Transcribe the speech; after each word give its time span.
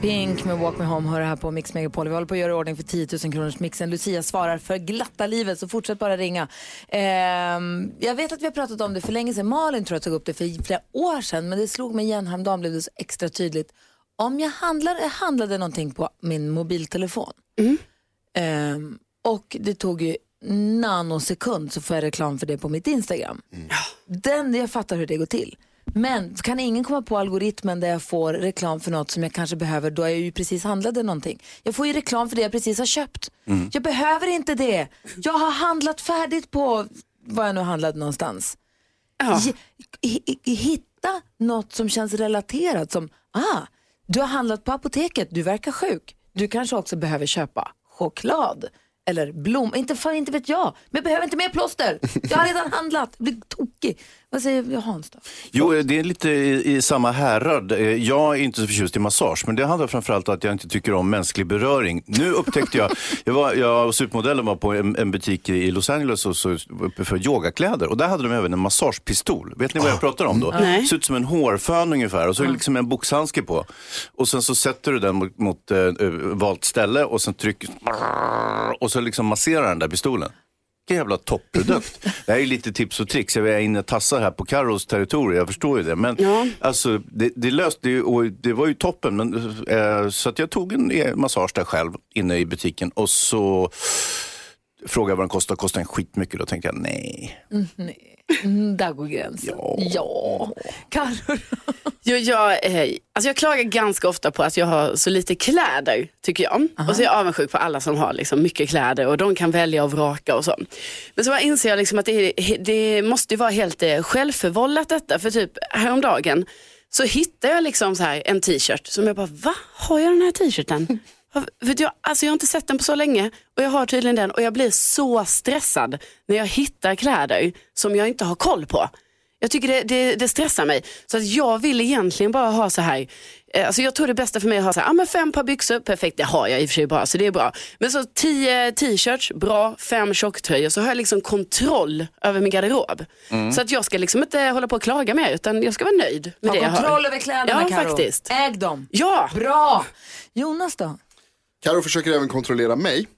Pink 0.00 0.44
med 0.44 0.58
Walk 0.58 0.78
Me 0.78 0.84
Home 0.84 1.08
hör 1.08 1.20
här 1.20 1.36
på 1.36 1.50
Mix 1.50 1.74
Megapol. 1.74 2.08
Vi 2.08 2.14
håller 2.14 2.26
på 2.26 2.34
att 2.34 2.40
göra 2.40 2.52
i 2.52 2.54
ordning 2.54 2.76
för 2.76 2.82
10 2.82 3.08
000 3.24 3.32
kronors 3.32 3.58
mixen. 3.60 3.90
Lucia 3.90 4.22
svarar 4.22 4.58
för 4.58 4.76
glatta 4.76 5.26
livet, 5.26 5.58
så 5.58 5.68
fortsätt 5.68 5.98
bara 5.98 6.16
ringa. 6.16 6.48
Ehm, 6.88 7.92
jag 8.00 8.14
vet 8.14 8.32
att 8.32 8.40
vi 8.40 8.44
har 8.44 8.52
pratat 8.52 8.80
om 8.80 8.94
det 8.94 9.00
för 9.00 9.12
länge 9.12 9.34
sedan. 9.34 9.46
Malin 9.46 9.84
tror 9.84 9.94
jag 9.94 10.02
tog 10.02 10.12
upp 10.12 10.24
det 10.24 10.34
för 10.34 10.64
flera 10.64 10.80
år 10.92 11.20
sedan, 11.20 11.48
men 11.48 11.58
det 11.58 11.68
slog 11.68 11.94
mig 11.94 12.04
igen 12.04 12.26
häromdagen 12.26 12.60
blev 12.60 12.72
det 12.72 12.82
så 12.82 12.90
extra 12.96 13.28
tydligt. 13.28 13.72
Om 14.16 14.40
jag 14.40 14.50
handlade, 14.50 15.00
jag 15.00 15.08
handlade 15.08 15.58
någonting 15.58 15.90
på 15.90 16.08
min 16.22 16.50
mobiltelefon 16.50 17.32
ehm, 18.34 18.98
och 19.24 19.56
det 19.60 19.74
tog 19.74 20.02
ju 20.02 20.16
nanosekund 20.80 21.72
så 21.72 21.80
får 21.80 21.96
jag 21.96 22.02
reklam 22.02 22.38
för 22.38 22.46
det 22.46 22.58
på 22.58 22.68
mitt 22.68 22.86
Instagram. 22.86 23.42
Den, 24.06 24.54
jag 24.54 24.70
fattar 24.70 24.96
hur 24.96 25.06
det 25.06 25.16
går 25.16 25.26
till. 25.26 25.56
Men 25.94 26.34
kan 26.34 26.60
ingen 26.60 26.84
komma 26.84 27.02
på 27.02 27.18
algoritmen 27.18 27.80
där 27.80 27.88
jag 27.88 28.02
får 28.02 28.32
reklam 28.32 28.80
för 28.80 28.90
något 28.90 29.10
som 29.10 29.22
jag 29.22 29.32
kanske 29.32 29.56
behöver 29.56 29.90
då 29.90 30.02
jag 30.02 30.14
ju 30.18 30.32
precis 30.32 30.64
handlade 30.64 31.02
någonting. 31.02 31.42
Jag 31.62 31.74
får 31.74 31.86
ju 31.86 31.92
reklam 31.92 32.28
för 32.28 32.36
det 32.36 32.42
jag 32.42 32.52
precis 32.52 32.78
har 32.78 32.86
köpt. 32.86 33.30
Jag 33.72 33.82
behöver 33.82 34.26
inte 34.26 34.54
det. 34.54 34.88
Jag 35.16 35.32
har 35.32 35.50
handlat 35.50 36.00
färdigt 36.00 36.50
på 36.50 36.86
vad 37.26 37.48
jag 37.48 37.54
nu 37.54 37.60
handlade 37.60 37.98
någonstans. 37.98 38.58
Hi- 40.02 40.38
Hitta 40.44 41.22
något 41.38 41.72
som 41.72 41.88
känns 41.88 42.14
relaterat 42.14 42.92
som, 42.92 43.08
ah, 43.32 43.60
du 44.06 44.20
har 44.20 44.26
handlat 44.26 44.64
på 44.64 44.72
apoteket, 44.72 45.28
du 45.30 45.42
verkar 45.42 45.72
sjuk. 45.72 46.16
Du 46.32 46.48
kanske 46.48 46.76
också 46.76 46.96
behöver 46.96 47.26
köpa 47.26 47.72
choklad 47.98 48.64
eller 49.08 49.32
blom, 49.32 49.74
inte 49.74 49.96
fan 49.96 50.14
inte 50.16 50.32
vet 50.32 50.48
jag, 50.48 50.64
men 50.90 50.98
jag 50.98 51.04
behöver 51.04 51.24
inte 51.24 51.36
mer 51.36 51.48
plåster. 51.48 51.98
Jag 52.30 52.38
har 52.38 52.46
redan 52.46 52.72
handlat, 52.72 53.14
jag 53.18 53.24
blir 53.24 53.40
tokig. 53.48 54.00
Vad 54.30 54.42
säger 54.42 54.80
Hans 54.80 55.10
då? 55.10 55.18
Jo, 55.52 55.82
det 55.82 55.98
är 55.98 56.04
lite 56.04 56.30
i, 56.30 56.76
i 56.76 56.82
samma 56.82 57.10
härad. 57.10 57.72
Eh, 57.72 57.78
Jag 57.80 58.38
är 58.38 58.42
inte 58.42 58.60
så 58.60 58.66
förtjust 58.66 58.96
i 58.96 58.98
massage, 58.98 59.42
men 59.46 59.56
det 59.56 59.66
handlar 59.66 59.86
framförallt 59.86 60.28
om 60.28 60.34
att 60.34 60.44
jag 60.44 60.52
inte 60.52 60.68
tycker 60.68 60.94
om 60.94 61.10
mänsklig 61.10 61.46
beröring. 61.46 62.02
Nu 62.06 62.30
upptäckte 62.32 62.78
jag, 62.78 62.90
jag, 63.24 63.34
var, 63.34 63.52
jag 63.54 63.86
och 63.86 63.94
supermodellen 63.94 64.44
var 64.46 64.56
på 64.56 64.72
en, 64.72 64.96
en 64.96 65.10
butik 65.10 65.48
i 65.48 65.70
Los 65.70 65.90
Angeles 65.90 66.26
och 66.26 66.36
så, 66.36 66.56
för 67.04 67.26
yogakläder 67.26 67.88
och 67.90 67.96
där 67.96 68.08
hade 68.08 68.22
de 68.22 68.32
även 68.32 68.52
en 68.52 68.58
massagepistol. 68.58 69.54
Vet 69.56 69.74
ni 69.74 69.80
vad 69.80 69.90
jag 69.90 70.00
pratar 70.00 70.24
om 70.24 70.40
då? 70.40 70.54
Nej. 70.60 70.86
Ser 70.86 70.96
ut 70.96 71.04
som 71.04 71.16
en 71.16 71.24
hårfön 71.24 71.92
ungefär 71.92 72.28
och 72.28 72.36
så 72.36 72.42
är 72.42 72.46
det 72.46 72.52
liksom 72.52 72.76
en 72.76 72.88
boxhandske 72.88 73.42
på. 73.42 73.64
Och 74.14 74.28
sen 74.28 74.42
så 74.42 74.54
sätter 74.54 74.92
du 74.92 74.98
den 74.98 75.14
mot, 75.14 75.38
mot 75.38 75.70
eh, 75.70 75.78
valt 76.22 76.64
ställe 76.64 77.04
och 77.04 77.22
sen 77.22 77.34
trycker 77.34 77.68
och 78.80 78.90
så 78.90 79.00
liksom 79.00 79.26
masserar 79.26 79.68
den 79.68 79.78
där 79.78 79.88
pistolen. 79.88 80.30
Vilken 80.88 80.96
jävla 80.96 81.16
topprodukt. 81.16 81.98
Det 82.26 82.32
här 82.32 82.38
är 82.40 82.46
lite 82.46 82.72
tips 82.72 83.00
och 83.00 83.08
tricks. 83.08 83.36
Jag 83.36 83.48
är 83.48 83.58
inne 83.58 83.78
och 83.78 83.86
tassar 83.86 84.20
här 84.20 84.30
på 84.30 84.44
Carros 84.44 84.86
territorium, 84.86 85.36
jag 85.36 85.46
förstår 85.46 85.78
ju 85.78 85.84
det. 85.84 85.96
Men 85.96 86.16
Ja. 86.18 86.46
alltså, 86.60 86.98
det, 86.98 87.30
det 87.36 87.50
löste 87.50 87.88
ju, 87.90 88.02
och 88.02 88.24
det 88.24 88.52
var 88.52 88.66
ju 88.66 88.74
toppen. 88.74 89.16
Men, 89.16 89.34
eh, 89.68 90.08
så 90.08 90.28
att 90.28 90.38
jag 90.38 90.50
tog 90.50 90.72
en 90.72 90.90
eh, 90.90 91.14
massage 91.14 91.50
där 91.54 91.64
själv 91.64 91.92
inne 92.14 92.36
i 92.38 92.46
butiken 92.46 92.90
och 92.94 93.10
så 93.10 93.70
frågade 94.86 95.12
jag 95.12 95.16
vad 95.16 95.22
den 95.24 95.28
kostade. 95.28 95.56
Kostade 95.56 95.80
den 95.80 95.88
skitmycket? 95.88 96.40
Då 96.40 96.46
tänkte 96.46 96.68
jag 96.68 96.76
nej. 96.76 97.38
Nej. 97.76 98.16
Mm, 98.44 98.76
där 98.76 98.92
går 98.92 99.06
gränsen. 99.06 99.54
Ja. 99.58 99.76
ja. 99.78 100.52
Carro. 100.88 101.38
Jag, 102.02 102.20
jag, 102.20 102.64
eh, 102.64 102.96
alltså 103.12 103.28
jag 103.28 103.36
klagar 103.36 103.62
ganska 103.62 104.08
ofta 104.08 104.30
på 104.30 104.42
att 104.42 104.56
jag 104.56 104.66
har 104.66 104.96
så 104.96 105.10
lite 105.10 105.34
kläder, 105.34 106.08
tycker 106.22 106.44
jag. 106.44 106.68
Och 106.88 106.96
så 106.96 107.02
är 107.02 107.04
jag 107.04 107.14
avundsjuk 107.14 107.50
på 107.50 107.58
alla 107.58 107.80
som 107.80 107.96
har 107.96 108.12
liksom 108.12 108.42
mycket 108.42 108.68
kläder 108.68 109.06
och 109.06 109.16
de 109.16 109.34
kan 109.34 109.50
välja 109.50 109.84
och 109.84 109.92
vraka 109.92 110.36
och 110.36 110.44
så. 110.44 110.56
Men 111.14 111.24
så 111.24 111.38
inser 111.38 111.68
jag 111.68 111.76
liksom 111.76 111.98
att 111.98 112.04
det, 112.04 112.32
det 112.60 113.02
måste 113.02 113.34
ju 113.34 113.38
vara 113.38 113.50
helt 113.50 113.82
eh, 113.82 114.02
självförvållat 114.02 114.88
detta. 114.88 115.18
För 115.18 115.30
typ 115.30 115.50
häromdagen 115.70 116.46
så 116.90 117.02
hittade 117.04 117.54
jag 117.54 117.64
liksom 117.64 117.96
så 117.96 118.02
här 118.02 118.22
en 118.24 118.40
t-shirt 118.40 118.86
som 118.86 119.06
jag 119.06 119.16
bara, 119.16 119.26
va? 119.26 119.54
Har 119.74 119.98
jag 119.98 120.12
den 120.12 120.22
här 120.22 120.32
t-shirten? 120.32 120.98
Jag, 121.78 121.90
alltså 122.00 122.26
jag 122.26 122.30
har 122.30 122.34
inte 122.34 122.46
sett 122.46 122.66
den 122.66 122.78
på 122.78 122.84
så 122.84 122.94
länge 122.94 123.30
och 123.56 123.62
jag 123.62 123.70
har 123.70 123.86
tydligen 123.86 124.16
den 124.16 124.30
och 124.30 124.42
jag 124.42 124.52
blir 124.52 124.70
så 124.70 125.24
stressad 125.24 125.98
när 126.28 126.36
jag 126.36 126.46
hittar 126.46 126.94
kläder 126.94 127.52
som 127.74 127.96
jag 127.96 128.08
inte 128.08 128.24
har 128.24 128.34
koll 128.34 128.66
på. 128.66 128.88
Jag 129.38 129.50
tycker 129.50 129.68
det, 129.68 129.82
det, 129.82 130.14
det 130.14 130.28
stressar 130.28 130.66
mig. 130.66 130.82
Så 131.06 131.16
att 131.16 131.24
jag 131.26 131.58
vill 131.58 131.80
egentligen 131.80 132.32
bara 132.32 132.50
ha 132.50 132.70
så 132.70 132.80
här, 132.82 133.06
eh, 133.54 133.66
alltså 133.66 133.82
jag 133.82 133.94
tror 133.94 134.06
det 134.06 134.14
bästa 134.14 134.40
för 134.40 134.48
mig 134.48 134.56
är 134.58 134.60
att 134.60 134.64
ha 134.66 134.72
så 134.72 134.80
här, 134.80 134.90
ah, 134.90 134.92
men 134.92 135.06
fem 135.06 135.32
par 135.32 135.44
byxor, 135.44 135.80
perfekt, 135.80 136.16
det 136.16 136.22
har 136.22 136.48
jag 136.48 136.60
i 136.62 136.64
och 136.64 136.68
för 136.68 136.74
sig 136.74 136.86
bara, 136.86 137.06
så 137.06 137.18
det 137.18 137.26
är 137.26 137.30
bra. 137.30 137.52
Men 137.78 137.90
så 137.90 138.04
tio 138.14 138.72
t-shirts, 138.72 139.32
bra, 139.34 139.76
fem 139.78 140.14
tjocktröjor, 140.14 140.68
så 140.68 140.80
har 140.80 140.88
jag 140.88 140.96
liksom 140.96 141.20
kontroll 141.20 142.06
över 142.22 142.40
min 142.40 142.50
garderob. 142.50 143.04
Så 143.54 143.60
att 143.60 143.70
jag 143.70 143.84
ska 143.84 143.98
liksom 143.98 144.22
inte 144.22 144.40
hålla 144.40 144.68
på 144.68 144.76
och 144.76 144.82
klaga 144.82 145.14
mer, 145.14 145.30
utan 145.34 145.62
jag 145.62 145.74
ska 145.74 145.84
vara 145.84 145.96
nöjd 145.96 146.32
med 146.40 146.50
Ha 146.50 146.56
det 146.56 146.62
jag 146.64 146.70
har. 146.70 146.76
kontroll 146.76 147.06
över 147.06 147.18
kläderna 147.18 147.62
Ja, 147.62 147.76
Karo. 147.76 147.88
faktiskt. 147.88 148.30
Äg 148.30 148.52
dem. 148.52 148.88
Ja, 148.90 149.30
Bra. 149.34 149.86
Jonas 150.34 150.76
då? 150.76 150.98
Karo 151.66 151.82
försöker 151.82 152.12
även 152.12 152.28
kontrollera 152.28 152.76
mig. 152.76 153.08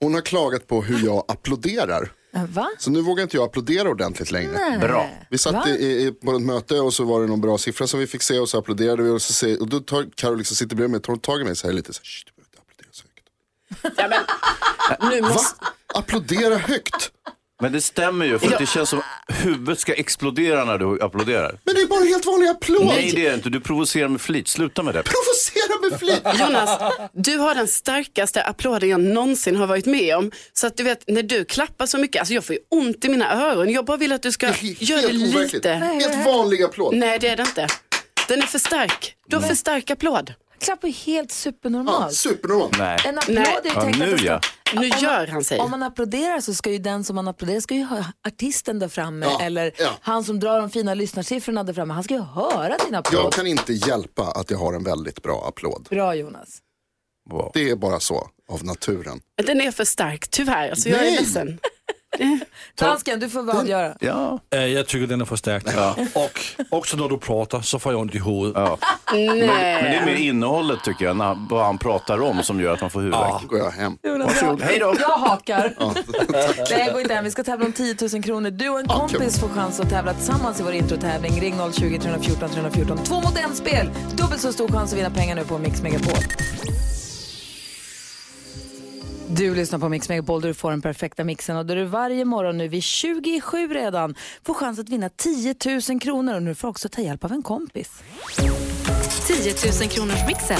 Hon 0.00 0.14
har 0.14 0.20
klagat 0.20 0.66
på 0.66 0.82
hur 0.82 1.04
jag 1.06 1.24
applåderar. 1.28 2.12
Eh, 2.34 2.44
Va? 2.46 2.68
Så 2.78 2.90
nu 2.90 3.00
vågar 3.00 3.22
inte 3.22 3.36
jag 3.36 3.44
applådera 3.44 3.88
ordentligt 3.88 4.30
längre. 4.30 4.78
Bra. 4.80 5.10
Vi 5.30 5.38
satt 5.38 5.54
Va? 5.54 5.68
i, 5.68 6.06
i, 6.06 6.12
på 6.12 6.32
ett 6.36 6.42
möte 6.42 6.80
och 6.80 6.94
så 6.94 7.04
var 7.04 7.20
det 7.20 7.26
någon 7.26 7.40
bra 7.40 7.58
siffra 7.58 7.86
som 7.86 8.00
vi 8.00 8.06
fick 8.06 8.22
se 8.22 8.38
och 8.38 8.48
så 8.48 8.58
applåderade 8.58 9.02
vi 9.02 9.10
och, 9.10 9.22
så 9.22 9.32
säger, 9.32 9.60
och 9.60 9.68
då 9.68 9.80
tar 9.80 10.06
Karo 10.14 10.34
liksom 10.34 10.56
sitter 10.56 10.76
bredvid 10.76 10.90
mig, 10.90 11.00
tar 11.00 11.16
tag 11.16 11.40
i 11.40 11.44
mig 11.44 11.56
så 11.56 11.66
här 11.66 11.74
lite 11.74 11.92
så 11.92 12.00
här, 12.00 12.04
"Shh, 12.04 12.24
du 12.26 12.32
behöver 12.32 12.48
inte 12.48 12.58
applådera 12.60 12.90
så 12.92 13.04
högt. 13.14 13.98
ja 13.98 14.08
men, 15.00 15.10
nu 15.10 15.20
Va? 15.20 15.28
måste, 15.28 15.64
Applådera 15.94 16.56
högt? 16.56 17.12
Men 17.62 17.72
det 17.72 17.80
stämmer 17.80 18.26
ju, 18.26 18.38
för 18.38 18.52
att 18.52 18.58
det 18.58 18.66
känns 18.66 18.88
som 18.90 19.02
huvudet 19.28 19.80
ska 19.80 19.94
explodera 19.94 20.64
när 20.64 20.78
du 20.78 21.02
applåderar. 21.02 21.58
Men 21.64 21.74
det 21.74 21.80
är 21.80 21.86
bara 21.86 22.00
en 22.00 22.06
helt 22.08 22.26
vanlig 22.26 22.48
applåd. 22.48 22.86
Nej, 22.86 23.12
det 23.14 23.26
är 23.26 23.30
det 23.30 23.34
inte. 23.34 23.48
Du 23.50 23.60
provocerar 23.60 24.08
med 24.08 24.20
flit. 24.20 24.48
Sluta 24.48 24.82
med 24.82 24.94
det. 24.94 25.02
Provocera 25.02 25.90
med 25.90 25.98
flit. 25.98 26.40
Jonas, 26.40 26.80
du 27.12 27.36
har 27.36 27.54
den 27.54 27.68
starkaste 27.68 28.42
applåden 28.42 28.88
jag 28.88 29.00
någonsin 29.00 29.56
har 29.56 29.66
varit 29.66 29.86
med 29.86 30.16
om. 30.16 30.30
Så 30.52 30.66
att 30.66 30.76
du 30.76 30.82
vet, 30.82 31.04
när 31.08 31.22
du 31.22 31.44
klappar 31.44 31.86
så 31.86 31.98
mycket, 31.98 32.20
alltså 32.20 32.34
jag 32.34 32.44
får 32.44 32.54
ju 32.54 32.60
ont 32.70 33.04
i 33.04 33.08
mina 33.08 33.32
öron. 33.50 33.70
Jag 33.72 33.84
bara 33.84 33.96
vill 33.96 34.12
att 34.12 34.22
du 34.22 34.32
ska 34.32 34.46
göra 34.62 35.00
det 35.00 35.08
overkligt. 35.08 35.52
lite. 35.52 35.70
Helt 35.72 36.26
vanlig 36.26 36.62
applåd. 36.62 36.94
Nej, 36.96 37.18
det 37.18 37.28
är 37.28 37.36
det 37.36 37.42
inte. 37.42 37.66
Den 38.28 38.42
är 38.42 38.46
för 38.46 38.58
stark. 38.58 39.14
Du 39.28 39.36
har 39.36 39.42
för 39.42 39.54
stark 39.54 39.90
applåd. 39.90 40.34
Klappar 40.60 40.88
ju 40.88 40.94
helt 40.94 41.30
Ja, 41.30 41.34
supernormalt. 41.34 42.14
supernormalt. 42.14 42.78
Nej. 42.78 42.98
En 43.04 43.18
applåd 43.18 43.36
är 43.38 43.64
ju 43.64 43.70
Ja, 43.74 43.80
tänkt 43.82 43.98
nu 43.98 44.04
att 44.04 44.10
det 44.10 44.18
ska... 44.18 44.26
ja. 44.26 44.40
Nu 44.74 44.80
Om 44.80 44.88
man- 44.88 44.98
gör 45.00 45.26
han 45.26 45.44
sig. 45.44 45.58
Om 45.60 45.70
man 45.70 45.82
applåderar 45.82 46.40
så 46.40 46.54
ska 46.54 46.70
ju 46.70 46.78
den 46.78 47.04
som 47.04 47.16
man 47.16 47.28
applåderar 47.28 47.60
ska 47.60 47.74
ju 47.74 47.84
ha 47.84 48.04
artisten 48.28 48.78
där 48.78 48.88
framme 48.88 49.26
Ja, 49.26 49.40
eller 49.40 49.72
ja. 49.78 49.90
han 50.00 50.24
som 50.24 50.40
drar 50.40 50.60
de 50.60 50.70
fina 50.70 50.94
lyssnarsiffrorna 50.94 51.64
där 51.64 51.72
framme. 51.72 51.94
Han 51.94 52.04
ska 52.04 52.14
ju 52.14 52.20
höra 52.20 52.76
din 52.86 52.94
applåd. 52.94 53.20
Jag 53.24 53.32
kan 53.32 53.46
inte 53.46 53.72
hjälpa 53.72 54.22
att 54.22 54.50
jag 54.50 54.58
har 54.58 54.72
en 54.72 54.84
väldigt 54.84 55.22
bra 55.22 55.44
applåd. 55.48 55.86
Bra 55.90 56.14
Jonas. 56.14 56.58
Wow. 57.30 57.50
Det 57.54 57.70
är 57.70 57.76
bara 57.76 58.00
så 58.00 58.28
av 58.48 58.64
naturen. 58.64 59.20
Den 59.46 59.60
är 59.60 59.70
för 59.70 59.84
stark, 59.84 60.28
tyvärr. 60.28 60.70
Alltså, 60.70 60.88
jag 60.88 60.98
är 60.98 61.02
Nej. 61.04 61.16
ledsen. 61.20 61.58
Dansken, 62.78 63.20
du 63.20 63.28
får 63.28 63.58
avgöra. 63.58 63.94
Ja. 64.00 64.38
Eh, 64.54 64.64
Jag 64.66 64.86
tycker 64.86 65.06
den 65.06 65.20
är 65.20 65.24
förstärkt. 65.24 65.68
Och 66.14 66.40
också 66.78 66.96
när 66.96 67.08
du 67.08 67.18
pratar 67.18 67.60
så 67.60 67.78
får 67.78 67.92
jag 67.92 68.00
ont 68.00 68.14
i 68.14 68.18
huvudet. 68.18 68.56
Men 69.12 69.38
det 69.38 69.96
är 69.96 70.06
mer 70.06 70.14
innehållet 70.14 70.78
tycker 70.84 71.04
jag, 71.04 71.16
när, 71.16 71.46
vad 71.50 71.64
han 71.64 71.78
pratar 71.78 72.22
om 72.22 72.42
som 72.42 72.60
gör 72.60 72.72
att 72.74 72.80
man 72.80 72.90
får 72.90 73.00
huvudvärk. 73.00 73.42
Då 73.42 73.48
går 73.48 73.58
jag 73.58 73.70
hem. 73.70 73.98
Varsågod. 74.02 74.62
Hej 74.62 74.78
då. 74.78 74.94
Jag 75.00 75.18
hakar. 75.18 75.74
Nej, 76.70 76.90
går 76.92 77.00
inte 77.00 77.14
hem. 77.14 77.24
Vi 77.24 77.30
ska 77.30 77.44
tävla 77.44 77.66
om 77.66 77.72
10 77.72 77.96
000 78.12 78.22
kronor. 78.22 78.50
Du 78.50 78.68
och 78.68 78.80
en 78.80 78.86
kompis 78.88 79.40
får 79.40 79.48
chans 79.48 79.80
att 79.80 79.90
tävla 79.90 80.14
tillsammans 80.14 80.60
i 80.60 80.62
vår 80.62 80.72
introtävling. 80.72 81.40
Ring 81.40 81.54
020 81.72 81.98
314 81.98 82.50
314. 82.50 82.98
Två 83.04 83.14
mot 83.14 83.38
en 83.38 83.54
spel. 83.54 83.90
Dubbelt 84.14 84.40
så 84.40 84.52
stor 84.52 84.68
chans 84.68 84.92
att 84.92 84.98
vinna 84.98 85.10
pengar 85.10 85.36
nu 85.36 85.44
på 85.44 85.58
Mix 85.58 85.82
Megapol. 85.82 86.14
Du 89.30 89.54
lyssnar 89.54 89.78
på 89.78 89.88
Mix 89.88 90.08
Megapol 90.08 90.40
där 90.40 90.48
du 90.48 90.54
får 90.54 90.70
den 90.70 90.82
perfekta 90.82 91.24
mixen 91.24 91.56
och 91.56 91.66
där 91.66 91.76
du 91.76 91.84
varje 91.84 92.24
morgon 92.24 92.58
nu 92.58 92.68
vid 92.68 92.82
27 92.82 93.68
redan 93.68 94.14
får 94.44 94.54
chans 94.54 94.78
att 94.78 94.88
vinna 94.88 95.08
10 95.08 95.54
000 95.90 96.00
kronor 96.00 96.34
och 96.34 96.42
nu 96.42 96.54
får 96.54 96.68
också 96.68 96.88
ta 96.88 97.02
hjälp 97.02 97.24
av 97.24 97.32
en 97.32 97.42
kompis. 97.42 98.02
10 99.26 99.54
000 99.80 99.90
kronors 99.90 100.26
mixen. 100.26 100.58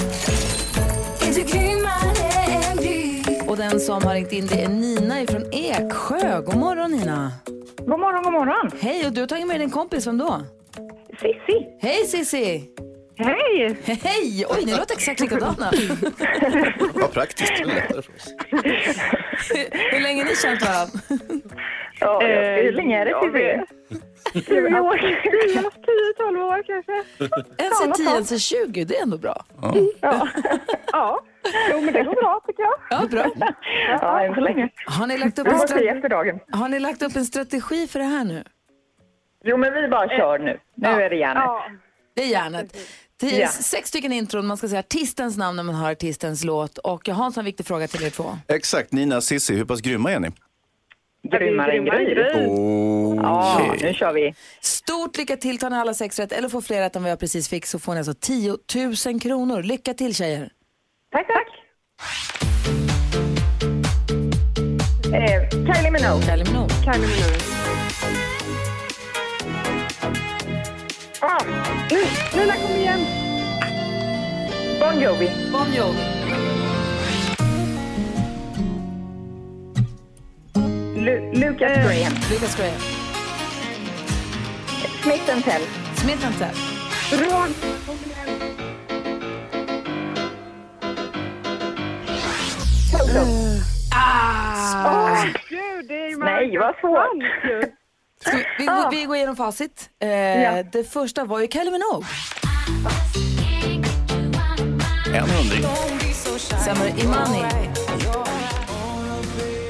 Och 3.46 3.56
den 3.56 3.80
som 3.80 4.02
har 4.02 4.14
ringt 4.14 4.32
in 4.32 4.46
det 4.46 4.62
är 4.62 4.68
Nina 4.68 5.26
från 5.26 5.52
Eksjö. 5.52 6.40
God 6.40 6.56
morgon 6.56 6.90
Nina. 6.90 7.32
God 7.78 8.00
morgon, 8.00 8.22
god 8.22 8.32
morgon. 8.32 8.70
Hej, 8.80 9.06
och 9.06 9.12
du 9.12 9.20
har 9.20 9.28
tagit 9.28 9.46
med 9.46 9.60
din 9.60 9.70
kompis, 9.70 10.06
vem 10.06 10.18
då? 10.18 10.42
Sissi. 11.10 11.66
Hej 11.80 12.06
Sissi! 12.06 12.68
Hej! 13.18 13.76
Hej! 13.84 14.44
Oj, 14.48 14.64
ni 14.66 14.72
låter 14.76 14.94
exakt 14.94 15.20
likadana. 15.20 15.70
Vad 16.94 17.12
praktiskt. 17.12 17.52
Det 17.56 17.62
är 17.62 17.66
lättare 17.66 18.02
för 18.02 18.12
oss. 18.14 18.34
Hur 19.92 20.00
länge 20.00 20.22
har 20.22 20.28
ni 20.30 20.36
känt 20.36 20.62
varandra? 20.62 21.00
Ja, 22.00 22.20
hur 22.62 22.72
länge 22.72 22.98
är 23.00 23.04
det 23.04 23.10
ja, 23.10 23.22
Sissi? 23.22 24.44
10 24.46 24.80
år, 24.80 24.94
10-12 26.18 26.42
år 26.42 26.62
kanske. 26.66 26.92
En 27.56 27.70
ser 27.70 27.92
10, 28.04 28.16
en 28.16 28.24
ser 28.24 28.38
20, 28.38 28.84
det 28.84 28.96
är 28.98 29.02
ändå 29.02 29.18
bra. 29.18 29.44
Ja. 30.00 30.28
ja, 30.92 31.20
jo 31.72 31.80
men 31.80 31.94
det 31.94 32.02
går 32.02 32.14
bra 32.14 32.40
tycker 32.46 32.62
jag. 32.62 32.74
Ja, 32.90 33.06
bra. 33.10 33.26
Ja, 34.00 34.20
än 34.24 34.34
så 34.34 34.40
länge. 34.40 34.68
Har 34.86 35.06
ni 35.06 35.18
lagt 35.18 35.38
upp 35.38 35.46
en, 35.46 35.54
stra- 35.54 36.40
har 36.52 36.68
ni 36.68 36.78
lagt 36.80 37.02
upp 37.02 37.16
en 37.16 37.24
strategi 37.24 37.86
för 37.86 37.98
det 37.98 38.04
här 38.04 38.24
nu? 38.24 38.44
Jo 39.44 39.56
men 39.56 39.74
vi 39.74 39.88
bara 39.88 40.08
kör 40.08 40.38
nu. 40.38 40.60
Nu 40.74 40.88
är 40.88 41.10
det 41.10 41.16
järnet. 41.16 41.42
Ja. 41.44 41.64
Det 42.14 42.22
är 42.22 42.26
hjärnet. 42.28 42.76
Tio, 43.20 43.40
Ja. 43.40 43.48
Sex 43.48 43.88
stycken 43.88 44.12
intron, 44.12 44.46
man 44.46 44.56
ska 44.56 44.68
säga 44.68 44.78
artistens 44.80 45.36
namn 45.36 45.56
när 45.56 45.62
man 45.62 45.74
hör 45.74 45.90
artistens 45.90 46.44
låt. 46.44 46.78
Och 46.78 47.08
Hans 47.08 47.36
har 47.36 47.40
en 47.40 47.44
viktig 47.44 47.66
fråga 47.66 47.88
till 47.88 48.04
er 48.04 48.10
två. 48.10 48.38
Exakt, 48.48 48.92
Nina 48.92 49.20
Sissi, 49.20 49.54
hur 49.54 49.64
pass 49.64 49.80
grymma 49.80 50.12
är 50.12 50.20
ni? 50.20 50.28
Grymmare 51.30 51.72
än 51.72 51.84
Gry. 51.84 52.14
Ja, 53.22 53.74
nu 53.82 53.94
kör 53.94 54.12
vi. 54.12 54.34
Stort 54.60 55.16
lycka 55.16 55.36
till, 55.36 55.58
tar 55.58 55.70
ni 55.70 55.76
alla 55.76 55.94
sex 55.94 56.18
rätt 56.18 56.32
eller 56.32 56.48
får 56.48 56.60
fler 56.60 56.80
rätt 56.80 56.96
än 56.96 57.02
vad 57.02 57.12
jag 57.12 57.18
precis 57.20 57.48
fick 57.48 57.66
så 57.66 57.78
får 57.78 57.92
ni 57.92 57.98
alltså 57.98 58.14
10 58.20 58.56
000 59.06 59.20
kronor. 59.20 59.62
Lycka 59.62 59.94
till 59.94 60.14
tjejer! 60.14 60.50
Tack, 61.12 61.26
tack. 61.26 61.46
Eh, 65.14 65.48
Kylie 65.50 65.90
Minogue. 65.90 66.22
Kylie 66.22 66.44
Minogue. 66.44 66.68
Kylie 66.84 67.06
Minogue. 67.06 67.67
Nu, 71.90 72.00
Nina 72.40 72.54
kom 72.54 72.76
igen. 72.76 73.00
Bon 74.80 75.00
Jovi. 75.00 75.30
Bon 75.52 75.74
Jovi. 75.74 75.98
Lu- 80.94 81.30
Lucas 81.34 81.72
Graham. 81.84 82.12
Lucas 82.30 82.56
Graham. 82.56 82.80
Smith 85.02 85.24
Tell. 85.44 85.62
Smith 85.96 86.38
Tell. 86.38 86.54
Ron. 87.12 87.54
Toto. 92.90 93.24
Ah! 93.94 95.24
Gud, 95.48 95.88
det 95.88 95.94
är 95.94 96.10
ju 96.10 96.16
Nej, 96.18 96.58
vad 96.58 96.74
svårt. 96.80 97.77
Vi, 98.32 98.44
vi, 98.58 98.68
Ah. 98.68 98.88
vi 98.90 99.04
går 99.04 99.16
igenom 99.16 99.36
facit. 99.36 99.90
Eh, 100.02 100.08
Ja. 100.42 100.62
Det 100.62 100.84
första 100.92 101.24
var 101.24 101.40
ju 101.40 101.48
Kylie 101.48 101.70
Minogue. 101.70 102.06
En 105.14 105.30
hundring. 105.30 105.62
Sen 106.64 106.76
var 106.78 106.84
det 106.84 107.02
Imani. 107.02 107.44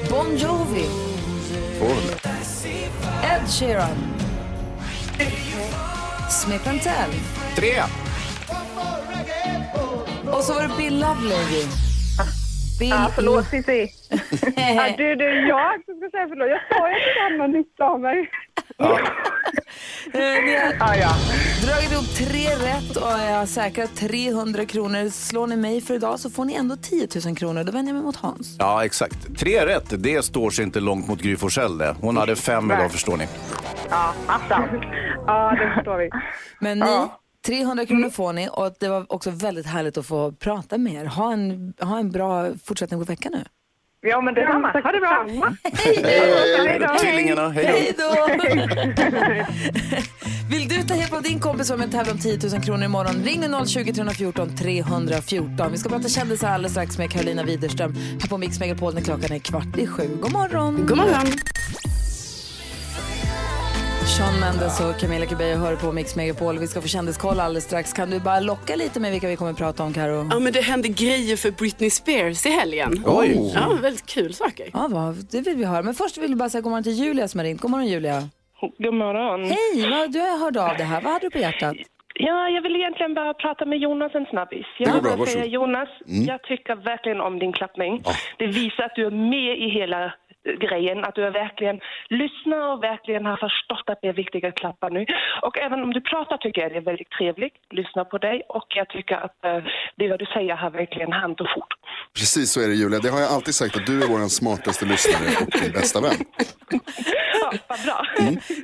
Bon 0.09 0.37
Jovi. 0.37 0.85
200. 1.77 1.99
Ed 3.23 3.49
Sheeran. 3.59 3.97
Smith 6.31 6.63
Tell. 6.83 7.11
Tre. 7.55 7.81
Och 10.31 10.43
så 10.43 10.53
var 10.53 10.61
det 10.61 10.71
Bill 10.77 10.99
Lovelady. 10.99 11.63
Bill 12.79 12.93
Ah, 12.93 13.09
förlåt, 13.15 13.45
Cissi. 13.49 13.87
ah, 14.79 14.89
du, 14.97 15.15
det 15.15 15.25
är 15.25 15.47
jag 15.47 15.73
som 15.85 15.93
ska 15.97 16.09
säga 16.11 16.27
förlåt. 16.29 16.49
Jag 16.49 16.61
sa 16.69 16.89
ju 16.89 16.95
att 16.95 17.01
du 17.15 17.21
hade 17.23 17.37
någon 17.37 17.51
nytta 17.51 17.83
av 17.85 17.99
mig. 17.99 18.29
Eh, 20.13 20.19
Ni 20.19 20.55
har 20.57 20.75
Ah, 20.79 20.95
ja. 20.95 21.11
dragit 21.67 21.91
ihop 21.91 22.05
tre 22.15 22.47
rätt 22.55 22.95
och 22.97 23.09
jag 23.11 23.37
har 23.37 23.45
säkrat 23.45 23.95
300 23.95 24.65
kronor. 24.65 25.09
Slår 25.09 25.47
ni 25.47 25.55
mig 25.55 25.81
för 25.81 25.93
idag 25.93 26.19
så 26.19 26.29
får 26.29 26.45
ni 26.45 26.53
ändå 26.53 26.75
10 26.75 27.07
000 27.25 27.35
kronor. 27.35 27.63
Då 27.63 27.71
vänder 27.71 27.89
jag 27.89 27.95
mig 27.95 28.03
mot 28.03 28.15
Hans. 28.15 28.55
Ja, 28.59 28.85
exakt. 28.85 29.37
Tre 29.39 29.65
rätt, 29.65 30.03
det 30.03 30.25
står 30.25 30.49
sig 30.49 30.63
inte 30.65 30.79
långt 30.79 31.07
mot 31.07 31.21
Gry 31.21 31.37
Forssell. 31.37 31.81
Hon 32.01 32.17
hade 32.17 32.35
fem 32.35 32.71
idag 32.71 32.91
förstår 32.91 33.17
ni. 33.17 33.27
Ja, 33.89 34.13
attan. 34.27 34.63
Ja, 35.27 35.55
det 35.59 35.73
förstår 35.75 35.97
vi. 35.97 36.09
Men 36.59 36.79
ni, 36.79 37.07
300 37.47 37.85
kronor 37.85 38.09
får 38.09 38.33
ni 38.33 38.49
och 38.51 38.73
det 38.79 38.87
var 38.89 39.05
också 39.13 39.29
väldigt 39.29 39.65
härligt 39.65 39.97
att 39.97 40.05
få 40.05 40.31
prata 40.31 40.77
med 40.77 40.93
er. 40.93 41.05
Ha 41.05 41.33
en, 41.33 41.73
ha 41.81 41.99
en 41.99 42.11
bra 42.11 42.47
fortsättning 42.63 42.99
på 42.99 43.05
veckan 43.05 43.31
nu. 43.35 43.43
Ja, 44.01 44.21
men 44.21 44.33
detsamma. 44.33 44.71
Ha 44.71 44.91
det 44.91 44.99
bra. 44.99 45.27
Hej 45.73 46.79
då. 46.79 46.99
Tvillingarna, 46.99 47.49
hej 47.49 47.65
Hej 47.65 47.93
då. 47.97 48.03
då! 48.03 48.35
Vill 50.49 50.67
du 50.67 50.83
ta 50.83 50.95
hjälp 50.95 51.13
av 51.13 51.21
din 51.23 51.39
kompis 51.39 51.71
och 51.71 51.79
med 51.79 51.91
tävla 51.91 52.11
om 52.11 52.19
10 52.19 52.39
000 52.53 52.61
kronor 52.61 52.83
imorgon? 52.83 53.23
Ring 53.23 53.39
nu 53.39 53.65
020 53.65 53.93
314 53.93 54.55
314. 54.57 55.71
Vi 55.71 55.77
ska 55.77 55.89
prata 55.89 56.09
kändisar 56.09 56.49
alldeles 56.49 56.71
strax 56.71 56.97
med 56.97 57.11
Carolina 57.11 57.43
Widerström 57.43 57.95
här 58.21 58.29
på 58.29 58.37
Mix 58.37 58.59
Megapol 58.59 58.93
när 58.93 59.01
klockan 59.01 59.31
är 59.31 59.39
kvart 59.39 59.77
i 59.77 59.87
sju. 59.87 60.17
God 60.21 60.31
morgon! 60.31 60.85
God 60.85 60.97
morgon. 60.97 61.25
Sean 64.17 64.39
Mendes 64.39 64.79
och 64.81 64.99
Camilla 65.01 65.25
Cabello 65.25 65.57
hör 65.65 65.75
på 65.75 65.91
Mix 65.91 66.15
Megapol. 66.15 66.59
Vi 66.59 66.67
ska 66.67 66.81
få 66.81 66.87
kändiskoll 66.87 67.39
alldeles 67.39 67.63
strax. 67.63 67.93
Kan 67.93 68.09
du 68.09 68.19
bara 68.19 68.39
locka 68.39 68.75
lite 68.75 68.99
med 68.99 69.11
vilka 69.11 69.27
vi 69.27 69.35
kommer 69.35 69.51
att 69.51 69.57
prata 69.57 69.83
om, 69.83 69.93
Karo? 69.93 70.27
Ja, 70.31 70.39
men 70.39 70.53
det 70.53 70.61
hände 70.61 70.87
grejer 70.87 71.37
för 71.37 71.51
Britney 71.51 71.89
Spears 71.89 72.45
i 72.45 72.49
helgen. 72.49 73.03
Oj. 73.05 73.51
Ja, 73.55 73.77
väldigt 73.81 74.05
kul 74.05 74.33
saker. 74.33 74.67
Ja, 74.73 74.87
vad, 74.91 75.15
det 75.31 75.41
vill 75.41 75.57
vi 75.57 75.65
höra. 75.65 75.81
Men 75.81 75.93
först 75.93 76.17
vill 76.17 76.29
vi 76.29 76.35
bara 76.35 76.49
säga 76.49 76.61
god 76.61 76.69
morgon 76.71 76.83
till 76.83 76.93
Julia 77.03 77.27
som 77.27 77.39
har 77.39 77.45
ringt. 77.45 77.61
God 77.61 77.71
morgon 77.71 77.87
Julia. 77.87 78.23
God 78.77 78.93
morgon. 78.93 79.43
Hej, 79.43 79.89
vad, 79.91 80.11
du 80.11 80.19
har 80.19 80.39
hört 80.45 80.55
av 80.71 80.77
det 80.77 80.83
här. 80.83 81.01
Vad 81.01 81.13
hade 81.13 81.25
du 81.25 81.29
på 81.29 81.37
hjärtat? 81.37 81.75
Ja, 82.13 82.49
jag 82.49 82.61
vill 82.61 82.75
egentligen 82.75 83.13
bara 83.13 83.33
prata 83.33 83.65
med 83.65 83.79
Jonas 83.79 84.11
en 84.15 84.25
snabbis. 84.25 84.65
Jag 84.79 84.93
vill 84.93 85.03
bara 85.17 85.25
säga. 85.25 85.45
Jonas, 85.45 85.89
jag 86.05 86.43
tycker 86.43 86.75
verkligen 86.75 87.21
om 87.21 87.39
din 87.39 87.53
klappning. 87.53 88.03
Det 88.37 88.47
visar 88.47 88.83
att 88.83 88.95
du 88.95 89.05
är 89.05 89.11
med 89.11 89.57
i 89.65 89.69
hela 89.79 90.13
grejen, 90.43 91.05
att 91.05 91.15
du 91.15 91.23
är 91.25 91.31
verkligen 91.31 91.79
lyssnar 92.09 92.73
och 92.73 92.83
verkligen 92.83 93.25
har 93.25 93.37
förstått 93.37 93.89
att 93.89 93.99
det 94.01 94.07
är 94.07 94.13
viktigt 94.13 94.43
att 94.43 94.55
klappa 94.55 94.89
nu. 94.89 95.05
Och 95.41 95.57
även 95.57 95.83
om 95.83 95.93
du 95.93 96.01
pratar 96.01 96.37
tycker 96.37 96.61
jag 96.61 96.71
det 96.71 96.77
är 96.77 96.81
väldigt 96.81 97.11
trevligt, 97.11 97.53
lyssna 97.71 98.05
på 98.05 98.17
dig 98.17 98.41
och 98.49 98.67
jag 98.75 98.89
tycker 98.89 99.15
att 99.15 99.45
eh, 99.45 99.63
det 99.95 100.09
vad 100.09 100.19
du 100.19 100.25
säger 100.25 100.55
har 100.55 100.69
verkligen 100.69 101.11
hand 101.11 101.41
och 101.41 101.49
fot. 101.55 101.71
Precis 102.13 102.51
så 102.51 102.61
är 102.61 102.67
det 102.67 102.73
Julia. 102.73 102.99
Det 102.99 103.09
har 103.09 103.19
jag 103.19 103.31
alltid 103.31 103.55
sagt 103.55 103.77
att 103.77 103.85
du 103.85 104.03
är 104.03 104.07
vår 104.07 104.27
smartaste 104.27 104.85
lyssnare 104.85 105.27
och 105.41 105.61
min 105.61 105.71
bästa 105.71 106.01
vän. 106.01 106.19
Ja, 107.41 107.53
vad 107.67 107.79
bra. 107.83 108.05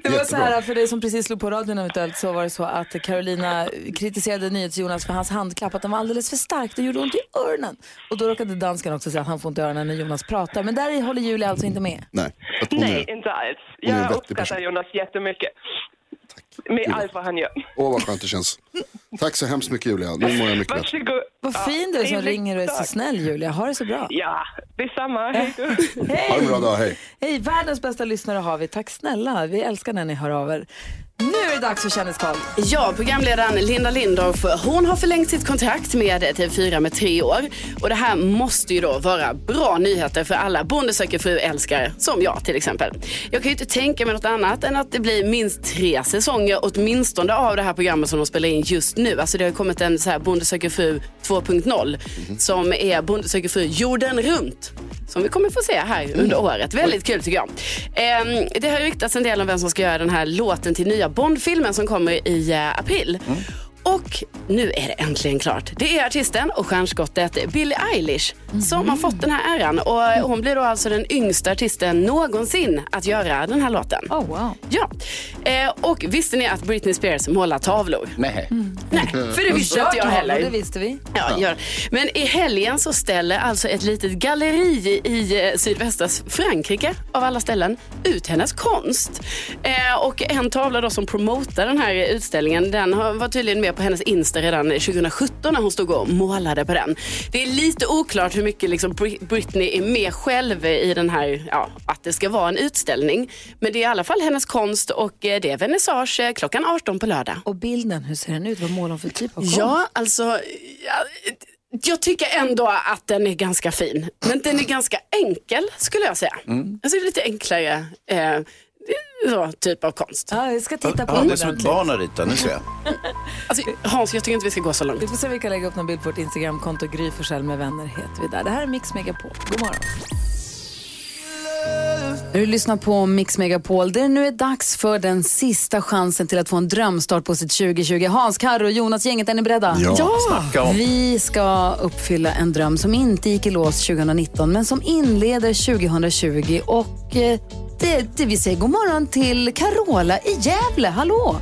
Det 0.03 0.09
var 0.09 0.23
så 0.23 0.35
här, 0.35 0.61
för 0.61 0.75
dig 0.75 0.87
som 0.87 1.01
precis 1.01 1.25
slog 1.25 1.39
på 1.39 1.49
radion 1.49 1.77
eventuellt, 1.77 2.17
så 2.17 2.33
var 2.33 2.43
det 2.43 2.49
så 2.49 2.63
att 2.63 3.01
Carolina 3.01 3.67
kritiserade 3.99 4.49
NyhetsJonas 4.49 5.05
för 5.05 5.13
hans 5.13 5.29
handklapp, 5.29 5.75
att 5.75 5.81
den 5.81 5.91
var 5.91 5.99
alldeles 5.99 6.29
för 6.29 6.37
stark. 6.37 6.75
Det 6.75 6.81
gjorde 6.81 6.99
ont 6.99 7.15
i 7.15 7.19
öronen. 7.39 7.75
Och 8.09 8.17
då 8.17 8.27
råkade 8.27 8.55
dansken 8.55 8.93
också 8.93 9.11
säga 9.11 9.21
att 9.21 9.27
han 9.27 9.39
får 9.39 9.49
ont 9.49 9.57
i 9.57 9.61
öronen 9.61 9.87
när 9.87 9.95
Jonas 9.95 10.23
pratar. 10.23 10.63
Men 10.63 10.75
där 10.75 11.01
håller 11.01 11.21
Julia 11.21 11.49
alltså 11.49 11.64
inte 11.65 11.79
med. 11.79 12.05
Nej, 12.11 12.31
Nej, 12.71 13.05
är... 13.07 13.09
inte 13.15 13.31
alls. 13.31 13.57
Jag 13.79 14.11
uppskattar 14.11 14.35
person. 14.35 14.63
Jonas 14.63 14.85
jättemycket. 14.93 15.49
Med 16.69 16.93
allt 16.93 17.13
vad 17.13 17.23
han 17.23 17.37
gör. 17.37 17.51
Åh 17.75 17.91
vad 17.91 18.03
skönt 18.03 18.21
det 18.21 18.27
känns. 18.27 18.59
Tack 19.19 19.35
så 19.35 19.45
hemskt 19.45 19.71
mycket 19.71 19.91
Julia. 19.91 20.15
Nu 20.15 20.37
mår 20.37 20.47
jag 20.49 20.57
mycket 20.57 20.75
bättre. 20.75 20.99
Vad 21.45 21.53
Ja, 21.55 21.59
fin 21.59 21.91
du 21.93 21.99
är 21.99 22.05
som 22.05 22.21
ringer 22.21 22.57
och 22.57 22.63
är 22.63 22.67
så 22.67 22.83
snäll 22.83 23.19
Julia. 23.19 23.51
Ha 23.51 23.65
det 23.65 23.75
så 23.75 23.85
bra. 23.85 24.07
Ja, 24.09 24.43
detsamma. 24.77 25.31
Hej. 26.09 26.29
Ha 26.29 26.37
en 26.37 26.45
bra 26.47 26.59
dag, 26.59 26.75
hej. 26.75 26.97
Hej, 27.21 27.39
världens 27.39 27.81
bästa 27.81 28.05
lyssnare 28.05 28.37
har 28.37 28.57
vi. 28.57 28.67
Tack 28.67 28.89
snälla. 28.89 29.45
Vi 29.45 29.61
älskar 29.61 29.93
när 29.93 30.05
ni 30.05 30.13
hör 30.13 30.29
av 30.29 30.49
er. 30.51 30.65
Nu 31.19 31.25
är 31.27 31.55
det 31.55 31.67
dags 31.67 31.81
för 31.81 31.89
Kändiskoll. 31.89 32.35
Ja, 32.57 32.93
programledaren 32.95 33.55
Linda 33.65 33.89
Lindorff, 33.89 34.45
hon 34.65 34.85
har 34.85 34.95
förlängt 34.95 35.29
sitt 35.29 35.47
kontrakt 35.47 35.93
med 35.93 36.23
TV4 36.23 36.79
med 36.79 36.93
tre 36.93 37.21
år. 37.21 37.39
Och 37.81 37.89
det 37.89 37.95
här 37.95 38.15
måste 38.15 38.73
ju 38.73 38.81
då 38.81 38.99
vara 38.99 39.33
bra 39.33 39.77
nyheter 39.77 40.23
för 40.23 40.35
alla 40.35 40.63
Bonde 40.63 40.93
söker 40.93 41.19
fru-älskare, 41.19 41.91
som 41.97 42.21
jag 42.21 42.45
till 42.45 42.55
exempel. 42.55 42.91
Jag 43.31 43.41
kan 43.41 43.49
ju 43.49 43.51
inte 43.51 43.65
tänka 43.65 44.05
mig 44.05 44.13
något 44.13 44.25
annat 44.25 44.63
än 44.63 44.75
att 44.75 44.91
det 44.91 44.99
blir 44.99 45.25
minst 45.25 45.63
tre 45.63 46.03
säsonger 46.03 46.59
åtminstone 46.61 47.33
av 47.33 47.55
det 47.55 47.61
här 47.63 47.73
programmet 47.73 48.09
som 48.09 48.19
de 48.19 48.25
spelar 48.25 48.49
in 48.49 48.61
just 48.61 48.97
nu. 48.97 49.19
Alltså 49.19 49.37
det 49.37 49.43
har 49.43 49.49
ju 49.49 49.55
kommit 49.55 49.81
en 49.81 49.99
så 49.99 50.09
här 50.09 50.19
Bonde 50.19 50.45
söker 50.45 50.69
fru 50.69 51.01
2.0 51.41 51.97
som 52.37 52.73
är 52.73 53.01
Bonde 53.01 53.29
söker 53.29 53.49
fru 53.49 53.63
jorden 53.63 54.21
runt. 54.21 54.71
Som 55.07 55.23
vi 55.23 55.29
kommer 55.29 55.49
få 55.49 55.59
se 55.63 55.79
här 55.79 56.07
under 56.15 56.39
året. 56.39 56.73
Väldigt 56.73 57.03
kul 57.03 57.23
tycker 57.23 57.37
jag. 57.37 57.49
Ehm, 57.95 58.47
det 58.61 58.69
har 58.69 58.79
ryktats 58.79 59.15
en 59.15 59.23
del 59.23 59.41
om 59.41 59.47
vem 59.47 59.59
som 59.59 59.69
ska 59.69 59.81
göra 59.81 59.97
den 59.97 60.09
här 60.09 60.25
låten 60.25 60.75
till 60.75 60.87
nya 60.87 61.09
Bond-filmen 61.09 61.73
som 61.73 61.87
kommer 61.87 62.27
i 62.27 62.51
eh, 62.51 62.79
april. 62.79 63.19
Och 63.83 64.23
nu 64.47 64.71
är 64.71 64.87
det 64.87 64.93
äntligen 64.93 65.39
klart. 65.39 65.71
Det 65.77 65.99
är 65.99 66.05
artisten 66.05 66.51
och 66.51 66.67
stjärnskottet 66.67 67.51
Billie 67.51 67.77
Eilish 67.93 68.33
som 68.61 68.89
har 68.89 68.97
fått 68.97 69.21
den 69.21 69.31
här 69.31 69.59
äran. 69.59 69.79
Och 69.79 70.01
hon 70.29 70.41
blir 70.41 70.55
då 70.55 70.61
alltså 70.61 70.89
den 70.89 71.11
yngsta 71.11 71.51
artisten 71.51 72.01
någonsin 72.01 72.81
att 72.91 73.05
göra 73.05 73.47
den 73.47 73.61
här 73.61 73.69
låten. 73.69 73.99
Oh, 74.09 74.25
wow. 74.25 74.51
Ja, 74.69 74.89
eh, 75.51 75.69
och 75.81 76.05
visste 76.07 76.37
ni 76.37 76.47
att 76.47 76.63
Britney 76.63 76.93
Spears 76.93 77.27
målar 77.27 77.59
tavlor? 77.59 78.09
Nej. 78.17 78.47
Nej, 78.89 79.07
för 79.11 79.49
det 79.49 79.55
visste 79.55 79.79
inte 79.79 79.97
jag 79.97 80.07
Det 80.07 80.11
heller. 80.11 80.49
visste 80.49 80.79
vi. 80.79 80.97
Ja, 81.15 81.39
gör. 81.39 81.55
Men 81.91 82.17
i 82.17 82.25
helgen 82.25 82.79
så 82.79 82.93
ställer 82.93 83.37
alltså 83.39 83.67
ett 83.67 83.83
litet 83.83 84.11
galleri 84.11 85.01
i 85.03 85.47
eh, 85.49 85.57
sydvästra 85.57 86.07
Frankrike, 86.27 86.93
av 87.11 87.23
alla 87.23 87.39
ställen, 87.39 87.77
ut 88.03 88.27
hennes 88.27 88.53
konst. 88.53 89.21
Eh, 89.63 89.95
och 90.05 90.21
en 90.31 90.49
tavla 90.49 90.81
då 90.81 90.89
som 90.89 91.05
promotar 91.05 91.65
den 91.67 91.77
här 91.77 91.95
utställningen, 91.95 92.71
den 92.71 92.93
har- 92.93 93.13
var 93.13 93.27
tydligen 93.27 93.61
med 93.61 93.75
på 93.75 93.81
hennes 93.83 94.01
Insta 94.01 94.41
redan 94.41 94.65
2017 94.69 95.53
när 95.53 95.61
hon 95.61 95.71
stod 95.71 95.91
och 95.91 96.09
målade 96.09 96.65
på 96.65 96.73
den. 96.73 96.95
Det 97.31 97.43
är 97.43 97.47
lite 97.47 97.87
oklart 97.87 98.35
hur 98.35 98.43
mycket 98.45 98.69
liksom 98.69 98.93
Bri- 98.93 99.25
Britney 99.25 99.77
är 99.77 99.81
med 99.81 100.13
själv 100.13 100.65
i 100.65 100.93
den 100.93 101.09
här, 101.09 101.47
ja, 101.51 101.69
att 101.85 102.03
det 102.03 102.13
ska 102.13 102.29
vara 102.29 102.49
en 102.49 102.57
utställning. 102.57 103.31
Men 103.59 103.73
det 103.73 103.79
är 103.79 103.81
i 103.81 103.85
alla 103.85 104.03
fall 104.03 104.21
hennes 104.21 104.45
konst 104.45 104.89
och 104.89 105.25
eh, 105.25 105.41
det 105.41 105.51
är 105.51 105.57
vernissage 105.57 106.19
eh, 106.19 106.33
klockan 106.33 106.65
18 106.65 106.99
på 106.99 107.05
lördag. 107.05 107.35
Och 107.45 107.55
bilden, 107.55 108.03
hur 108.03 108.15
ser 108.15 108.33
den 108.33 108.47
ut? 108.47 108.59
Vad 108.59 108.71
målar 108.71 108.89
hon 108.89 108.99
för 108.99 109.09
typ 109.09 109.31
av 109.37 109.41
konst? 109.41 109.57
Ja, 109.57 109.87
alltså 109.93 110.23
ja, 110.85 110.93
jag 111.85 112.01
tycker 112.01 112.27
ändå 112.39 112.67
att 112.67 113.07
den 113.07 113.27
är 113.27 113.33
ganska 113.33 113.71
fin. 113.71 114.09
Men 114.25 114.41
den 114.41 114.59
är 114.59 114.63
ganska 114.63 114.97
enkel 115.25 115.67
skulle 115.77 116.05
jag 116.05 116.17
säga. 116.17 116.35
Alltså 116.83 116.89
det 116.89 116.97
är 116.97 117.05
lite 117.05 117.21
enklare 117.23 117.85
eh, 118.11 118.39
så, 119.29 119.51
typ 119.59 119.83
av 119.83 119.91
konst. 119.91 120.29
Ja, 120.31 120.51
jag 120.51 120.61
ska 120.61 120.77
titta 120.77 121.05
på 121.05 121.15
Ja, 121.15 121.21
det 121.23 121.31
är 121.31 121.35
som 121.35 121.49
ett 121.49 121.63
barn 121.63 121.89
att 121.89 121.99
rita, 121.99 122.25
nu 122.25 122.35
ser 122.35 122.49
jag. 122.49 122.61
Alltså, 123.47 123.69
Hans, 123.83 124.13
jag 124.13 124.23
tycker 124.23 124.33
inte 124.33 124.45
vi 124.45 124.51
ska 124.51 124.61
gå 124.61 124.73
så 124.73 124.83
långt. 124.83 125.03
Vi 125.03 125.07
får 125.07 125.15
se 125.15 125.27
om 125.27 125.33
vi 125.33 125.39
kan 125.39 125.51
lägga 125.51 125.67
upp 125.67 125.75
någon 125.75 125.87
bild 125.87 126.01
på 126.03 126.09
vårt 126.09 126.17
Instagramkonto. 126.17 126.87
Gry 126.87 127.11
Forssell 127.11 127.43
med 127.43 127.57
vänner 127.57 127.85
heter 127.85 128.21
vi 128.21 128.27
där. 128.27 128.43
Det 128.43 128.49
här 128.49 128.63
är 128.63 128.67
Mix 128.67 128.93
Megapol. 128.93 129.31
God 129.49 129.59
morgon. 129.59 129.79
Du 132.33 132.45
lyssnar 132.45 132.77
på 132.77 133.05
Mix 133.05 133.37
Megapol. 133.37 133.91
Det 133.91 134.07
nu 134.07 134.27
är 134.27 134.31
dags 134.31 134.77
för 134.77 134.99
den 134.99 135.23
sista 135.23 135.81
chansen 135.81 136.27
till 136.27 136.39
att 136.39 136.49
få 136.49 136.55
en 136.55 136.67
drömstart 136.67 137.25
på 137.25 137.35
sitt 137.35 137.51
2020. 137.51 138.05
Hans, 138.07 138.37
Karo, 138.37 138.67
Jonas, 138.67 139.05
gänget, 139.05 139.29
är 139.29 139.33
ni 139.33 139.41
beredda? 139.41 139.77
Ja. 139.79 140.09
Om. 140.61 140.75
Vi 140.75 141.19
ska 141.19 141.75
uppfylla 141.81 142.33
en 142.33 142.53
dröm 142.53 142.77
som 142.77 142.93
inte 142.93 143.29
gick 143.29 143.45
i 143.45 143.51
lås 143.51 143.87
2019 143.87 144.51
men 144.51 144.65
som 144.65 144.81
inleder 144.81 145.77
2020. 145.77 146.61
Och 146.65 147.15
eh, 147.15 147.39
det, 147.79 148.17
det 148.17 148.25
vi 148.25 148.37
säger 148.37 148.57
god 148.57 148.69
morgon 148.69 149.07
till 149.07 149.53
Carola 149.53 150.19
i 150.19 150.37
Gävle. 150.39 150.87
Hallå! 150.87 151.35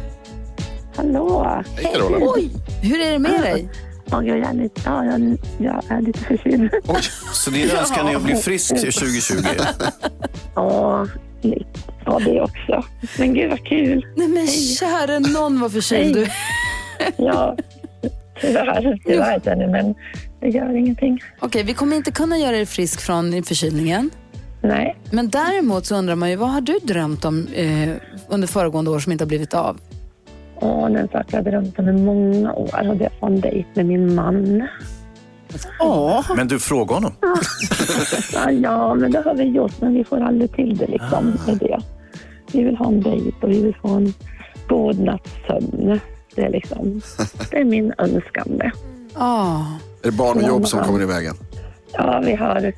Hallå! 0.95 1.63
Hej 1.75 1.85
Carola. 1.93 2.17
Oj, 2.21 2.49
hur 2.81 2.99
är 2.99 3.11
det 3.11 3.19
med 3.19 3.41
dig? 3.41 3.69
Ja, 4.05 4.23
jag, 4.23 4.37
är 4.39 4.53
lite, 4.53 4.81
ja, 4.85 5.05
jag, 5.05 5.37
jag 5.57 5.83
är 5.89 6.01
lite 6.01 6.19
förkyld. 6.19 6.69
Oj, 6.87 7.01
så 7.33 7.49
din 7.49 7.69
önskan 7.69 8.07
är 8.07 8.15
att 8.15 8.23
bli 8.23 8.35
frisk 8.35 8.69
till 8.69 8.93
2020? 8.93 9.35
Ja, 10.55 11.07
lite. 11.41 11.65
Ja, 12.05 12.19
det 12.25 12.41
också. 12.41 12.83
Men 13.17 13.33
gud 13.33 13.49
vad 13.49 13.65
kul. 13.67 14.05
Nej 14.15 14.27
men 14.27 14.47
käre 14.47 15.19
någon 15.19 15.59
var 15.59 15.69
förkyld 15.69 16.15
du. 16.15 16.27
Ja, 17.17 17.57
tyvärr. 18.41 18.99
Tyvärr 19.05 19.41
Jenny, 19.45 19.67
men 19.67 19.95
det 20.41 20.49
gör 20.49 20.75
ingenting. 20.77 21.19
Okej, 21.39 21.63
vi 21.63 21.73
kommer 21.73 21.95
inte 21.95 22.11
kunna 22.11 22.37
göra 22.37 22.51
dig 22.51 22.65
frisk 22.65 23.01
från 23.01 23.43
förkylningen. 23.43 24.09
Nej. 24.63 24.97
Men 25.11 25.29
däremot 25.29 25.85
så 25.85 25.95
undrar 25.95 26.15
man 26.15 26.29
ju, 26.29 26.35
vad 26.35 26.49
har 26.49 26.61
du 26.61 26.79
drömt 26.83 27.25
om 27.25 27.47
eh, 27.47 27.89
under 28.27 28.47
föregående 28.47 28.91
år 28.91 28.99
som 28.99 29.11
inte 29.11 29.23
har 29.23 29.27
blivit 29.27 29.53
av? 29.53 29.77
Och 30.55 30.89
en 30.89 31.07
sak 31.07 31.25
jag 31.27 31.37
har 31.37 31.51
drömt 31.51 31.79
om 31.79 31.89
i 31.89 31.91
många 31.93 32.53
år 32.53 32.89
och 32.89 33.01
att 33.05 33.13
få 33.19 33.25
en 33.25 33.41
dejt 33.41 33.67
med 33.73 33.85
min 33.85 34.15
man. 34.15 34.67
Ja, 35.79 36.23
Men 36.37 36.47
du, 36.47 36.59
fråga 36.59 36.93
honom. 36.93 37.13
Ja, 38.33 38.51
ja, 38.51 38.93
men 38.93 39.11
det 39.11 39.21
har 39.25 39.35
vi 39.35 39.43
gjort, 39.43 39.81
men 39.81 39.93
vi 39.93 40.03
får 40.03 40.21
aldrig 40.21 40.55
till 40.55 40.77
det 40.77 40.87
liksom 40.87 41.33
med 41.47 41.57
det. 41.57 41.79
Vi 42.51 42.63
vill 42.63 42.75
ha 42.77 42.87
en 42.87 43.01
dejt 43.01 43.31
och 43.41 43.51
vi 43.51 43.61
vill 43.61 43.75
få 43.81 43.87
en 43.87 44.13
god 44.67 44.99
natts 44.99 45.31
sömn. 45.47 45.99
Det 46.35 46.41
är 46.41 46.49
liksom, 46.49 47.01
det 47.51 47.57
är 47.57 47.63
min 47.65 47.93
önskan 47.97 48.57
det. 48.57 48.71
Ah, 49.13 49.57
Är 50.03 50.11
det 50.11 50.11
barn 50.11 50.37
och 50.37 50.47
jobb 50.47 50.67
som 50.67 50.79
kommer 50.83 51.01
i 51.01 51.05
vägen? 51.05 51.35
Ja, 51.93 52.21
vi 52.25 52.35
har 52.35 52.73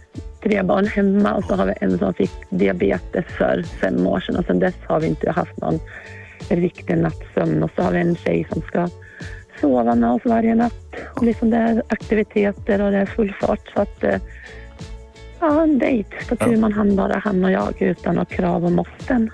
tre 0.46 0.64
barn 0.64 0.88
hemma 0.88 1.34
och 1.34 1.44
så 1.44 1.56
har 1.56 1.66
vi 1.66 1.74
en 1.82 1.98
som 1.98 2.14
fick 2.14 2.32
diabetes 2.50 3.25
för 3.25 3.64
fem 3.64 4.08
år 4.08 4.20
sedan 4.20 4.36
och 4.36 4.46
sedan 4.46 4.60
dess 4.60 4.75
har 4.88 5.00
vi 5.00 5.08
inte 5.08 5.32
haft 5.32 5.58
någon 5.58 5.80
riktig 6.50 6.98
nattsömn. 6.98 7.64
Och 7.64 7.72
så 7.75 7.82
har 7.82 7.92
vi 7.92 8.00
en 8.00 8.16
tjej 8.16 8.48
som 8.54 8.62
ska 8.62 8.88
sova 9.62 9.96
med 9.96 10.12
oss 10.12 10.22
varje 10.25 10.56
natt. 10.56 10.96
Och 11.16 11.24
liksom 11.24 11.50
det 11.50 11.58
är 11.58 11.84
aktiviteter 11.88 12.82
och 12.82 12.92
det 12.92 12.98
är 12.98 13.06
full 13.06 13.34
fart. 13.42 13.72
Så 13.74 13.82
att 13.82 14.04
eh, 14.04 14.20
ja, 15.40 15.64
en 15.64 15.80
dejt 15.80 16.16
på 16.30 16.36
tur 16.36 16.58
man 16.58 16.74
hand 16.74 16.96
bara 16.96 17.18
han 17.18 17.46
och 17.46 17.52
jag 17.52 17.82
utan 17.82 18.16
några 18.16 18.25
krav 18.25 18.66
och 18.66 18.72
måsten. 18.72 19.32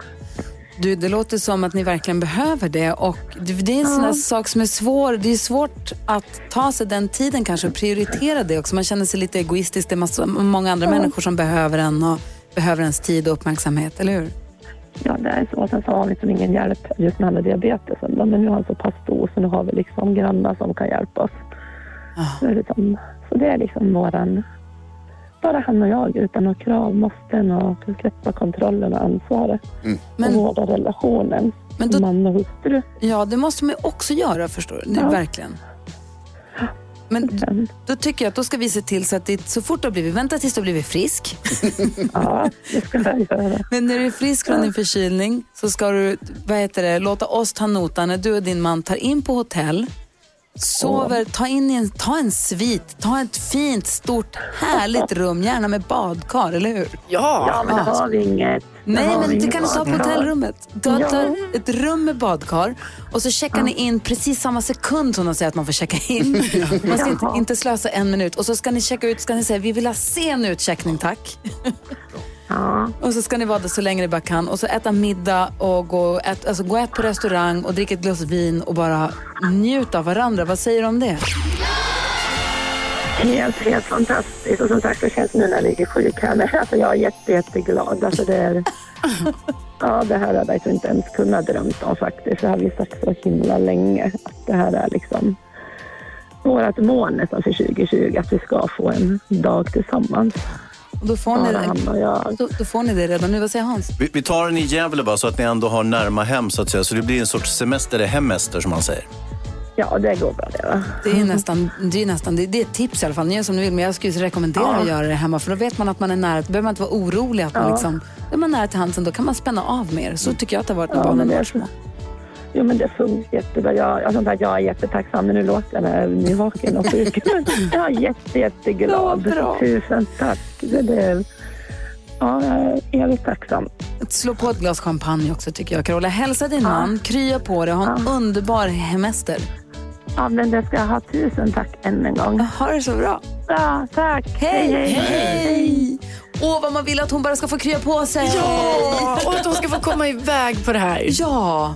Du, 0.82 0.96
det 0.96 1.10
låter 1.10 1.38
som 1.38 1.64
att 1.64 1.74
ni 1.74 1.84
verkligen 1.84 2.20
behöver 2.20 2.70
det 2.70 2.92
och 2.92 3.18
det 3.40 3.74
är 3.74 3.80
en 3.80 3.86
sån 3.86 4.04
här 4.04 4.14
sak 4.14 4.48
som 4.48 4.62
är 4.62 4.66
svår. 4.66 5.18
Det 5.18 5.30
är 5.30 5.38
svårt 5.38 5.92
att 6.06 6.42
ta 6.50 6.72
sig 6.72 6.88
den 6.88 7.08
tiden 7.10 7.44
kanske 7.44 7.68
och 7.68 7.74
prioritera 7.74 8.44
det 8.44 8.60
också. 8.60 8.76
Man 8.76 8.84
känner 8.84 9.06
sig 9.06 9.20
lite 9.20 9.40
egoistisk. 9.40 9.90
Det 9.90 9.96
är 9.96 9.98
massa, 9.98 10.26
många 10.26 10.72
andra 10.72 10.90
människor 10.90 11.22
som 11.22 11.36
behöver 11.36 11.78
en 11.78 12.04
och 12.04 12.20
behöver 12.56 12.82
ens 12.82 13.00
tid 13.00 13.28
och 13.28 13.34
uppmärksamhet, 13.34 14.00
eller 14.00 14.14
hur? 14.14 14.30
Ja, 15.04 15.18
det 15.20 15.30
är 15.30 15.48
så. 15.54 15.68
Sen 15.68 15.84
så 15.86 15.92
har 15.92 16.04
vi 16.04 16.10
liksom 16.10 16.30
ingen 16.30 16.54
hjälp 16.54 16.88
just 16.98 17.20
med 17.20 17.28
alla 17.28 17.42
diabetesen. 17.42 18.18
då, 18.18 18.26
Men 18.26 18.42
nu 18.42 18.48
är 18.48 18.52
han 18.52 18.66
så 18.68 18.76
pass 18.76 18.94
stor 19.04 19.32
så 19.34 19.42
nu 19.42 19.48
har 19.48 19.64
vi 19.64 19.72
liksom 19.72 20.16
grannar 20.16 20.56
som 20.56 20.74
kan 20.74 20.88
hjälpa 20.88 21.22
oss. 21.22 21.32
Så, 22.40 22.46
det 22.46 22.52
är 22.52 22.56
liksom, 22.56 22.98
så 23.30 23.38
det 23.38 23.46
är 23.46 23.58
liksom 23.58 23.94
våran... 23.94 24.44
Bara 25.42 25.60
han 25.68 25.82
och 25.82 25.88
jag 25.88 26.16
utan 26.18 26.44
några 26.44 26.60
krav, 26.60 26.96
måsten 26.96 27.52
och 27.52 27.76
släppa 28.02 28.32
kontrollen 28.32 28.94
och 28.94 29.02
ansvaret. 29.04 29.62
Men- 30.18 30.36
och 30.36 30.42
vårda 30.42 30.62
relationen. 30.74 31.52
Men 31.78 31.90
då- 31.90 32.00
Man 32.00 32.26
och 32.28 32.34
hustru. 32.34 32.82
Ja, 33.00 33.26
det 33.26 33.38
måste 33.38 33.66
man 33.66 33.76
ju 33.80 33.88
också 33.88 34.14
göra, 34.14 34.48
förstår 34.48 34.84
du. 34.86 34.94
Ja. 34.94 35.10
Verkligen. 35.10 35.58
Men 37.10 37.68
då 37.88 37.96
tycker 37.96 38.26
jag 38.26 38.30
att 38.30 38.36
då 38.36 38.44
ska 38.44 38.58
vi 38.58 38.70
se 38.70 38.82
till 38.82 39.06
så 39.06 39.16
att 39.16 39.26
det, 39.26 39.48
så 39.48 39.62
fort 39.62 39.82
du 39.82 39.88
har 39.88 39.92
blivit, 39.92 40.14
vänta 40.16 40.38
tills 40.38 40.54
du 40.54 40.62
har 40.62 40.64
blivit 40.64 40.86
frisk. 40.86 41.38
ja, 42.14 42.50
det 42.74 42.82
ska 42.86 42.98
jag 42.98 43.20
göra. 43.20 43.60
Men 43.72 43.86
när 43.86 44.00
du 44.00 44.06
är 44.06 44.12
frisk 44.12 44.46
från 44.48 44.62
din 44.62 44.74
förkylning 44.74 45.44
så 45.54 45.70
ska 45.70 45.92
du 45.92 46.18
vad 46.46 46.58
heter 46.58 46.84
det, 46.84 47.00
låta 47.00 47.26
oss 47.26 47.54
ta 47.54 47.68
notan 47.68 48.08
när 48.08 48.18
du 48.18 48.36
och 48.36 48.44
din 48.44 48.62
man 48.62 48.84
tar 48.84 48.96
in 48.96 49.22
på 49.22 49.34
hotell, 49.34 49.86
sover, 50.56 51.26
ta, 51.26 51.48
in 51.48 51.72
i 51.72 51.74
en, 51.74 51.90
ta 51.90 52.18
en 52.18 52.32
svit, 52.32 52.96
ta 53.02 53.22
ett 53.22 53.38
fint, 53.38 53.88
stort, 53.88 54.36
härligt 54.60 55.12
rum, 55.12 55.44
gärna 55.44 55.68
med 55.68 55.82
badkar, 55.82 56.54
eller 56.54 56.70
hur? 56.70 56.88
ja. 57.08 57.46
Ja, 57.48 57.64
men 57.68 57.76
det 57.76 57.82
har 57.82 58.08
vi 58.10 58.24
inget. 58.24 58.64
Nej, 58.86 59.08
har 59.08 59.28
men 59.28 59.40
det 59.40 59.48
kan 59.48 59.64
du 59.64 59.68
ta 59.70 59.86
på 59.86 59.92
hotellrummet. 59.92 60.70
Du 60.74 60.90
har 60.90 61.00
Ja. 61.00 61.10
tar 61.10 61.36
ett 61.54 61.70
rum 61.70 62.06
med 62.06 62.18
badkar 62.18 62.76
och 63.14 63.22
så 63.22 63.30
checkar 63.32 63.64
ni 63.64 63.74
in 63.74 64.00
precis 64.00 64.42
samma 64.42 64.62
sekund 64.62 65.16
som 65.16 65.26
de 65.26 65.36
säger 65.36 65.50
att 65.50 65.56
man 65.56 65.66
får 65.66 65.74
checka 65.74 65.98
in. 66.14 66.32
Man 66.84 66.98
ska 66.98 67.10
inte, 67.10 67.26
inte 67.36 67.56
slösa 67.56 67.90
en 67.90 68.12
minut. 68.12 68.36
Och 68.36 68.46
så 68.46 68.56
ska 68.56 68.72
ni 68.72 68.82
checka 68.82 69.10
ut, 69.10 69.22
ska 69.22 69.36
ni 69.36 69.44
säga 69.44 69.60
vi 69.60 69.72
vill 69.72 69.88
ha 69.88 69.94
sen 69.94 70.46
utcheckning 70.46 70.98
tack. 70.98 71.38
Ja, 72.56 72.90
Och 73.02 73.14
så 73.14 73.22
ska 73.22 73.38
ni 73.38 73.46
vara 73.46 73.60
där 73.60 73.70
så 73.70 73.82
länge 73.82 74.02
ni 74.02 74.08
bara 74.08 74.22
kan 74.22 74.48
och 74.48 74.60
så 74.60 74.68
äta 74.68 74.92
middag 74.92 75.54
och 75.58 75.88
gå, 75.88 76.20
ät, 76.20 76.48
alltså 76.48 76.64
gå 76.64 76.72
och 76.76 76.80
ät 76.80 76.92
på 76.92 77.02
restaurang 77.02 77.64
och 77.64 77.74
dricka 77.74 77.94
ett 77.94 78.02
glas 78.02 78.22
vin 78.22 78.62
och 78.62 78.74
bara 78.74 79.12
njuta 79.52 80.00
av 80.00 80.06
varandra. 80.06 80.46
Vad 80.46 80.60
säger 80.60 80.82
du 80.82 80.88
om 80.88 81.00
det? 81.00 81.18
helt, 83.24 83.56
helt 83.56 83.86
fantastiskt. 83.86 84.62
Och 84.62 84.68
som 84.68 84.82
sagt, 84.82 85.02
det 85.02 85.10
känns 85.10 85.34
nu 85.34 85.48
när 85.48 85.56
jag 85.56 85.64
ligger 85.64 85.86
sjuk 85.86 86.22
här. 86.22 86.36
Men 86.36 86.48
alltså, 86.60 86.76
jag 86.76 86.90
är 86.90 86.96
jätte, 86.96 87.32
jätteglad. 87.32 88.04
Alltså, 88.04 88.26
det 88.26 88.36
är... 88.36 88.64
Ja, 89.84 90.04
det 90.08 90.18
här 90.18 90.34
hade 90.34 90.60
jag 90.64 90.74
inte 90.74 90.88
ens 90.88 91.06
kunnat 91.16 91.48
drömt 91.48 91.84
om 91.84 91.96
faktiskt. 91.96 92.42
Det 92.42 92.48
har 92.48 92.58
vi 92.58 92.72
sagt 92.72 93.04
så 93.04 93.16
himla 93.24 93.58
länge. 93.58 94.12
Att 94.24 94.46
det 94.46 94.54
här 94.54 94.74
är 94.74 94.90
liksom 94.92 95.36
vårt 96.44 96.78
mål 96.78 97.16
nästan 97.16 97.44
för 97.44 97.54
2020. 97.54 98.16
Att 98.20 98.34
vi 98.34 98.40
ska 98.40 98.68
få 98.78 98.90
en 98.90 99.20
dag 99.28 99.72
tillsammans. 99.74 100.34
Och 101.02 101.08
då, 101.08 101.18
får 101.18 101.38
ni 101.38 101.52
då, 102.38 102.48
då 102.58 102.66
får 102.66 102.84
ni 102.84 102.94
det 102.94 103.08
redan 103.08 103.32
nu. 103.32 103.40
Vad 103.40 103.52
säger 103.52 103.66
Hans? 103.66 103.90
Vi, 104.00 104.10
vi 104.14 104.22
tar 104.22 104.46
den 104.46 104.58
i 104.58 104.62
Gävle 104.62 105.04
bara 105.04 105.18
så 105.18 105.28
att 105.28 105.38
ni 105.38 105.44
ändå 105.44 105.70
har 105.70 105.84
närma 105.84 106.24
hem 106.24 106.50
så 106.50 106.62
att 106.62 106.70
säga. 106.70 106.84
Så 106.84 106.96
det 106.96 107.02
blir 107.02 107.20
en 107.20 107.28
sorts 107.28 107.58
semester, 107.58 107.96
eller 107.98 108.08
hemmester 108.08 108.62
som 108.62 108.72
man 108.72 108.82
säger. 108.82 109.08
Ja, 109.76 109.98
det 110.00 110.16
går 110.20 110.34
bra 110.34 110.50
det 110.52 110.68
va. 110.68 110.84
Det 111.04 111.10
är 111.12 111.24
nästan, 111.26 111.70
det 111.92 112.02
är 112.02 112.06
nästan, 112.06 112.36
det, 112.36 112.46
det 112.46 112.58
är 112.58 112.62
ett 112.62 112.74
tips 112.74 113.04
i 113.04 113.06
alla 113.06 113.16
fall. 113.16 113.28
Ni 113.28 113.36
gör 113.36 113.44
som 113.44 113.56
ni 113.56 113.62
vill, 113.62 113.74
men 113.74 113.86
jag 113.86 113.96
skulle 113.96 114.14
rekommendera 114.14 114.64
Ja. 114.64 114.76
att 114.82 114.88
göra 114.88 115.08
det 115.08 115.14
hemma. 115.14 115.40
För 115.40 115.50
då 115.50 115.56
vet 115.56 115.78
man 115.78 115.90
att 115.90 116.00
man 116.00 116.12
är 116.12 116.16
nära, 116.16 116.42
då 116.42 116.48
behöver 116.48 116.62
man 116.64 116.70
inte 116.72 116.82
vara 116.82 116.92
orolig 116.92 117.44
att 117.44 117.54
man 117.54 117.64
Ja. 117.64 117.72
liksom, 117.72 118.02
är 118.34 118.38
man 118.38 118.52
nära 118.52 118.68
till 118.68 118.80
hands, 118.80 118.96
då 118.98 119.12
kan 119.12 119.26
man 119.26 119.36
spänna 119.36 119.64
av 119.64 119.94
mer. 119.94 120.16
Så 120.16 120.34
tycker 120.34 120.56
jag 120.56 120.62
att 120.62 120.68
det 120.68 120.74
har 120.74 120.78
varit 120.78 120.90
när 120.90 120.98
Ja, 120.98 121.04
barnen 121.04 121.30
var 121.30 121.44
små. 121.44 121.68
Jo, 122.54 122.64
men 122.64 122.78
det 122.78 122.88
funkar 122.98 123.38
jättebra. 123.38 123.74
Jag, 123.74 124.02
jag, 124.04 124.24
sagt, 124.24 124.42
jag 124.42 124.56
är 124.56 124.60
jättetacksam. 124.60 125.26
Men 125.26 125.36
nu 125.36 125.44
låter 125.44 125.74
jag 125.74 125.84
när 125.84 126.02
jag 126.02 126.32
är 126.32 126.36
vaken 126.36 126.78
och 126.78 126.92
sjuk. 126.92 127.18
Jag 127.74 127.86
är 127.86 128.00
jätte, 128.00 128.40
jätteglad. 128.40 129.24
Ja, 129.26 129.32
bra. 129.32 129.58
Tusen 129.60 130.06
tack. 130.20 130.40
Det, 130.60 130.82
det, 130.82 131.24
ja, 132.20 132.42
jag 132.92 133.12
är 133.12 133.18
tacksam. 133.18 133.70
Slå 134.10 134.36
på 134.36 134.50
ett 134.50 134.60
glas 134.60 134.80
champagne 134.80 135.32
också 135.32 135.52
tycker 135.52 135.76
jag. 135.76 135.86
Carola, 135.86 136.08
hälsa 136.08 136.48
din 136.48 136.64
man, 136.64 137.00
krya 137.00 137.40
på 137.40 137.66
dig 137.66 137.74
ha 137.74 137.96
en 137.96 138.08
underbar 138.08 138.68
hemester. 138.68 139.38
Ja, 140.16 140.30
men 140.30 140.52
det 140.52 140.66
ska 140.66 140.76
jag 140.76 140.88
ha. 140.88 141.00
Tusen 141.00 141.52
tack 141.52 141.68
än 141.86 142.06
en 142.06 142.16
gång. 142.16 142.40
Ha 142.40 142.72
det 142.72 142.82
så 142.82 142.96
bra. 142.96 143.22
Ja, 143.48 143.88
tack. 143.94 144.28
Hej, 144.28 144.94
hej! 144.94 145.98
Åh, 146.42 146.62
vad 146.62 146.74
man 146.74 146.86
vill 146.86 147.00
att 147.00 147.12
hon 147.12 147.22
bara 147.22 147.36
ska 147.36 147.48
få 147.48 147.58
krya 147.58 147.80
på 147.80 148.06
sig. 148.06 148.32
Ja, 148.36 149.20
och 149.26 149.34
att 149.34 149.44
de 149.44 149.54
ska 149.54 149.70
få 149.70 149.82
komma 149.82 150.08
iväg 150.08 150.66
på 150.66 150.74
det 150.74 150.80
här. 150.80 151.06
Ja, 151.10 151.76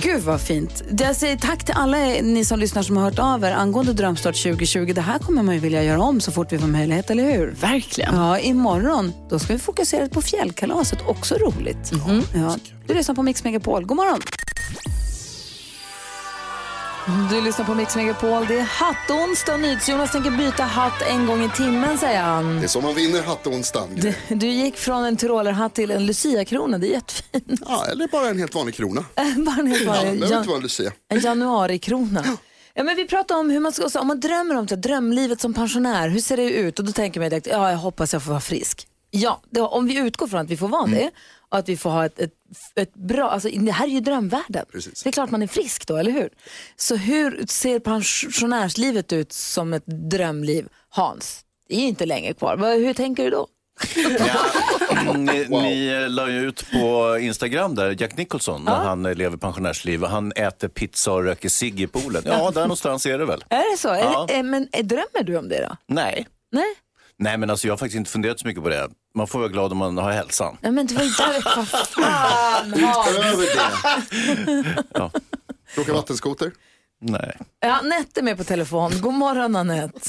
gud 0.00 0.22
vad 0.22 0.40
fint. 0.40 0.82
Jag 0.98 1.16
säger 1.16 1.36
tack 1.36 1.64
till 1.64 1.74
alla 1.78 1.96
ni 2.22 2.44
som 2.44 2.58
lyssnar 2.58 2.82
som 2.82 2.96
har 2.96 3.04
hört 3.04 3.18
av 3.18 3.44
er 3.44 3.52
angående 3.52 3.92
Drömstart 3.92 4.42
2020. 4.42 4.92
Det 4.94 5.00
här 5.00 5.18
kommer 5.18 5.42
man 5.42 5.54
ju 5.54 5.60
vilja 5.60 5.84
göra 5.84 6.02
om 6.02 6.20
så 6.20 6.32
fort 6.32 6.52
vi 6.52 6.58
får 6.58 6.66
möjlighet, 6.66 7.10
eller 7.10 7.24
hur? 7.32 7.50
Verkligen. 7.60 8.14
Ja, 8.14 8.38
imorgon 8.38 9.12
då 9.30 9.38
ska 9.38 9.52
vi 9.52 9.58
fokusera 9.58 10.08
på 10.08 10.22
fjällkalaset. 10.22 10.98
Också 11.06 11.34
roligt. 11.34 11.92
Ja. 12.34 12.56
Du 12.86 12.94
lyssnar 12.94 13.14
på 13.14 13.22
Mix 13.22 13.44
Megapol. 13.44 13.84
God 13.84 13.96
morgon. 13.96 14.20
Du 17.30 17.40
lyssnar 17.40 17.64
på 17.64 17.74
Mix 17.74 17.96
Megapol. 17.96 18.46
Det 18.46 18.58
är 18.58 18.62
hattonsdag 18.62 19.54
och 19.54 19.60
NyhetsJonas 19.60 20.12
tänker 20.12 20.30
byta 20.30 20.62
hatt 20.64 21.02
en 21.02 21.26
gång 21.26 21.44
i 21.44 21.48
timmen 21.50 21.98
säger 21.98 22.22
han. 22.22 22.56
Det 22.56 22.64
är 22.64 22.68
så 22.68 22.80
man 22.80 22.94
vinner 22.94 23.22
hattonsdagen. 23.22 23.96
Du, 24.00 24.14
du 24.28 24.46
gick 24.46 24.76
från 24.76 25.04
en 25.04 25.16
tyrolerhatt 25.16 25.74
till 25.74 25.90
en 25.90 26.06
luciakrona, 26.06 26.78
det 26.78 26.86
är 26.86 26.90
jättefint. 26.90 27.60
Ja, 27.68 27.86
eller 27.86 28.08
bara 28.08 28.28
en 28.28 28.38
helt 28.38 28.54
vanlig 28.54 28.74
krona. 28.74 29.04
Bara 29.36 29.56
en 29.60 29.66
helt 29.66 29.82
Ja, 29.84 29.92
det 29.92 29.96
vanlig 29.98 30.20
behöver 30.20 30.26
jan- 30.30 30.38
inte 30.38 30.50
vara 30.50 30.60
lucia. 30.60 30.92
en 31.08 31.20
januarikrona. 31.20 32.24
Ja, 32.74 32.84
men 32.84 32.96
vi 32.96 33.06
pratar 33.06 33.36
om 33.38 33.50
hur 33.50 33.60
man 33.60 33.72
ska, 33.72 34.00
om 34.00 34.06
man 34.06 34.20
drömmer 34.20 34.56
om 34.56 34.66
det, 34.66 34.76
drömlivet 34.76 35.40
som 35.40 35.54
pensionär, 35.54 36.08
hur 36.08 36.20
ser 36.20 36.36
det 36.36 36.50
ut? 36.50 36.78
Och 36.78 36.84
då 36.84 36.92
tänker 36.92 37.20
man 37.20 37.28
direkt, 37.30 37.46
ja 37.46 37.70
jag 37.70 37.78
hoppas 37.78 38.12
jag 38.12 38.22
får 38.22 38.30
vara 38.30 38.40
frisk. 38.40 38.86
Ja, 39.10 39.40
det, 39.50 39.60
om 39.60 39.86
vi 39.86 39.98
utgår 39.98 40.26
från 40.26 40.40
att 40.40 40.50
vi 40.50 40.56
får 40.56 40.68
vara 40.68 40.86
det 40.86 41.10
och 41.50 41.58
att 41.58 41.68
vi 41.68 41.76
får 41.76 41.90
ha 41.90 42.06
ett, 42.06 42.20
ett, 42.20 42.32
ett 42.74 42.94
bra, 42.94 43.30
alltså 43.30 43.48
det 43.48 43.72
här 43.72 43.86
är 43.86 43.90
ju 43.90 44.00
drömvärlden. 44.00 44.64
Precis. 44.72 45.02
Det 45.02 45.10
är 45.10 45.12
klart 45.12 45.30
man 45.30 45.42
är 45.42 45.46
frisk 45.46 45.86
då, 45.86 45.96
eller 45.96 46.12
hur? 46.12 46.30
Så 46.76 46.96
hur 46.96 47.44
ser 47.46 47.78
pensionärslivet 47.78 49.12
ut 49.12 49.32
som 49.32 49.72
ett 49.72 49.86
drömliv? 49.86 50.68
Hans, 50.88 51.44
det 51.68 51.74
är 51.74 51.80
ju 51.80 51.86
inte 51.86 52.06
länge 52.06 52.32
kvar. 52.32 52.76
Hur 52.78 52.94
tänker 52.94 53.24
du 53.24 53.30
då? 53.30 53.46
Ja, 53.96 55.12
ni, 55.16 55.46
ni 55.48 55.86
eh, 55.86 56.10
la 56.10 56.28
ju 56.28 56.40
ut 56.40 56.70
på 56.70 57.18
Instagram 57.20 57.74
där, 57.74 57.96
Jack 58.02 58.16
Nicholson, 58.16 58.64
när 58.64 58.76
han 58.76 59.06
eh, 59.06 59.14
lever 59.14 59.36
pensionärsliv. 59.36 60.04
Han 60.04 60.32
äter 60.32 60.68
pizza 60.68 61.12
och 61.12 61.24
röker 61.24 61.48
cigg 61.48 61.80
i 61.80 61.86
poolen. 61.86 62.22
Ja, 62.26 62.50
där 62.50 62.62
någonstans 62.62 63.06
är 63.06 63.18
det 63.18 63.24
väl. 63.24 63.44
Är 63.48 63.72
det 63.72 63.78
så? 63.78 63.88
Ja. 63.88 64.26
Är, 64.30 64.38
är, 64.38 64.42
men 64.42 64.68
är, 64.72 64.82
drömmer 64.82 65.22
du 65.24 65.36
om 65.36 65.48
det 65.48 65.60
då? 65.68 65.76
Nej. 65.86 66.26
Nej? 66.52 66.74
Nej, 67.22 67.38
men 67.38 67.50
alltså 67.50 67.66
jag 67.66 67.72
har 67.72 67.78
faktiskt 67.78 67.96
inte 67.96 68.10
funderat 68.10 68.40
så 68.40 68.46
mycket 68.46 68.62
på 68.62 68.68
det. 68.68 68.88
Man 69.14 69.26
får 69.26 69.38
vara 69.38 69.48
glad 69.48 69.72
om 69.72 69.78
man 69.78 69.98
har 69.98 70.10
hälsan. 70.12 70.56
Nej 70.60 70.72
men 70.72 70.86
det 70.86 70.94
var 70.94 71.02
ju 71.02 71.08
där, 71.10 71.56
vad 71.56 71.68
fan 71.68 72.72
Hans. 72.84 73.18
Över 73.18 73.42
det. 74.74 74.84
Ja. 74.94 75.10
Åka 75.78 75.92
vattenskoter. 75.92 76.52
Nej. 77.00 77.36
Ja, 77.60 77.78
Anette 77.78 78.20
är 78.20 78.24
med 78.24 78.36
på 78.38 78.44
telefon. 78.44 78.90
God 79.02 79.14
morgon 79.14 79.56
Anette. 79.56 80.00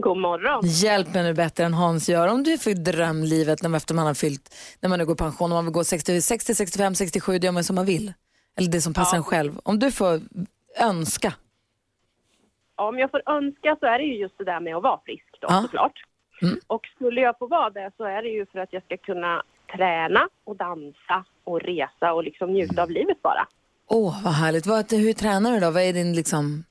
God 0.00 0.18
morgon. 0.18 0.60
Hjälp 0.64 1.14
mig 1.14 1.22
nu 1.22 1.34
bättre 1.34 1.64
än 1.64 1.74
Hans 1.74 2.08
gör. 2.08 2.28
Om 2.28 2.42
du 2.42 2.58
får 2.58 2.70
drömlivet 2.70 3.62
när 3.62 3.68
man, 3.68 3.76
efter 3.76 3.94
man 3.94 4.06
har 4.06 4.14
fyllt, 4.14 4.54
när 4.80 4.88
man 4.88 4.98
nu 4.98 5.06
går 5.06 5.14
i 5.14 5.18
pension, 5.18 5.44
om 5.52 5.56
man 5.56 5.64
vill 5.64 5.72
gå 5.74 5.84
60, 5.84 6.22
60 6.22 6.54
65, 6.54 6.94
67, 6.94 7.38
det 7.38 7.44
gör 7.44 7.52
man 7.52 7.64
som 7.64 7.76
man 7.76 7.86
vill. 7.86 8.12
Eller 8.58 8.68
det 8.70 8.80
som 8.80 8.94
passar 8.94 9.16
en 9.16 9.24
själv. 9.24 9.60
Om 9.62 9.78
du 9.78 9.92
får 9.92 10.20
önska. 10.78 11.32
Om 12.76 12.98
jag 12.98 13.10
får 13.10 13.22
önska 13.30 13.76
så 13.80 13.86
är 13.86 13.98
det 13.98 14.04
ju 14.04 14.14
just 14.18 14.38
det 14.38 14.44
där 14.44 14.60
med 14.60 14.76
att 14.76 14.82
vara 14.82 15.00
frisk 15.04 15.24
då 15.40 15.46
Ja. 15.50 15.62
såklart. 15.62 15.92
Mm. 16.42 16.58
Och 16.66 16.86
skulle 16.94 17.20
jag 17.20 17.38
få 17.38 17.46
vara 17.46 17.70
det 17.70 17.90
så 17.96 18.04
är 18.04 18.22
det 18.22 18.28
ju 18.28 18.46
för 18.46 18.58
att 18.58 18.72
jag 18.72 18.84
ska 18.84 18.96
kunna 18.96 19.42
träna 19.76 20.28
och 20.44 20.56
dansa 20.56 21.24
och 21.44 21.60
resa 21.60 22.12
och 22.12 22.24
liksom 22.24 22.52
njuta 22.52 22.82
av 22.82 22.90
livet 22.90 23.22
bara. 23.22 23.46
Åh, 23.88 24.24
vad 24.24 24.32
härligt. 24.32 24.66
Vad, 24.66 24.92
hur 24.92 25.12
tränar 25.12 25.52
du 25.52 25.60
då? 25.60 25.70
Vad 25.70 25.82
är 25.82 25.92
din 25.92 26.12
liksom... 26.12 26.64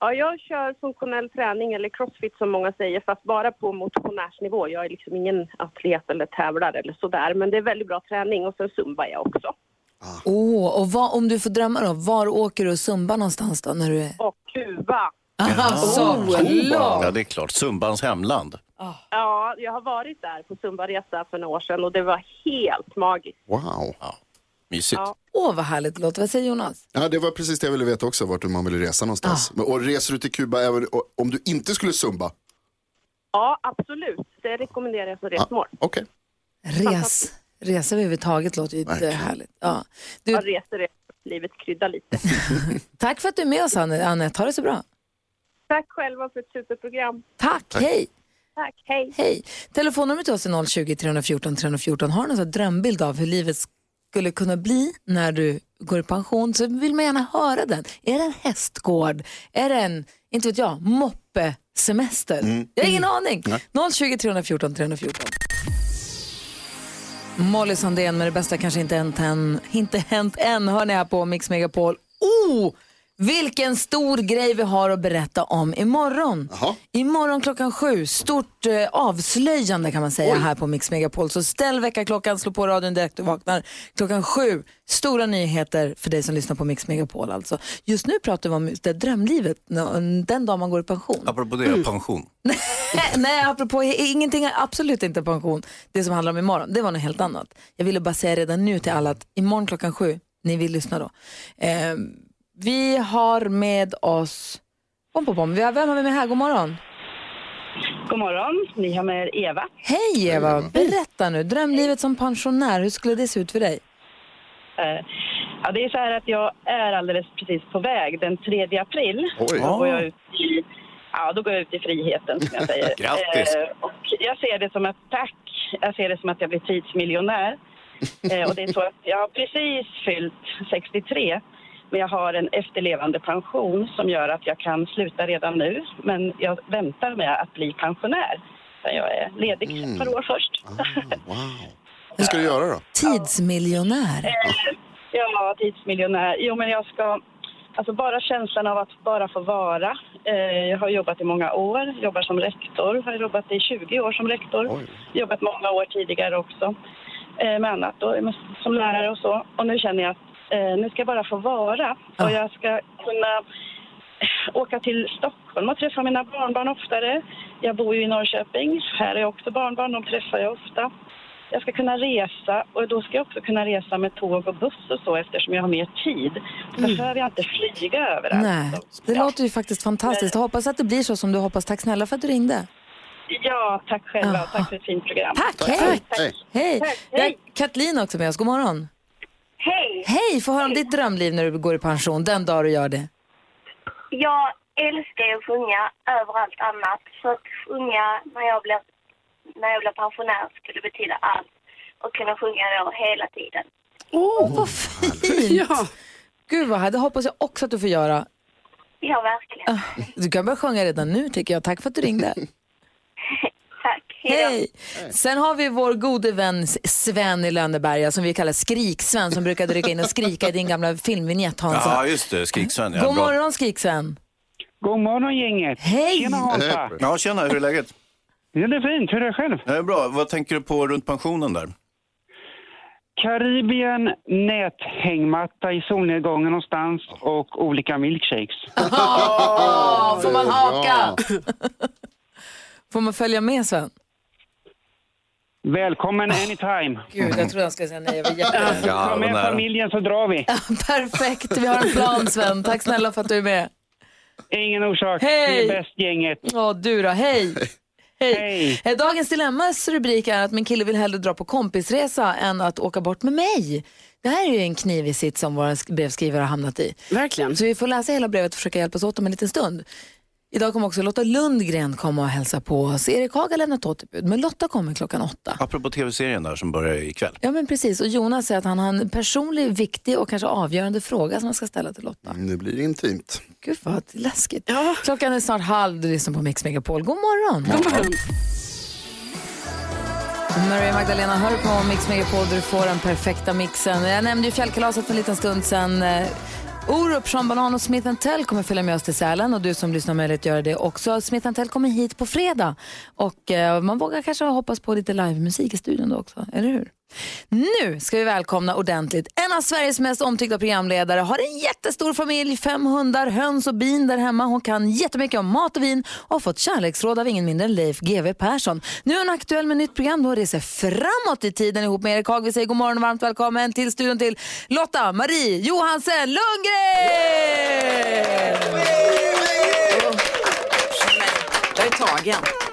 Ja, 0.00 0.12
jag 0.12 0.40
kör 0.40 0.74
funktionell 0.80 1.30
träning 1.30 1.72
eller 1.72 1.88
crossfit 1.88 2.36
som 2.38 2.50
många 2.50 2.72
säger 2.72 3.02
fast 3.06 3.22
bara 3.22 3.52
på 3.52 3.72
motionärsnivå. 3.72 4.68
Jag 4.68 4.84
är 4.84 4.88
liksom 4.88 5.16
ingen 5.16 5.48
atlet 5.58 6.10
eller 6.10 6.26
tävlare 6.26 6.78
eller 6.78 6.96
sådär 7.00 7.34
men 7.34 7.50
det 7.50 7.56
är 7.56 7.62
väldigt 7.62 7.88
bra 7.88 8.00
träning 8.08 8.46
och 8.46 8.54
sen 8.56 8.68
zumba 8.76 9.06
jag 9.06 9.26
också. 9.26 9.52
Åh, 10.24 10.80
och 10.80 10.86
vad, 10.88 11.14
om 11.14 11.28
du 11.28 11.40
får 11.40 11.50
drömma 11.50 11.80
då, 11.80 11.92
var 11.92 12.28
åker 12.28 12.64
du 12.64 12.70
och 12.70 12.78
zumba 12.78 13.16
någonstans 13.16 13.62
då? 13.62 13.74
När 13.74 13.90
du 13.90 14.02
är... 14.02 14.10
Och 14.18 14.36
Kuba. 14.52 15.10
Såklart! 15.76 17.02
Ja, 17.02 17.10
det 17.10 17.20
är 17.20 17.24
klart. 17.24 17.50
Zumbans 17.50 18.02
hemland. 18.02 18.54
Ja, 19.10 19.54
jag 19.58 19.72
har 19.72 19.80
varit 19.80 20.22
där 20.22 20.42
på 20.42 20.56
zumbaresa 20.56 21.24
för 21.30 21.38
några 21.38 21.56
år 21.56 21.60
sedan 21.60 21.84
och 21.84 21.92
det 21.92 22.02
var 22.02 22.24
helt 22.44 22.96
magiskt. 22.96 23.38
Wow. 23.46 23.94
Mysigt. 24.70 25.00
Ja. 25.04 25.14
Åh, 25.32 25.54
vad 25.54 25.64
härligt 25.64 25.94
det 25.94 26.00
låter. 26.02 26.22
Vad 26.22 26.30
säger 26.30 26.48
Jonas? 26.48 26.88
Ja, 26.92 27.08
det 27.08 27.18
var 27.18 27.30
precis 27.30 27.58
det 27.58 27.66
jag 27.66 27.72
ville 27.72 27.84
veta 27.84 28.06
också, 28.06 28.26
vart 28.26 28.44
man 28.44 28.64
ville 28.64 28.78
resa 28.86 29.04
någonstans. 29.04 29.52
Men, 29.54 29.66
och 29.66 29.80
reser 29.80 30.12
du 30.12 30.18
till 30.18 30.32
Kuba 30.32 30.60
även 30.62 30.86
om 31.16 31.30
du 31.30 31.38
inte 31.44 31.74
skulle 31.74 31.92
zumba? 31.92 32.30
Ja, 33.32 33.58
absolut. 33.62 34.26
Det 34.42 34.56
rekommenderar 34.56 35.06
jag 35.06 35.18
som 35.18 35.28
Ja, 35.32 35.38
resmål. 35.42 35.66
Okej. 35.78 36.04
Res. 36.64 37.32
Resa 37.60 37.94
överhuvudtaget 37.94 38.56
låter 38.56 38.76
ju 38.76 38.84
Verkligen. 38.84 39.12
härligt. 39.14 39.50
Ja. 39.60 39.84
Jag 40.24 40.44
Du, 40.44 40.50
reser 40.50 40.78
det, 40.78 40.88
livet 41.24 41.50
kryddar 41.58 41.88
lite. 41.88 42.18
tack 42.98 43.20
för 43.20 43.28
att 43.28 43.36
du 43.36 43.42
är 43.42 43.46
med 43.46 43.64
oss 43.64 43.76
Anette. 43.76 44.40
Ha 44.42 44.46
det 44.46 44.52
så 44.52 44.62
bra. 44.62 44.82
Tack 45.68 45.84
själva 45.88 46.28
för 46.28 46.40
ett 46.40 46.52
superprogram. 46.52 47.22
Tack, 47.36 47.74
hej! 47.74 48.06
Tack, 48.56 48.74
hej. 48.84 49.12
Hej! 49.16 49.42
Telefonnumret 49.72 50.24
till 50.24 50.34
oss 50.34 50.46
är 50.46 50.64
020 50.66 50.96
314 50.96 51.56
314. 51.56 52.10
Har 52.10 52.26
du 52.26 52.34
någon 52.36 52.50
drömbild 52.50 53.02
av 53.02 53.16
hur 53.16 53.26
livet 53.26 53.56
skulle 54.10 54.30
kunna 54.30 54.56
bli 54.56 54.92
när 55.06 55.32
du 55.32 55.60
går 55.80 55.98
i 55.98 56.02
pension 56.02 56.54
så 56.54 56.66
vill 56.66 56.94
man 56.94 57.04
gärna 57.04 57.26
höra 57.32 57.66
den. 57.66 57.84
Är 58.02 58.18
det 58.18 58.24
en 58.24 58.34
hästgård? 58.40 59.22
Är 59.52 59.68
det 59.68 59.74
en, 59.74 60.04
inte 60.30 60.48
vet 60.48 60.58
jag, 60.58 60.82
moppesemester? 60.82 62.66
Jag 62.74 62.84
har 62.84 62.90
ingen 62.90 63.04
aning. 63.04 63.42
020 63.92 64.18
314 64.18 64.74
314. 64.74 65.26
Molly 67.36 67.76
Sandén 67.76 68.18
med 68.18 68.26
det 68.26 68.30
bästa 68.30 68.56
kanske 68.56 68.80
inte 68.80 68.96
hänt 68.96 69.18
än. 69.18 69.60
Inte 69.70 69.98
hänt 69.98 70.34
än 70.38 70.68
hör 70.68 70.86
ni 70.86 70.92
här 70.92 71.04
på 71.04 71.24
Mix 71.24 71.50
Megapol. 71.50 71.96
Oh! 72.20 72.72
Vilken 73.18 73.76
stor 73.76 74.18
grej 74.18 74.54
vi 74.54 74.62
har 74.62 74.90
att 74.90 75.00
berätta 75.00 75.44
om 75.44 75.74
imorgon. 75.74 76.48
Jaha. 76.60 76.74
Imorgon 76.92 77.40
klockan 77.40 77.72
sju, 77.72 78.06
stort 78.06 78.66
eh, 78.66 78.88
avslöjande 78.92 79.92
kan 79.92 80.00
man 80.00 80.10
säga 80.10 80.34
här 80.34 80.54
på 80.54 80.66
Mix 80.66 80.90
Megapol. 80.90 81.30
Så 81.30 81.42
ställ 81.42 81.80
väckarklockan, 81.80 82.38
slå 82.38 82.52
på 82.52 82.66
radion 82.66 82.94
direkt 82.94 83.16
du 83.16 83.22
vaknar. 83.22 83.62
Klockan 83.96 84.22
sju, 84.22 84.62
stora 84.88 85.26
nyheter 85.26 85.94
för 85.98 86.10
dig 86.10 86.22
som 86.22 86.34
lyssnar 86.34 86.56
på 86.56 86.64
Mix 86.64 86.88
Megapol 86.88 87.30
alltså. 87.30 87.58
Just 87.84 88.06
nu 88.06 88.18
pratar 88.22 88.50
vi 88.50 88.56
om 88.56 88.74
det 88.82 88.92
drömlivet, 88.92 89.56
den 90.26 90.46
dag 90.46 90.58
man 90.58 90.70
går 90.70 90.80
i 90.80 90.84
pension. 90.84 91.22
Apropå 91.26 91.56
det, 91.56 91.84
pension. 91.84 92.26
Nej, 93.16 93.44
apropå 93.44 93.82
ingenting, 93.82 94.48
absolut 94.54 95.02
inte 95.02 95.22
pension. 95.22 95.62
Det 95.92 96.04
som 96.04 96.14
handlar 96.14 96.32
om 96.32 96.38
imorgon, 96.38 96.72
det 96.72 96.82
var 96.82 96.92
något 96.92 97.02
helt 97.02 97.20
annat. 97.20 97.46
Jag 97.76 97.84
ville 97.84 98.00
bara 98.00 98.14
säga 98.14 98.36
redan 98.36 98.64
nu 98.64 98.78
till 98.78 98.92
alla 98.92 99.10
att 99.10 99.26
imorgon 99.34 99.66
klockan 99.66 99.92
sju, 99.92 100.20
ni 100.44 100.56
vill 100.56 100.72
lyssna 100.72 100.98
då. 100.98 101.10
Eh, 101.66 101.94
vi 102.64 102.96
har 102.96 103.40
med 103.48 103.94
oss, 104.02 104.60
bom, 105.14 105.24
bom, 105.24 105.34
bom. 105.36 105.54
Vi 105.54 105.62
har, 105.62 105.72
vem 105.72 105.88
har 105.88 105.96
vi 105.96 106.02
med 106.02 106.12
här? 106.12 106.26
God 106.26 106.36
morgon. 106.36 106.76
God 108.08 108.18
morgon, 108.18 108.66
ni 108.74 108.94
har 108.96 109.02
med 109.04 109.26
er 109.28 109.36
Eva. 109.36 109.68
Hej 109.76 110.28
Eva, 110.28 110.62
berätta 110.72 111.30
nu. 111.30 111.42
Drömlivet 111.42 112.00
som 112.00 112.16
pensionär, 112.16 112.80
hur 112.80 112.90
skulle 112.90 113.14
det 113.14 113.28
se 113.28 113.40
ut 113.40 113.52
för 113.52 113.60
dig? 113.60 113.78
Eh, 114.76 115.04
Ja, 115.62 115.72
det 115.72 115.84
är 115.84 115.88
så 115.88 115.98
här 115.98 116.12
att 116.12 116.28
jag 116.28 116.50
är 116.64 116.92
alldeles 116.92 117.26
precis 117.36 117.62
på 117.72 117.78
väg. 117.78 118.20
Den 118.20 118.36
3 118.36 118.78
april 118.78 119.30
Oj. 119.38 119.60
då 119.60 119.76
går 119.78 119.88
jag 119.88 120.02
ut 120.02 120.14
i, 120.40 120.64
ja, 121.12 121.32
då 121.32 121.42
går 121.42 121.52
jag 121.52 121.62
ut 121.62 121.74
i 121.74 121.78
friheten 121.78 122.40
som 122.40 122.50
jag 122.54 122.66
säger. 122.66 122.88
Grattis. 123.02 123.54
Eh, 123.56 123.68
och 123.80 123.92
jag 124.20 124.38
ser 124.38 124.58
det 124.58 124.72
som 124.72 124.86
ett 124.86 124.96
tack. 125.10 125.34
Jag 125.80 125.94
ser 125.94 126.08
det 126.08 126.20
som 126.20 126.30
att 126.30 126.40
jag 126.40 126.50
blir 126.50 126.60
tidsmiljonär. 126.60 127.56
Eh, 128.32 128.48
och 128.48 128.54
det 128.54 128.62
är 128.62 128.72
så 128.72 128.80
att 128.80 128.94
jag 129.02 129.16
har 129.18 129.28
precis 129.28 129.86
fyllt 130.04 130.70
63. 130.70 131.40
Men 131.90 132.00
jag 132.00 132.08
har 132.08 132.34
en 132.34 132.48
efterlevande 132.52 133.20
pension 133.20 133.88
som 133.96 134.08
gör 134.10 134.28
att 134.28 134.46
jag 134.46 134.58
kan 134.58 134.86
sluta 134.86 135.26
redan 135.26 135.58
nu. 135.58 135.84
Men 136.02 136.32
jag 136.38 136.58
väntar 136.66 137.14
med 137.14 137.40
att 137.42 137.52
bli 137.54 137.72
pensionär. 137.72 138.40
Jag 138.82 139.16
är 139.16 139.30
ledig 139.36 139.82
ett 139.82 139.98
par 139.98 140.08
år 140.08 140.22
först. 140.22 140.64
Wow. 141.26 141.36
Vad 142.18 142.26
ska 142.26 142.36
du 142.36 142.44
göra 142.44 142.66
då? 142.66 142.80
Tidsmiljonär. 143.02 144.22
Ja, 145.12 145.54
tidsmiljonär. 145.58 146.36
Jo, 146.38 146.54
men 146.54 146.68
jag 146.68 146.86
ska... 146.86 147.20
Alltså 147.74 147.92
bara 147.92 148.20
känslan 148.20 148.66
av 148.66 148.78
att 148.78 148.88
bara 149.04 149.28
få 149.28 149.40
vara. 149.40 149.98
Eh, 150.24 150.64
jag 150.70 150.78
har 150.78 150.88
jobbat 150.88 151.20
i 151.20 151.24
många 151.24 151.52
år, 151.52 151.94
jobbar 152.02 152.22
som 152.22 152.40
rektor. 152.40 153.02
Har 153.02 153.14
jobbat 153.14 153.52
i 153.52 153.60
20 153.60 154.00
år 154.00 154.12
som 154.12 154.28
rektor. 154.28 154.68
Oj. 154.70 154.86
Jobbat 155.12 155.40
många 155.40 155.70
år 155.70 155.84
tidigare 155.84 156.36
också 156.36 156.74
eh, 157.38 157.58
med 157.58 157.72
annat 157.72 157.94
då, 157.98 158.32
som 158.62 158.74
lärare 158.74 159.10
och 159.10 159.18
så. 159.18 159.46
Och 159.56 159.66
nu 159.66 159.78
känner 159.78 160.02
jag 160.02 160.10
att 160.10 160.25
eh, 160.50 160.76
nu 160.80 160.90
ska 160.90 161.00
jag 161.00 161.06
bara 161.06 161.24
få 161.24 161.36
vara. 161.36 161.96
Och 162.18 162.30
jag 162.30 162.50
ska 162.50 162.80
kunna 163.04 163.32
åka 164.54 164.80
till 164.80 165.08
Stockholm 165.18 165.68
och 165.68 165.78
träffa 165.78 166.02
mina 166.02 166.24
barnbarn 166.24 166.68
oftare. 166.68 167.22
Jag 167.60 167.76
bor 167.76 167.94
ju 167.94 168.02
i 168.02 168.06
Norrköping. 168.06 168.80
Här 168.98 169.14
är 169.14 169.24
också 169.24 169.50
barnbarn, 169.50 169.92
de 169.92 170.04
träffar 170.04 170.38
jag 170.38 170.52
ofta. 170.52 170.90
Jag 171.50 171.62
ska 171.62 171.72
kunna 171.72 171.96
resa 171.96 172.64
och 172.72 172.88
då 172.88 173.02
ska 173.02 173.16
jag 173.16 173.26
också 173.26 173.40
kunna 173.40 173.66
resa 173.66 173.98
med 173.98 174.14
tåg 174.14 174.48
och 174.48 174.54
buss 174.54 174.90
och 174.90 175.00
så 175.04 175.16
eftersom 175.16 175.54
jag 175.54 175.62
har 175.62 175.68
mer 175.68 175.88
tid. 176.04 176.32
Så 176.74 176.96
behöver 176.96 177.20
jag 177.20 177.26
inte 177.26 177.42
flyga 177.42 178.06
överallt. 178.08 178.42
Nej, 178.42 178.72
det 179.06 179.12
ja. 179.14 179.24
låter 179.24 179.42
ju 179.42 179.50
faktiskt 179.50 179.82
fantastiskt. 179.82 180.34
Jag 180.34 180.42
hoppas 180.42 180.66
att 180.66 180.76
det 180.76 180.84
blir 180.84 181.02
så 181.02 181.16
som 181.16 181.32
du 181.32 181.38
hoppas. 181.38 181.64
Tack 181.64 181.80
snälla 181.80 182.06
för 182.06 182.16
att 182.16 182.22
du 182.22 182.28
ringde. 182.28 182.66
Ja, 183.42 183.82
tack 183.88 184.02
själva. 184.06 184.38
Ah. 184.38 184.46
Tack 184.58 184.68
för 184.68 184.76
ett 184.76 184.84
fint 184.84 185.04
program. 185.04 185.36
Tack, 185.36 185.68
hej! 185.68 186.00
Hej. 186.10 186.32
Hej! 186.52 186.80
Tack, 186.80 186.98
Vi 187.10 187.16
har 187.16 187.24
hej. 187.24 187.38
Katlin 187.54 187.98
också 187.98 188.18
med 188.18 188.28
oss, 188.28 188.36
god 188.36 188.46
morgon. 188.46 188.88
Hej! 190.04 190.40
Få 190.40 190.52
höra 190.52 190.64
om 190.64 190.74
ditt 190.74 190.90
drömliv 190.90 191.34
när 191.34 191.44
du 191.44 191.58
går 191.58 191.74
i 191.74 191.78
pension, 191.78 192.24
den 192.24 192.44
dag 192.44 192.64
du 192.64 192.70
gör 192.70 192.88
det. 192.88 193.08
Jag 194.10 194.52
älskar 194.88 195.24
ju 195.24 195.34
att 195.38 195.44
sjunga 195.44 195.80
över 196.20 196.32
allt 196.42 196.60
annat. 196.70 197.00
Så 197.22 197.28
att 197.28 197.46
sjunga 197.66 198.04
när 198.34 198.42
jag 198.52 198.62
blir, 198.62 198.80
när 199.60 199.68
jag 199.68 199.80
blir 199.80 199.92
pensionär 199.92 200.48
skulle 200.62 200.80
betyda 200.80 201.14
allt. 201.14 201.52
Och 201.98 202.14
kunna 202.14 202.36
sjunga 202.36 202.64
då 202.78 202.90
hela 202.90 203.26
tiden. 203.26 203.64
Åh, 204.12 204.56
vad 204.56 204.68
fint! 204.70 205.50
Ja. 205.50 205.86
Gud 206.48 206.68
vad 206.68 206.78
härligt, 206.78 206.92
det 206.92 206.98
hoppas 206.98 207.24
jag 207.24 207.34
också 207.38 207.64
att 207.64 207.70
du 207.70 207.78
får 207.78 207.88
göra. 207.88 208.26
Ja, 209.00 209.20
verkligen. 209.20 209.80
Du 210.16 210.30
kan 210.30 210.44
börja 210.44 210.56
sjunga 210.56 210.84
redan 210.84 211.12
nu 211.12 211.28
tycker 211.28 211.54
jag. 211.54 211.62
Tack 211.64 211.82
för 211.82 211.88
att 211.88 211.94
du 211.94 212.00
ringde. 212.00 212.34
Hej! 214.28 214.66
Sen 215.10 215.38
har 215.38 215.54
vi 215.54 215.68
vår 215.68 215.94
gode 215.94 216.32
vän 216.32 216.66
Sven 216.84 217.44
i 217.44 217.50
Lönneberga 217.50 218.10
som 218.12 218.24
vi 218.24 218.34
kallar 218.34 218.52
Skrik-Sven 218.52 219.30
som 219.32 219.44
brukade 219.44 219.74
rycka 219.74 219.90
in 219.90 220.00
och 220.00 220.06
skrika 220.06 220.48
i 220.48 220.52
din 220.52 220.68
gamla 220.68 220.96
filmvignett 220.96 221.60
Hansa. 221.60 221.90
Ja, 221.90 222.06
just 222.06 222.30
det. 222.30 222.46
Skrik-Sven. 222.46 222.92
Ja, 222.92 223.04
God 223.04 223.14
bra. 223.14 223.24
morgon 223.24 223.52
Skrik-Sven. 223.52 224.16
God 224.80 225.00
morgon 225.00 225.36
gänget. 225.36 225.80
Hej! 225.80 226.18
Tjena 226.18 226.36
Hansa. 226.36 226.90
Ja, 227.00 227.18
tjena. 227.18 227.42
Hur 227.42 227.56
är 227.56 227.60
läget? 227.60 227.94
Ja, 228.52 228.66
det 228.66 228.76
är 228.76 228.98
fint. 228.98 229.12
Hur 229.12 229.22
är 229.22 229.26
det 229.26 229.32
själv? 229.32 229.58
Det 229.66 229.76
är 229.76 229.82
bra. 229.82 230.08
Vad 230.08 230.28
tänker 230.28 230.54
du 230.54 230.60
på 230.60 230.88
runt 230.88 231.06
pensionen 231.06 231.52
där? 231.52 231.68
Karibien, 233.22 234.04
näthängmatta 234.46 235.72
i 235.72 235.80
solnedgången 235.88 236.50
någonstans 236.50 237.02
och 237.20 237.62
olika 237.64 237.98
milkshakes. 237.98 238.56
Åh, 238.76 240.20
får 240.20 240.32
man 240.32 240.46
haka? 240.46 241.16
Får 242.92 243.00
man 243.00 243.12
följa 243.12 243.40
med 243.40 243.66
Sven? 243.66 243.90
Välkommen 245.74 246.30
anytime. 246.30 247.00
Gud, 247.12 247.34
jag 247.38 247.50
trodde 247.50 247.62
han 247.62 247.70
skulle 247.70 247.88
säga 247.88 248.00
nej. 248.00 248.16
Jag 248.16 248.24
var 248.24 248.38
jätterädd. 248.38 248.82
Ta 248.84 249.16
med 249.16 249.32
familjen 249.32 249.90
så 249.90 250.00
drar 250.00 250.28
vi. 250.28 250.44
Perfekt, 250.86 251.58
vi 251.58 251.66
har 251.66 251.76
en 251.86 251.92
plan 251.92 252.26
Sven. 252.26 252.62
Tack 252.62 252.82
snälla 252.82 253.12
för 253.12 253.20
att 253.20 253.28
du 253.28 253.36
är 253.38 253.42
med. 253.42 253.68
Ingen 254.50 254.82
orsak. 254.82 255.22
Hej! 255.22 255.66
Ni 255.66 255.72
är 255.74 255.78
bäst 255.82 255.98
gänget. 255.98 256.38
Ja, 256.42 256.72
du 256.72 257.02
då. 257.02 257.08
Hej. 257.08 257.54
Hej. 258.20 258.80
Eh, 258.84 258.96
Dagens 258.96 259.28
Dilemmas 259.28 259.88
rubrik 259.88 260.28
är 260.28 260.42
att 260.42 260.52
min 260.52 260.64
kille 260.64 260.84
vill 260.84 260.96
hellre 260.96 261.18
dra 261.18 261.34
på 261.34 261.44
kompisresa 261.44 262.34
än 262.34 262.60
att 262.60 262.78
åka 262.78 263.00
bort 263.00 263.22
med 263.22 263.32
mig. 263.32 263.84
Det 264.22 264.28
här 264.28 264.48
är 264.48 264.52
ju 264.52 264.58
en 264.58 264.74
knivig 264.74 265.16
sits 265.16 265.40
som 265.40 265.54
våra 265.54 265.70
sk- 265.74 265.94
brevskrivare 265.94 266.40
har 266.40 266.48
hamnat 266.48 266.80
i. 266.80 266.94
Verkligen. 267.10 267.56
Så 267.56 267.64
vi 267.64 267.74
får 267.74 267.86
läsa 267.86 268.12
hela 268.12 268.28
brevet 268.28 268.52
och 268.52 268.56
försöka 268.56 268.78
hjälpas 268.78 269.02
åt 269.02 269.18
om 269.18 269.26
en 269.26 269.30
liten 269.30 269.48
stund. 269.48 269.84
Idag 270.56 270.72
kommer 270.72 270.86
också 270.86 271.02
Lotta 271.02 271.22
Lundgren 271.22 271.96
komma 271.96 272.22
och 272.22 272.28
hälsa 272.28 272.60
på 272.60 272.84
oss. 272.84 273.08
Erik 273.08 273.32
Haga 273.32 273.52
har 273.52 273.58
lämnat 273.58 273.86
återbud, 273.86 274.24
men 274.24 274.40
Lotta 274.40 274.68
kommer 274.68 274.94
klockan 274.94 275.22
åtta. 275.22 275.56
Apropå 275.60 275.90
tv-serien 275.90 276.42
där 276.42 276.56
som 276.56 276.72
börjar 276.72 276.94
ikväll. 276.94 277.38
Ja 277.40 277.50
men 277.50 277.66
precis, 277.66 278.00
och 278.00 278.06
Jonas 278.06 278.46
säger 278.46 278.58
att 278.58 278.64
han 278.64 278.78
har 278.78 278.88
en 278.88 279.08
personlig, 279.08 279.72
viktig 279.72 280.18
och 280.18 280.28
kanske 280.28 280.48
avgörande 280.48 281.00
fråga 281.00 281.40
som 281.40 281.44
han 281.44 281.54
ska 281.54 281.66
ställa 281.66 281.92
till 281.92 282.04
Lotta. 282.04 282.32
Nu 282.32 282.56
blir 282.56 282.76
det 282.76 282.82
intimt. 282.82 283.42
Gud 283.64 283.76
vad 283.82 284.02
läskigt. 284.10 284.70
Klockan 285.02 285.32
är 285.32 285.40
snart 285.40 285.60
halv, 285.60 286.00
du 286.00 286.08
lyssnar 286.08 286.34
på 286.34 286.42
Mix 286.42 286.64
Megapol. 286.64 287.02
God 287.02 287.16
morgon! 287.16 287.62
God 287.62 287.92
morgon. 287.92 288.12
Maria 290.68 290.92
Magdalena 290.92 291.36
hör 291.36 291.56
på 291.56 291.88
Mix 291.88 292.08
Megapol 292.08 292.46
där 292.46 292.56
du 292.56 292.62
får 292.62 292.86
den 292.86 292.98
perfekta 292.98 293.54
mixen. 293.54 294.02
Jag 294.02 294.24
nämnde 294.24 294.48
ju 294.48 294.52
fjällkalaset 294.52 295.04
för 295.04 295.12
en 295.12 295.16
liten 295.16 295.36
stund 295.36 295.64
sedan. 295.64 296.02
Orup, 296.88 297.28
Sean 297.28 297.48
Banan 297.48 297.74
och 297.74 297.80
Smith 297.80 298.14
Tell 298.14 298.44
kommer 298.44 298.62
följa 298.62 298.82
med 298.82 298.94
oss 298.94 299.02
till 299.02 299.14
Sälen 299.14 299.54
och 299.54 299.60
du 299.60 299.74
som 299.74 299.92
lyssnar 299.92 300.14
har 300.14 300.16
möjlighet 300.16 300.40
att 300.40 300.46
göra 300.46 300.62
det 300.62 300.76
också. 300.76 301.20
Smith 301.20 301.52
Tell 301.52 301.68
kommer 301.68 301.88
hit 301.88 302.16
på 302.16 302.26
fredag 302.26 302.74
och 303.14 303.50
eh, 303.50 303.80
man 303.80 303.98
vågar 303.98 304.22
kanske 304.22 304.44
hoppas 304.44 304.80
på 304.80 304.94
lite 304.94 305.12
livemusik 305.12 305.74
i 305.74 305.76
studion 305.76 306.08
då 306.08 306.16
också, 306.16 306.46
eller 306.52 306.68
hur? 306.68 306.90
Nu 307.48 308.00
ska 308.00 308.18
vi 308.18 308.24
välkomna 308.24 308.74
ordentligt 308.74 309.26
en 309.46 309.52
av 309.52 309.60
Sveriges 309.60 310.00
mest 310.00 310.22
omtyckta 310.22 310.58
programledare. 310.58 311.20
Har 311.20 311.38
en 311.38 311.58
jättestor 311.58 312.12
familj, 312.12 312.56
fem 312.56 312.86
hundar, 312.86 313.26
höns 313.26 313.66
och 313.66 313.74
bin 313.74 314.06
där 314.06 314.18
hemma. 314.18 314.44
Hon 314.44 314.60
kan 314.60 314.90
jättemycket 314.90 315.40
om 315.40 315.46
mat 315.46 315.76
och 315.76 315.82
vin 315.82 316.04
och 316.10 316.34
har 316.34 316.40
fått 316.40 316.58
kärleksråd 316.58 317.18
av 317.18 317.28
ingen 317.28 317.44
mindre 317.44 317.64
än 317.64 317.74
Leif 317.74 318.00
GW 318.00 318.34
Persson. 318.34 318.80
Nu 319.04 319.14
är 319.14 319.18
hon 319.18 319.30
aktuell 319.30 319.66
med 319.66 319.76
nytt 319.76 319.94
program 319.94 320.22
då 320.22 320.28
hon 320.28 320.36
reser 320.36 320.60
framåt 320.60 321.44
i 321.44 321.52
tiden 321.52 321.84
ihop 321.84 322.02
med 322.02 322.16
Erik 322.16 322.28
Haag. 322.28 322.44
Vi 322.44 322.52
säger 322.52 322.66
god 322.66 322.76
morgon 322.76 322.96
och 322.96 323.02
varmt 323.02 323.22
välkommen 323.22 323.72
till 323.72 323.92
studion 323.92 324.18
till 324.18 324.38
Lotta 324.68 325.12
Marie 325.12 325.58
Johansen 325.58 326.26
Lundgren! 326.26 326.76
Jag 331.76 331.86
är 331.86 331.90
tagen. 331.90 332.65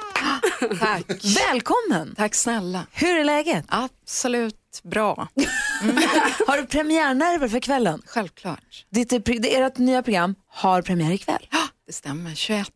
Tack. 0.80 1.06
Välkommen! 1.52 2.16
Tack 2.18 2.36
snälla. 2.36 2.86
Hur 2.92 3.18
är 3.20 3.24
läget? 3.24 3.66
Absolut 3.68 4.56
bra. 4.84 5.28
Har 6.48 6.58
du 6.58 6.66
premiärnerver 6.66 7.48
för 7.48 7.60
kvällen? 7.60 8.02
Självklart. 8.06 8.86
Ditt, 8.90 9.10
det- 9.10 9.56
ert 9.56 9.78
nya 9.78 10.04
program 10.04 10.36
har 10.48 10.82
premiär 10.82 11.12
ikväll. 11.12 11.48
Det 11.88 11.94
stämmer. 11.94 12.36
21 12.36 12.68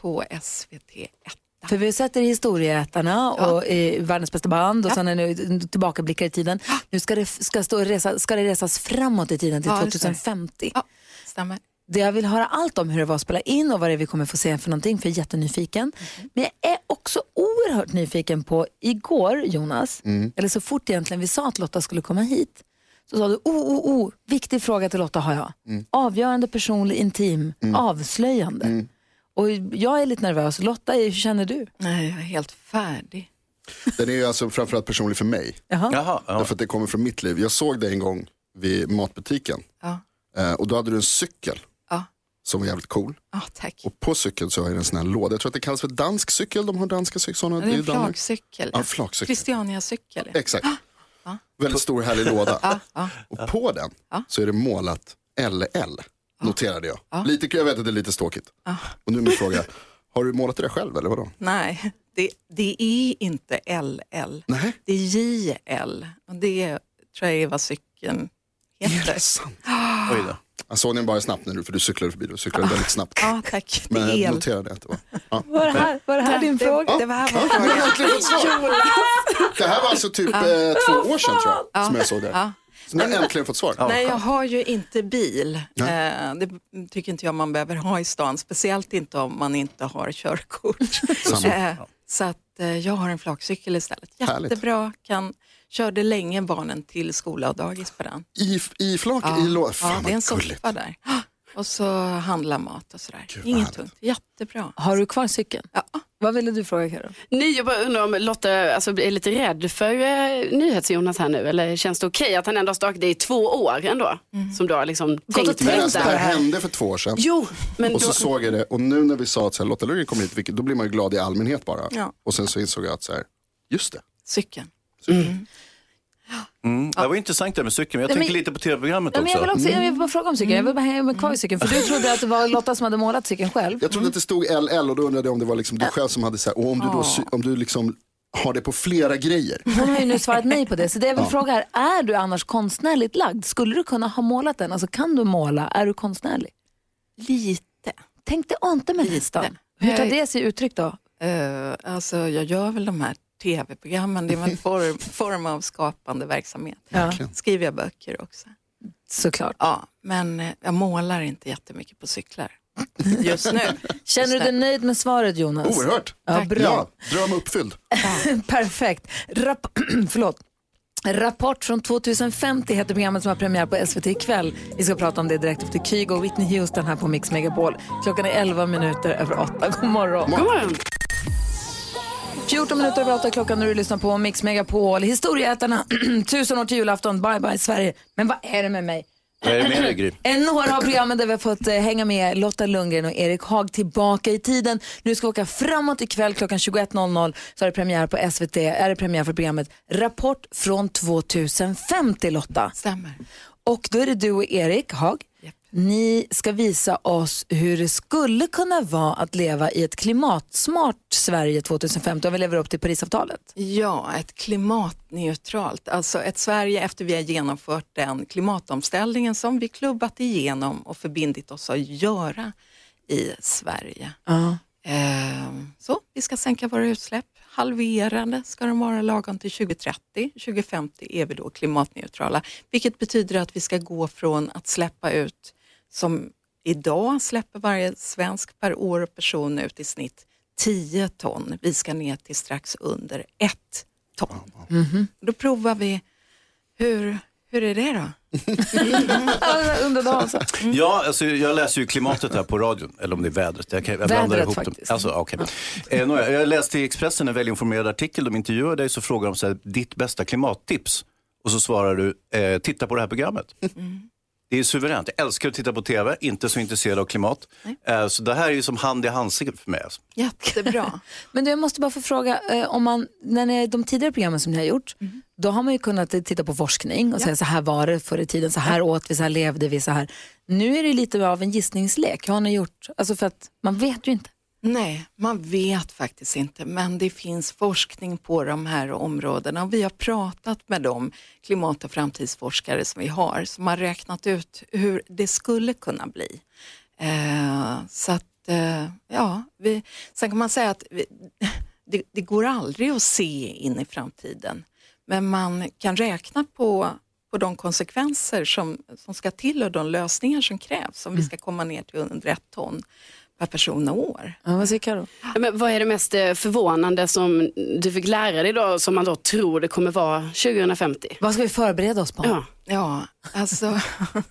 på 0.00 0.24
SVT 0.42 0.96
1. 0.96 1.68
För 1.68 1.76
vi 1.76 1.86
har 1.86 1.92
sett 1.92 2.16
er 2.16 2.22
i 2.22 2.26
Historieätarna 2.26 3.32
och 3.32 3.64
i 3.66 3.98
Världens 3.98 4.32
bästa 4.32 4.48
band 4.48 4.86
och 4.86 4.92
sen 4.92 5.08
är 5.08 5.14
nu 5.14 5.60
tillbakablickar 5.60 6.26
i 6.26 6.30
tiden. 6.30 6.58
Nu 6.90 7.00
ska 7.00 7.14
det, 7.14 7.26
ska 7.26 7.62
stå 7.62 7.78
resa, 7.78 8.18
ska 8.18 8.36
det 8.36 8.44
resas 8.44 8.78
framåt 8.78 9.30
i 9.32 9.38
tiden 9.38 9.62
till 9.62 9.70
Ja, 9.70 9.74
det 9.84 9.90
ska 9.90 10.08
det. 10.08 10.14
2050. 10.14 10.70
Ja, 10.74 10.84
stämmer. 11.26 11.58
Det 11.92 12.00
jag 12.00 12.12
vill 12.12 12.24
höra 12.26 12.46
allt 12.46 12.78
om 12.78 12.90
hur 12.90 12.98
det 12.98 13.04
var 13.04 13.14
att 13.14 13.20
spela 13.20 13.40
in 13.40 13.72
och 13.72 13.80
vad 13.80 13.90
det 13.90 13.92
är 13.92 13.96
vi 13.96 14.06
kommer 14.06 14.24
få 14.24 14.36
se 14.36 14.58
för 14.58 14.70
någonting, 14.70 14.98
för 14.98 15.08
jag 15.08 15.12
är 15.14 15.18
jättenyfiken. 15.18 15.92
Mhm. 16.18 16.30
Men 16.34 16.44
jag 16.44 16.70
är 16.72 16.78
också 16.86 17.22
oerhört 17.34 17.92
nyfiken 17.92 18.44
på 18.44 18.66
igår, 18.80 19.42
Jonas, 19.44 20.02
Mm. 20.04 20.32
eller 20.36 20.48
så 20.48 20.60
fort 20.60 20.90
egentligen 20.90 21.20
vi 21.20 21.26
sa 21.28 21.48
att 21.48 21.58
Lotta 21.58 21.80
skulle 21.80 22.00
komma 22.02 22.20
hit, 22.22 22.62
så 23.10 23.16
sa 23.16 23.28
du, 23.28 23.34
oh, 23.34 23.56
oh, 23.56 23.78
oh, 24.04 24.10
viktig 24.28 24.62
fråga 24.62 24.88
till 24.88 25.00
Lotta 25.00 25.20
har 25.20 25.34
jag. 25.34 25.52
Mm. 25.68 25.84
Avgörande, 25.90 26.48
personlig, 26.48 26.96
intim, 26.96 27.52
avslöjande. 27.74 28.86
Och 29.36 29.50
jag 29.72 30.02
är 30.02 30.06
lite 30.06 30.22
nervös. 30.22 30.58
Lotta, 30.58 30.92
hur 30.92 31.10
känner 31.12 31.44
du? 31.44 31.66
Nej, 31.78 32.08
jag 32.08 32.18
är 32.18 32.22
helt 32.22 32.52
färdig. 32.52 33.28
Den 33.98 34.08
är 34.08 34.12
ju 34.12 34.24
alltså 34.24 34.50
framförallt 34.50 34.86
personlig 34.86 35.16
för 35.16 35.24
mig. 35.24 35.54
Jaha. 35.68 35.90
Jaha, 35.92 36.22
ja. 36.26 36.38
Därför 36.38 36.54
att 36.54 36.58
det 36.58 36.66
kommer 36.66 36.86
från 36.86 37.02
mitt 37.02 37.22
liv. 37.22 37.38
Jag 37.40 37.50
såg 37.50 37.80
dig 37.80 37.92
en 37.92 37.98
gång 37.98 38.26
vid 38.58 38.90
matbutiken. 38.90 39.60
Ja. 39.82 39.98
Eh, 40.36 40.52
och 40.52 40.66
då 40.66 40.76
hade 40.76 40.90
du 40.90 40.96
en 40.96 41.02
cykel. 41.02 41.58
Ja. 42.52 42.54
Som 42.54 42.60
var 42.60 42.66
jävligt 42.66 42.86
cool. 42.86 43.14
Ja, 43.32 43.40
tack. 43.52 43.80
Och 43.84 44.00
på 44.00 44.14
cykeln 44.14 44.50
så 44.50 44.62
har 44.62 44.68
jag 44.68 44.76
en 44.78 44.84
sån 44.84 44.96
här 44.96 45.04
låda. 45.04 45.34
Jag 45.34 45.40
tror 45.40 45.50
att 45.50 45.54
det 45.54 45.60
kallas 45.60 45.80
för 45.80 45.88
dansk 45.88 46.30
cykel. 46.30 46.66
De 46.66 46.76
har 46.78 46.86
danska 46.86 47.18
cyklar. 47.18 47.50
Det 47.50 47.56
är 47.56 47.60
en 47.78 47.84
Danmark. 47.84 48.04
flagcykel. 48.06 48.70
Ja, 48.72 48.82
flagcykel. 48.82 49.26
Christiania-cykel. 49.36 50.28
Exakt. 50.34 50.66
Väldigt 51.58 51.80
stor 51.82 52.02
härlig 52.02 52.26
låda. 52.32 52.58
Ja, 52.62 52.78
ja. 52.94 53.08
Och 53.28 53.48
på 53.48 53.72
den 53.72 53.90
Ja. 54.10 54.24
så 54.28 54.42
är 54.42 54.46
det 54.46 54.52
målat 54.52 55.16
LL. 55.40 56.00
Noterade 56.42 56.86
jag. 56.88 57.26
Lite, 57.26 57.56
jag 57.56 57.64
vet 57.64 57.78
att 57.78 57.84
det 57.84 57.90
är 57.90 57.92
lite 57.92 58.12
ståkigt. 58.12 58.48
Och 59.04 59.12
nu 59.12 59.18
är 59.18 59.22
min 59.22 59.32
fråga. 59.32 59.64
Har 60.14 60.24
du 60.24 60.32
målat 60.32 60.56
det 60.56 60.62
där 60.62 60.68
själv 60.68 60.96
eller 60.96 61.08
vadå? 61.08 61.30
Nej, 61.38 61.92
det, 62.16 62.30
det 62.48 62.76
är 62.82 63.14
inte 63.22 63.60
LL. 63.82 64.42
Nej. 64.46 64.72
Det 64.84 64.92
är 64.92 64.96
JL. 64.96 66.06
Och 66.28 66.34
det 66.34 66.78
tror 67.18 67.30
jag 67.30 67.42
är 67.42 67.46
vad 67.46 67.60
cykeln 67.60 68.28
heter. 68.80 69.18
Sant. 69.18 69.58
Oj 70.12 70.22
då. 70.26 70.36
Jag 70.68 70.78
såg 70.78 70.96
den 70.96 71.06
bara 71.06 71.20
snabbt 71.20 71.46
nu 71.46 71.64
för 71.64 71.72
du 71.72 71.80
cyklade 71.80 72.12
förbi. 72.12 72.26
Du 72.26 72.36
cyklade 72.36 72.68
väldigt 72.68 72.90
snabbt. 72.90 73.18
Ja, 73.22 73.42
tack. 73.50 73.86
Men 73.90 74.08
jag 74.08 74.18
el. 74.18 74.34
noterade 74.34 74.72
att 74.72 74.80
det 74.80 74.88
var. 74.88 74.98
Ja. 75.30 75.42
Var 75.46 75.66
det 75.66 75.72
här, 75.72 76.00
var 76.04 76.16
det 76.16 76.22
här 76.22 76.38
din 76.38 76.56
det, 76.56 76.64
fråga? 76.64 76.98
Det 76.98 77.06
var 77.06 77.14
här 77.14 77.30
Ja, 77.34 77.40
fått 77.40 78.22
svar. 78.22 79.58
Det 79.58 79.66
här 79.66 79.82
var 79.82 79.90
alltså 79.90 80.10
typ 80.10 80.34
eh, 80.34 80.40
två 80.40 81.10
år 81.12 81.18
sedan 81.18 81.34
tror 81.42 81.54
jag. 81.72 81.86
Som 81.86 81.96
jag 81.96 82.06
såg 82.06 82.22
det. 82.22 82.28
Ja. 82.28 82.52
Så 82.88 82.96
nu 82.96 83.04
har 83.04 83.10
jag 83.10 83.22
äntligen 83.22 83.46
fått 83.46 83.56
svar. 83.56 83.74
Nej, 83.88 84.04
jag 84.04 84.18
har 84.18 84.44
ju 84.44 84.62
inte 84.62 85.02
bil. 85.02 85.60
Nej. 85.74 86.12
Eh, 86.12 86.34
det 86.34 86.48
tycker 86.90 87.12
inte 87.12 87.26
jag 87.26 87.34
man 87.34 87.52
behöver 87.52 87.76
ha 87.76 88.00
i 88.00 88.04
stan, 88.04 88.38
speciellt 88.38 88.92
inte 88.92 89.18
om 89.18 89.38
man 89.38 89.54
inte 89.54 89.84
har 89.84 90.12
körkort. 90.12 91.00
Samma. 91.24 91.54
Eh, 91.54 91.74
så 92.08 92.24
att 92.24 92.36
eh, 92.58 92.78
jag 92.78 92.94
har 92.94 93.08
en 93.10 93.18
flakcykel 93.18 93.76
istället. 93.76 94.10
Jättebra, 94.18 94.92
kan, 95.02 95.34
körde 95.72 96.02
länge 96.02 96.42
barnen 96.42 96.82
till 96.82 97.14
skola 97.14 97.50
och 97.50 97.56
dagis 97.56 97.90
på 97.90 98.02
den. 98.02 98.24
I, 98.38 98.60
i 98.78 98.98
flak, 98.98 99.24
Ja, 99.26 99.44
i 99.44 99.48
låda. 99.48 99.74
ja, 99.82 100.00
det 100.04 100.10
är 100.10 100.14
en 100.14 100.22
soffa 100.22 100.72
där. 100.72 100.94
Och 101.54 101.66
så 101.66 101.84
handla 102.04 102.58
mat 102.58 102.94
och 102.94 103.00
sådär. 103.00 103.26
Gud, 103.34 103.46
Inget 103.46 103.72
tungt, 103.72 103.94
jättebra. 104.00 104.72
Har 104.76 104.96
du 104.96 105.06
kvar 105.06 105.26
cykeln? 105.26 105.64
Ja. 105.72 105.82
Vad 106.18 106.34
ville 106.34 106.50
du 106.50 106.64
fråga 106.64 106.90
Karo? 106.90 107.08
Nej, 107.30 107.50
jag 107.56 107.66
bara 107.66 107.82
undrar 107.82 108.04
om 108.04 108.14
Lotta 108.20 108.74
alltså, 108.74 108.90
är 108.90 109.10
lite 109.10 109.30
rädd 109.30 109.70
för 109.70 109.94
eh, 109.94 110.58
NyhetsJonas 110.58 111.18
här 111.18 111.28
nu 111.28 111.38
eller 111.38 111.76
känns 111.76 111.98
det 111.98 112.06
okej 112.06 112.36
att 112.36 112.46
han 112.46 112.56
ändå 112.56 112.70
har 112.70 112.74
stakat 112.74 113.00
det 113.00 113.10
i 113.10 113.14
två 113.14 113.44
år 113.46 113.84
ändå? 113.84 114.18
Som 114.56 114.66
du 114.66 114.74
har 114.74 114.86
liksom 114.86 115.18
tänkt 115.18 115.48
alltså, 115.48 115.98
det 115.98 116.04
här 116.04 116.16
hände 116.18 116.60
för 116.60 116.68
två 116.68 116.86
år 116.86 116.98
sedan. 116.98 117.14
Jo, 117.18 117.46
men 117.76 117.94
Och 117.94 118.00
då, 118.00 118.06
så 118.06 118.12
såg 118.12 118.44
jag 118.44 118.52
det 118.52 118.62
och 118.64 118.80
nu 118.80 119.04
när 119.04 119.16
vi 119.16 119.26
sa 119.26 119.46
att 119.46 119.54
så 119.54 119.62
här, 119.62 119.68
Lotta 119.68 119.86
Lundgren 119.86 120.06
kommer 120.06 120.22
hit, 120.22 120.38
vilket, 120.38 120.56
då 120.56 120.62
blir 120.62 120.74
man 120.74 120.86
ju 120.86 120.92
glad 120.92 121.14
i 121.14 121.18
allmänhet 121.18 121.64
bara. 121.64 121.88
Ja. 121.90 122.12
Och 122.24 122.34
sen 122.34 122.46
så 122.46 122.60
insåg 122.60 122.84
jag 122.84 122.92
att 122.92 123.02
så 123.02 123.12
här, 123.12 123.22
just 123.70 123.92
det. 123.92 124.00
Cykeln. 124.24 124.66
Mm. 125.08 126.90
Det 126.90 127.08
var 127.08 127.14
intressant 127.14 127.54
det 127.54 127.58
här 127.60 127.64
med 127.64 127.72
cykeln, 127.72 128.00
men 128.00 128.02
jag 128.02 128.08
Nej, 128.08 128.16
tänker 128.16 128.32
men- 128.32 128.38
lite 128.38 128.52
på 128.52 128.58
tv-programmet 128.58 129.12
Ja, 129.16 129.20
men 129.20 129.26
också. 129.26 129.38
jag 129.38 129.40
vill 129.42 129.50
också 129.50 129.68
jag 129.68 129.80
vill 129.80 129.98
bara 129.98 130.08
fråga 130.08 130.28
om 130.28 130.36
cykeln. 130.36 130.56
Jag 130.56 130.62
vill 130.62 130.74
bara 130.74 130.80
hänga 130.80 131.02
mig 131.02 131.14
kvar 131.14 131.32
i 131.32 131.36
cykeln. 131.36 131.60
För 131.60 131.68
du 131.68 131.82
trodde 131.82 132.12
att 132.12 132.20
det 132.20 132.26
var 132.26 132.48
Lotta 132.48 132.74
som 132.74 132.84
hade 132.84 132.96
målat 132.96 133.26
cykeln 133.26 133.50
själv. 133.50 133.78
Jag 133.82 133.92
trodde 133.92 134.08
att 134.08 134.14
det 134.14 134.20
stod 134.20 134.44
LL 134.44 134.90
och 134.90 134.96
då 134.96 135.02
undrade 135.02 135.26
jag 135.28 135.32
om 135.32 135.38
det 135.38 135.44
var 135.44 135.56
liksom 135.56 135.78
du 135.78 135.86
själv 135.86 136.08
som 136.08 136.22
hade 136.22 136.38
så 136.38 136.50
här, 136.50 136.58
och 136.58 136.70
om 136.72 136.78
du 136.78 136.86
då 136.86 137.04
om 137.32 137.40
du 137.42 137.56
liksom 137.56 137.96
har 138.44 138.52
det 138.52 138.60
på 138.60 138.72
flera 138.72 139.16
grejer. 139.16 139.62
Hon 139.64 139.88
har 139.88 139.98
ju 140.00 140.06
nu 140.06 140.18
svarat 140.18 140.44
nej 140.44 140.66
på 140.66 140.76
det. 140.76 140.88
Så 140.88 140.98
det 140.98 141.06
jag 141.06 141.16
vill 141.16 141.24
fråga 141.24 141.52
är, 141.52 141.80
är 141.80 142.02
du 142.02 142.14
annars 142.14 142.44
konstnärligt 142.44 143.16
lagd? 143.16 143.44
Skulle 143.44 143.74
du 143.74 143.84
kunna 143.84 144.06
ha 144.08 144.22
målat 144.22 144.58
den? 144.58 144.72
Alltså 144.72 144.86
kan 144.86 145.14
du 145.16 145.24
måla? 145.24 145.68
Är 145.68 145.86
du 145.86 145.94
konstnärlig? 145.94 146.50
Lite. 147.28 147.92
Tänk 148.24 148.48
dig 148.48 148.56
inte 148.64 148.94
med 148.94 149.10
listan. 149.10 149.58
Hur 149.80 149.96
tar 149.96 150.06
det 150.06 150.26
sig 150.26 150.42
uttryck 150.42 150.76
då? 150.76 150.96
Eh, 151.22 151.92
alltså, 151.94 152.16
jag 152.16 152.44
gör 152.44 152.70
väl 152.70 152.84
de 152.84 153.00
här 153.00 153.16
tv-programmen, 153.42 154.26
det 154.26 154.34
är 154.34 154.44
en 154.44 154.56
form, 154.68 154.98
form 154.98 155.46
av 155.46 155.60
skapande 155.60 156.26
verksamhet. 156.26 156.78
Ja. 156.88 157.12
Skriver 157.34 157.64
jag 157.64 157.74
böcker 157.74 158.22
också. 158.22 158.48
Såklart. 159.10 159.56
Ja, 159.58 159.86
men 160.02 160.40
eh, 160.40 160.48
jag 160.60 160.74
målar 160.74 161.20
inte 161.20 161.48
jättemycket 161.48 161.98
på 161.98 162.06
cyklar. 162.06 162.52
just 163.20 163.52
nu. 163.52 163.60
Känner 164.04 164.32
du 164.32 164.38
dig 164.38 164.52
nöjd 164.52 164.82
med 164.82 164.96
svaret 164.96 165.36
Jonas? 165.36 165.78
Oerhört. 165.78 166.14
Ja, 166.26 166.44
bra. 166.44 166.62
Ja, 166.62 166.88
dröm 167.10 167.32
uppfylld. 167.32 167.74
Perfekt. 168.46 169.06
Rapp 169.28 169.66
Förlåt. 170.08 170.36
Rapport 171.06 171.64
från 171.64 171.80
2050 171.80 172.74
heter 172.74 172.94
programmet 172.94 173.22
som 173.22 173.28
har 173.28 173.36
premiär 173.36 173.66
på 173.66 173.86
SVT 173.86 174.06
ikväll. 174.06 174.54
Vi 174.76 174.84
ska 174.84 174.94
prata 174.94 175.20
om 175.20 175.28
det 175.28 175.38
direkt 175.38 175.62
efter 175.62 175.78
Kygo 175.78 176.14
och 176.14 176.24
Whitney 176.24 176.58
Houston 176.58 176.86
här 176.86 176.96
på 176.96 177.08
Mix 177.08 177.30
Megapol. 177.30 177.76
Klockan 178.02 178.26
är 178.26 178.30
11 178.30 178.66
minuter 178.66 179.10
över 179.10 179.38
8. 179.40 179.72
God 179.80 179.90
morgon. 179.90 180.30
God 180.30 180.40
morgon. 180.40 180.74
14 182.52 182.78
minuter 182.78 183.00
över 183.00 183.14
8 183.14 183.30
klockan 183.30 183.58
när 183.58 183.66
du 183.66 183.74
lyssnar 183.74 183.96
på 183.96 184.18
Mix 184.18 184.42
Megapol. 184.42 185.02
Historieätarna, 185.02 185.84
tusen 186.26 186.58
år 186.58 186.64
till 186.64 186.76
julafton, 186.76 187.22
bye 187.22 187.40
bye 187.40 187.58
Sverige. 187.58 187.92
Men 188.14 188.26
vad 188.26 188.38
är 188.42 188.62
det 188.62 188.68
med 188.68 188.84
mig? 188.84 189.04
Vad 189.44 189.54
är 189.54 189.62
det 189.62 189.68
med 189.68 189.82
dig 189.82 189.94
Gry? 189.94 190.12
En 190.22 190.42
några 190.42 190.76
av 190.76 190.80
programmen 190.80 191.18
där 191.18 191.26
vi 191.26 191.32
har 191.32 191.38
fått 191.38 191.66
eh, 191.66 191.74
hänga 191.74 192.04
med 192.04 192.38
Lotta 192.38 192.66
Lundgren 192.66 193.04
och 193.04 193.12
Erik 193.12 193.42
Haag 193.42 193.72
tillbaka 193.72 194.30
i 194.30 194.38
tiden. 194.38 194.80
Nu 195.02 195.14
ska 195.14 195.26
vi 195.26 195.30
åka 195.30 195.46
framåt 195.46 196.00
ikväll 196.00 196.34
klockan 196.34 196.58
21.00 196.58 197.34
så 197.54 197.64
är 197.64 197.66
det 197.68 197.72
premiär 197.72 198.06
på 198.06 198.30
SVT, 198.30 198.56
är 198.56 198.88
det 198.88 198.96
premiär 198.96 199.24
för 199.24 199.32
programmet 199.32 199.70
Rapport 199.90 200.46
från 200.50 200.88
2050 200.88 202.30
Lotta. 202.30 202.72
Stämmer. 202.74 203.12
Och 203.64 203.88
då 203.90 203.98
är 203.98 204.06
det 204.06 204.14
du 204.14 204.30
och 204.30 204.44
Erik 204.44 204.92
Haag. 204.92 205.22
Ni 205.74 206.26
ska 206.30 206.52
visa 206.52 206.96
oss 207.02 207.46
hur 207.48 207.76
det 207.76 207.88
skulle 207.88 208.46
kunna 208.46 208.80
vara 208.80 209.14
att 209.14 209.34
leva 209.34 209.70
i 209.70 209.84
ett 209.84 209.96
klimatsmart 209.96 210.96
Sverige 211.12 211.62
2050 211.62 212.28
om 212.28 212.32
vi 212.32 212.38
lever 212.38 212.56
upp 212.56 212.70
till 212.70 212.78
Parisavtalet. 212.80 213.40
Ja, 213.54 214.12
ett 214.18 214.34
klimatneutralt, 214.34 215.88
alltså 215.88 216.22
ett 216.22 216.38
Sverige 216.38 216.80
efter 216.80 217.04
vi 217.04 217.14
har 217.14 217.20
genomfört 217.20 217.86
den 217.92 218.26
klimatomställningen 218.26 219.34
som 219.34 219.58
vi 219.58 219.68
klubbat 219.68 220.20
igenom 220.20 220.82
och 220.82 220.96
förbindit 220.96 221.50
oss 221.50 221.70
att 221.70 221.88
göra 221.88 222.52
i 223.08 223.30
Sverige. 223.40 224.12
Ehm, 224.84 225.72
Så, 225.78 226.00
vi 226.14 226.22
ska 226.22 226.36
sänka 226.36 226.68
våra 226.68 226.86
utsläpp, 226.86 227.26
halverade 227.38 228.42
ska 228.44 228.66
de 228.66 228.78
vara 228.78 229.02
lagom 229.02 229.38
till 229.38 229.50
2030. 229.50 230.30
2050 230.30 231.06
är 231.10 231.26
vi 231.26 231.34
då 231.34 231.50
klimatneutrala, 231.50 232.42
vilket 232.70 232.98
betyder 232.98 233.40
att 233.40 233.56
vi 233.56 233.60
ska 233.60 233.78
gå 233.78 234.08
från 234.08 234.50
att 234.54 234.66
släppa 234.66 235.10
ut, 235.10 235.54
som 235.92 236.30
idag 236.64 237.22
släpper 237.22 237.58
varje 237.58 237.96
svensk 237.96 238.60
per 238.60 238.78
år 238.78 239.00
och 239.00 239.14
person 239.14 239.58
ut 239.58 239.80
i 239.80 239.84
snitt 239.84 240.26
10 240.58 241.08
ton. 241.08 241.58
Vi 241.62 241.74
ska 241.74 241.94
ner 241.94 242.16
till 242.16 242.36
strax 242.36 242.76
under 242.80 243.24
1 243.38 243.52
ton. 244.16 244.38
Då 245.20 245.32
provar 245.32 245.74
vi, 245.74 246.00
hur, 246.78 247.18
hur 247.50 247.62
är 247.62 247.74
det 247.74 247.92
då? 247.92 248.08
Underdag 249.86 250.14
alltså. 250.14 250.38
Ja, 250.72 251.04
alltså, 251.06 251.24
jag 251.26 251.56
läser 251.56 251.80
ju 251.80 251.86
klimatet 251.86 252.34
här 252.34 252.42
på 252.42 252.58
radion, 252.58 252.92
eller 253.00 253.14
om 253.14 253.22
det 253.22 253.28
är 253.28 253.30
vädret. 253.30 253.72
Jag, 253.72 253.84
kan, 253.84 253.98
jag 253.98 254.08
blandar 254.08 254.36
Vädret 254.36 254.44
ihop 254.44 254.54
dem. 254.54 254.64
faktiskt. 254.64 254.90
Alltså, 254.90 255.14
okay. 255.14 255.38
eh, 255.90 256.06
nåja, 256.06 256.30
jag 256.30 256.48
läste 256.48 256.78
i 256.78 256.84
Expressen 256.84 257.28
en 257.28 257.34
välinformerad 257.34 257.86
artikel, 257.86 258.24
de 258.24 258.36
intervjuar 258.36 258.76
dig, 258.76 258.88
så 258.88 259.00
frågar 259.00 259.26
de 259.26 259.34
så 259.36 259.46
här, 259.46 259.58
ditt 259.62 259.94
bästa 259.96 260.24
klimattips. 260.24 261.04
Och 261.44 261.50
så 261.50 261.60
svarar 261.60 261.96
du, 261.96 262.38
eh, 262.38 262.58
titta 262.58 262.86
på 262.86 262.94
det 262.94 263.00
här 263.00 263.08
programmet. 263.08 263.46
Det 264.52 264.58
är 264.58 264.62
suveränt. 264.62 265.08
Jag 265.16 265.26
älskar 265.26 265.48
att 265.48 265.54
titta 265.54 265.72
på 265.72 265.82
tv, 265.82 266.16
inte 266.20 266.48
så 266.48 266.60
intresserad 266.60 266.98
av 266.98 267.04
klimat. 267.04 267.48
Eh, 267.86 268.08
så 268.08 268.22
det 268.22 268.34
här 268.34 268.48
är 268.48 268.52
ju 268.52 268.62
som 268.62 268.76
hand 268.76 269.04
i 269.04 269.08
handske 269.08 269.52
för 269.52 269.70
mig. 269.70 269.80
Alltså. 269.84 270.00
Jättebra. 270.14 271.00
Men 271.32 271.44
du, 271.44 271.50
jag 271.50 271.58
måste 271.58 271.80
bara 271.80 271.90
få 271.90 272.00
fråga, 272.00 272.40
eh, 272.50 272.74
om 272.74 272.82
man, 272.82 273.06
när 273.24 273.46
ni, 273.46 273.66
de 273.66 273.84
tidigare 273.84 274.12
programmen 274.12 274.40
som 274.40 274.52
ni 274.52 274.58
har 274.58 274.64
gjort, 274.64 274.96
då 275.42 275.50
har 275.50 275.62
man 275.62 275.72
ju 275.72 275.78
kunnat 275.78 276.10
titta 276.10 276.44
på 276.44 276.54
forskning 276.54 277.14
och 277.14 277.20
säga 277.20 277.36
så 277.36 277.44
här 277.44 277.62
var 277.62 277.86
det 277.86 278.00
förr 278.00 278.18
i 278.18 278.26
tiden, 278.26 278.50
så 278.50 278.60
här 278.60 278.82
åt 278.82 279.10
vi, 279.10 279.14
så 279.14 279.22
här 279.22 279.30
levde 279.30 279.68
vi, 279.68 279.80
så 279.80 279.90
här. 279.90 280.10
Nu 280.48 280.76
är 280.76 280.82
det 280.82 280.92
lite 280.92 281.28
av 281.28 281.42
en 281.42 281.50
gissningslek. 281.50 282.28
Hur 282.28 282.34
har 282.34 282.40
ni 282.40 282.54
gjort? 282.54 282.86
Alltså 282.96 283.16
för 283.16 283.26
att 283.26 283.48
man 283.62 283.78
vet 283.78 284.06
ju 284.06 284.12
inte. 284.12 284.30
Nej, 284.64 285.06
man 285.16 285.42
vet 285.42 285.92
faktiskt 285.92 286.36
inte, 286.36 286.64
men 286.64 286.98
det 286.98 287.10
finns 287.10 287.52
forskning 287.52 288.18
på 288.18 288.44
de 288.44 288.66
här 288.66 288.92
områdena 288.92 289.62
och 289.62 289.72
vi 289.72 289.82
har 289.82 289.90
pratat 289.90 290.68
med 290.68 290.82
de 290.82 291.12
klimat 291.40 291.84
och 291.84 291.90
framtidsforskare 291.90 292.84
som 292.84 293.00
vi 293.00 293.08
har, 293.08 293.44
som 293.44 293.66
har 293.66 293.76
räknat 293.76 294.26
ut 294.26 294.62
hur 294.72 295.02
det 295.08 295.26
skulle 295.26 295.74
kunna 295.74 296.06
bli. 296.06 296.40
Eh, 296.98 297.86
så 297.88 298.12
att, 298.12 298.48
eh, 298.48 298.86
ja, 299.08 299.42
vi, 299.58 299.82
sen 300.12 300.30
kan 300.30 300.38
man 300.38 300.48
säga 300.48 300.70
att 300.70 300.84
vi, 300.90 301.06
det, 301.86 302.02
det 302.12 302.22
går 302.22 302.44
aldrig 302.44 302.90
att 302.90 303.02
se 303.02 303.46
in 303.46 303.80
i 303.80 303.84
framtiden, 303.84 304.64
men 305.06 305.26
man 305.26 305.70
kan 305.78 305.96
räkna 305.96 306.44
på 306.56 306.90
på 307.32 307.38
de 307.38 307.56
konsekvenser 307.56 308.44
som, 308.44 308.78
som 308.96 309.14
ska 309.14 309.30
till 309.30 309.62
och 309.62 309.72
de 309.72 309.86
lösningar 309.86 310.40
som 310.40 310.58
krävs 310.58 311.06
om 311.06 311.16
vi 311.16 311.22
ska 311.22 311.36
komma 311.36 311.64
ner 311.64 311.82
till 311.82 311.98
under 311.98 312.28
ett 312.28 312.50
ton 312.50 312.82
per 313.42 313.46
person 313.46 313.88
och 313.88 314.10
år. 314.10 314.34
Ja, 314.44 314.56
vad 314.56 314.68
säger 314.68 314.78
Karo? 314.78 315.06
Ja, 315.22 315.40
Men 315.40 315.58
vad 315.58 315.70
är 315.70 315.78
det 315.78 315.86
mest 315.86 316.14
eh, 316.14 316.34
förvånande 316.34 317.08
som 317.08 317.50
du 317.80 317.92
fick 317.92 318.08
lära 318.08 318.42
dig 318.42 318.52
då, 318.52 318.78
som 318.78 318.94
man 318.94 319.04
då 319.04 319.16
tror 319.16 319.60
det 319.60 319.68
kommer 319.68 319.90
vara 319.90 320.20
2050? 320.20 321.08
Vad 321.20 321.32
ska 321.34 321.42
vi 321.42 321.48
förbereda 321.48 322.02
oss 322.02 322.12
på? 322.12 322.24
Ja. 322.26 322.44
Ja, 322.64 323.02
alltså 323.32 323.80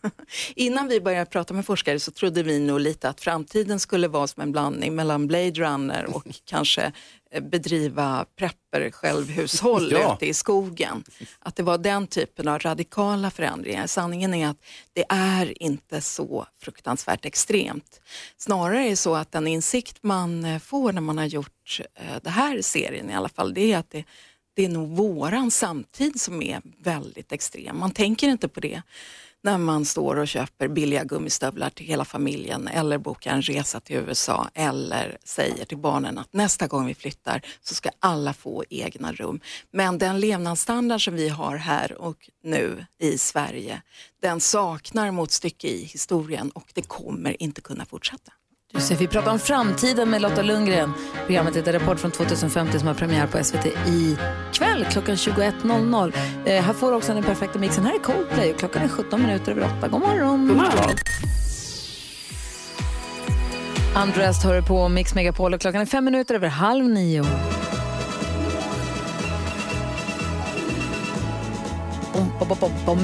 innan 0.55 0.87
vi 0.87 1.01
började 1.01 1.25
prata 1.25 1.53
med 1.53 1.65
forskare 1.65 1.99
så 1.99 2.11
trodde 2.11 2.43
vi 2.43 2.59
nog 2.59 2.79
lite 2.79 3.09
att 3.09 3.21
framtiden 3.21 3.79
skulle 3.79 4.07
vara 4.07 4.27
som 4.27 4.43
en 4.43 4.51
blandning 4.51 4.95
mellan 4.95 5.27
Blade 5.27 5.51
Runner 5.51 6.15
och 6.15 6.23
kanske 6.45 6.91
bedriva 7.41 8.25
prepper 8.35 8.91
självhushåll 8.91 9.91
Ja. 9.91 10.15
ute 10.15 10.25
i 10.25 10.33
skogen. 10.33 11.03
Att 11.39 11.55
det 11.55 11.63
var 11.63 11.77
den 11.77 12.07
typen 12.07 12.47
av 12.47 12.59
radikala 12.59 13.31
förändringar. 13.31 13.87
Sanningen 13.87 14.33
är 14.33 14.47
att 14.47 14.57
det 14.93 15.05
är 15.09 15.63
inte 15.63 16.01
så 16.01 16.45
fruktansvärt 16.61 17.25
extremt. 17.25 18.01
Snarare 18.37 18.85
är 18.85 18.89
det 18.89 18.95
så 18.95 19.15
att 19.15 19.31
den 19.31 19.47
insikt 19.47 19.97
man 20.03 20.45
eh, 20.45 20.59
får 20.59 20.93
när 20.93 21.01
man 21.01 21.17
har 21.17 21.25
gjort 21.25 21.79
eh, 21.95 22.17
det 22.23 22.29
här 22.29 22.61
serien 22.61 23.09
i 23.09 23.13
alla 23.13 23.29
fall, 23.29 23.53
det 23.53 23.73
är 23.73 23.77
att 23.77 23.89
det, 23.89 24.03
det 24.55 24.65
är 24.65 24.69
nog 24.69 24.89
våran 24.89 25.51
samtid 25.51 26.21
som 26.21 26.41
är 26.41 26.61
väldigt 26.83 27.31
extrem. 27.31 27.79
Man 27.79 27.91
tänker 27.91 28.27
inte 28.29 28.47
på 28.47 28.59
det 28.59 28.81
när 29.43 29.57
man 29.57 29.85
står 29.85 30.15
och 30.15 30.27
köper 30.27 30.67
billiga 30.67 31.03
gummistövlar 31.03 31.69
till 31.69 31.85
hela 31.85 32.05
familjen 32.05 32.67
eller 32.67 32.97
bokar 32.97 33.31
en 33.31 33.41
resa 33.41 33.79
till 33.79 33.95
USA 33.95 34.49
eller 34.53 35.17
säger 35.23 35.65
till 35.65 35.77
barnen 35.77 36.17
att 36.17 36.33
nästa 36.33 36.67
gång 36.67 36.85
vi 36.85 36.95
flyttar 36.95 37.41
så 37.61 37.75
ska 37.75 37.89
alla 37.99 38.33
få 38.33 38.63
egna 38.69 39.13
rum. 39.13 39.39
Men 39.71 39.97
den 39.97 40.19
levnadsstandard 40.19 41.03
som 41.03 41.15
vi 41.15 41.29
har 41.29 41.55
här 41.57 42.01
och 42.01 42.29
nu 42.43 42.85
i 42.99 43.17
Sverige, 43.17 43.81
den 44.21 44.39
saknar 44.39 45.11
motstycke 45.11 45.67
i 45.67 45.83
historien 45.83 46.49
och 46.49 46.71
det 46.73 46.81
kommer 46.81 47.43
inte 47.43 47.61
kunna 47.61 47.85
fortsätta. 47.85 48.31
Du 48.73 48.81
ser, 48.81 48.95
vi 48.95 49.07
pratar 49.07 49.31
om 49.31 49.39
framtiden 49.39 50.09
med 50.09 50.21
Lotta 50.21 50.41
Lundgren. 50.41 50.93
Programmet 51.25 51.55
heter 51.55 51.73
Rapport 51.73 51.99
från 51.99 52.11
2050 52.11 52.79
som 52.79 52.87
har 52.87 52.95
premiär 52.95 53.27
på 53.27 53.43
SVT 53.43 53.65
i 53.65 54.17
kväll 54.53 54.85
klockan 54.91 55.15
21.00. 55.15 56.13
Eh, 56.45 56.63
här 56.63 56.73
får 56.73 56.91
du 56.91 56.97
också 56.97 57.13
den 57.13 57.23
perfekta 57.23 57.59
mixen. 57.59 57.85
Här 57.85 57.93
är 57.93 57.99
Coldplay 57.99 58.51
och 58.51 58.59
klockan 58.59 58.83
är 58.83 58.87
17 58.87 59.21
minuter 59.21 59.51
över 59.51 59.77
8. 59.77 59.87
God 59.87 60.01
morgon! 60.01 60.47
God 60.47 60.57
morgon. 60.57 60.95
Andrest 63.95 64.43
hör 64.43 64.61
på 64.61 64.89
Mix 64.89 65.15
Megapol 65.15 65.53
och 65.53 65.61
klockan 65.61 65.81
är 65.81 65.85
fem 65.85 66.05
minuter 66.05 66.35
över 66.35 66.47
halv 66.47 66.85
nio. 66.89 67.25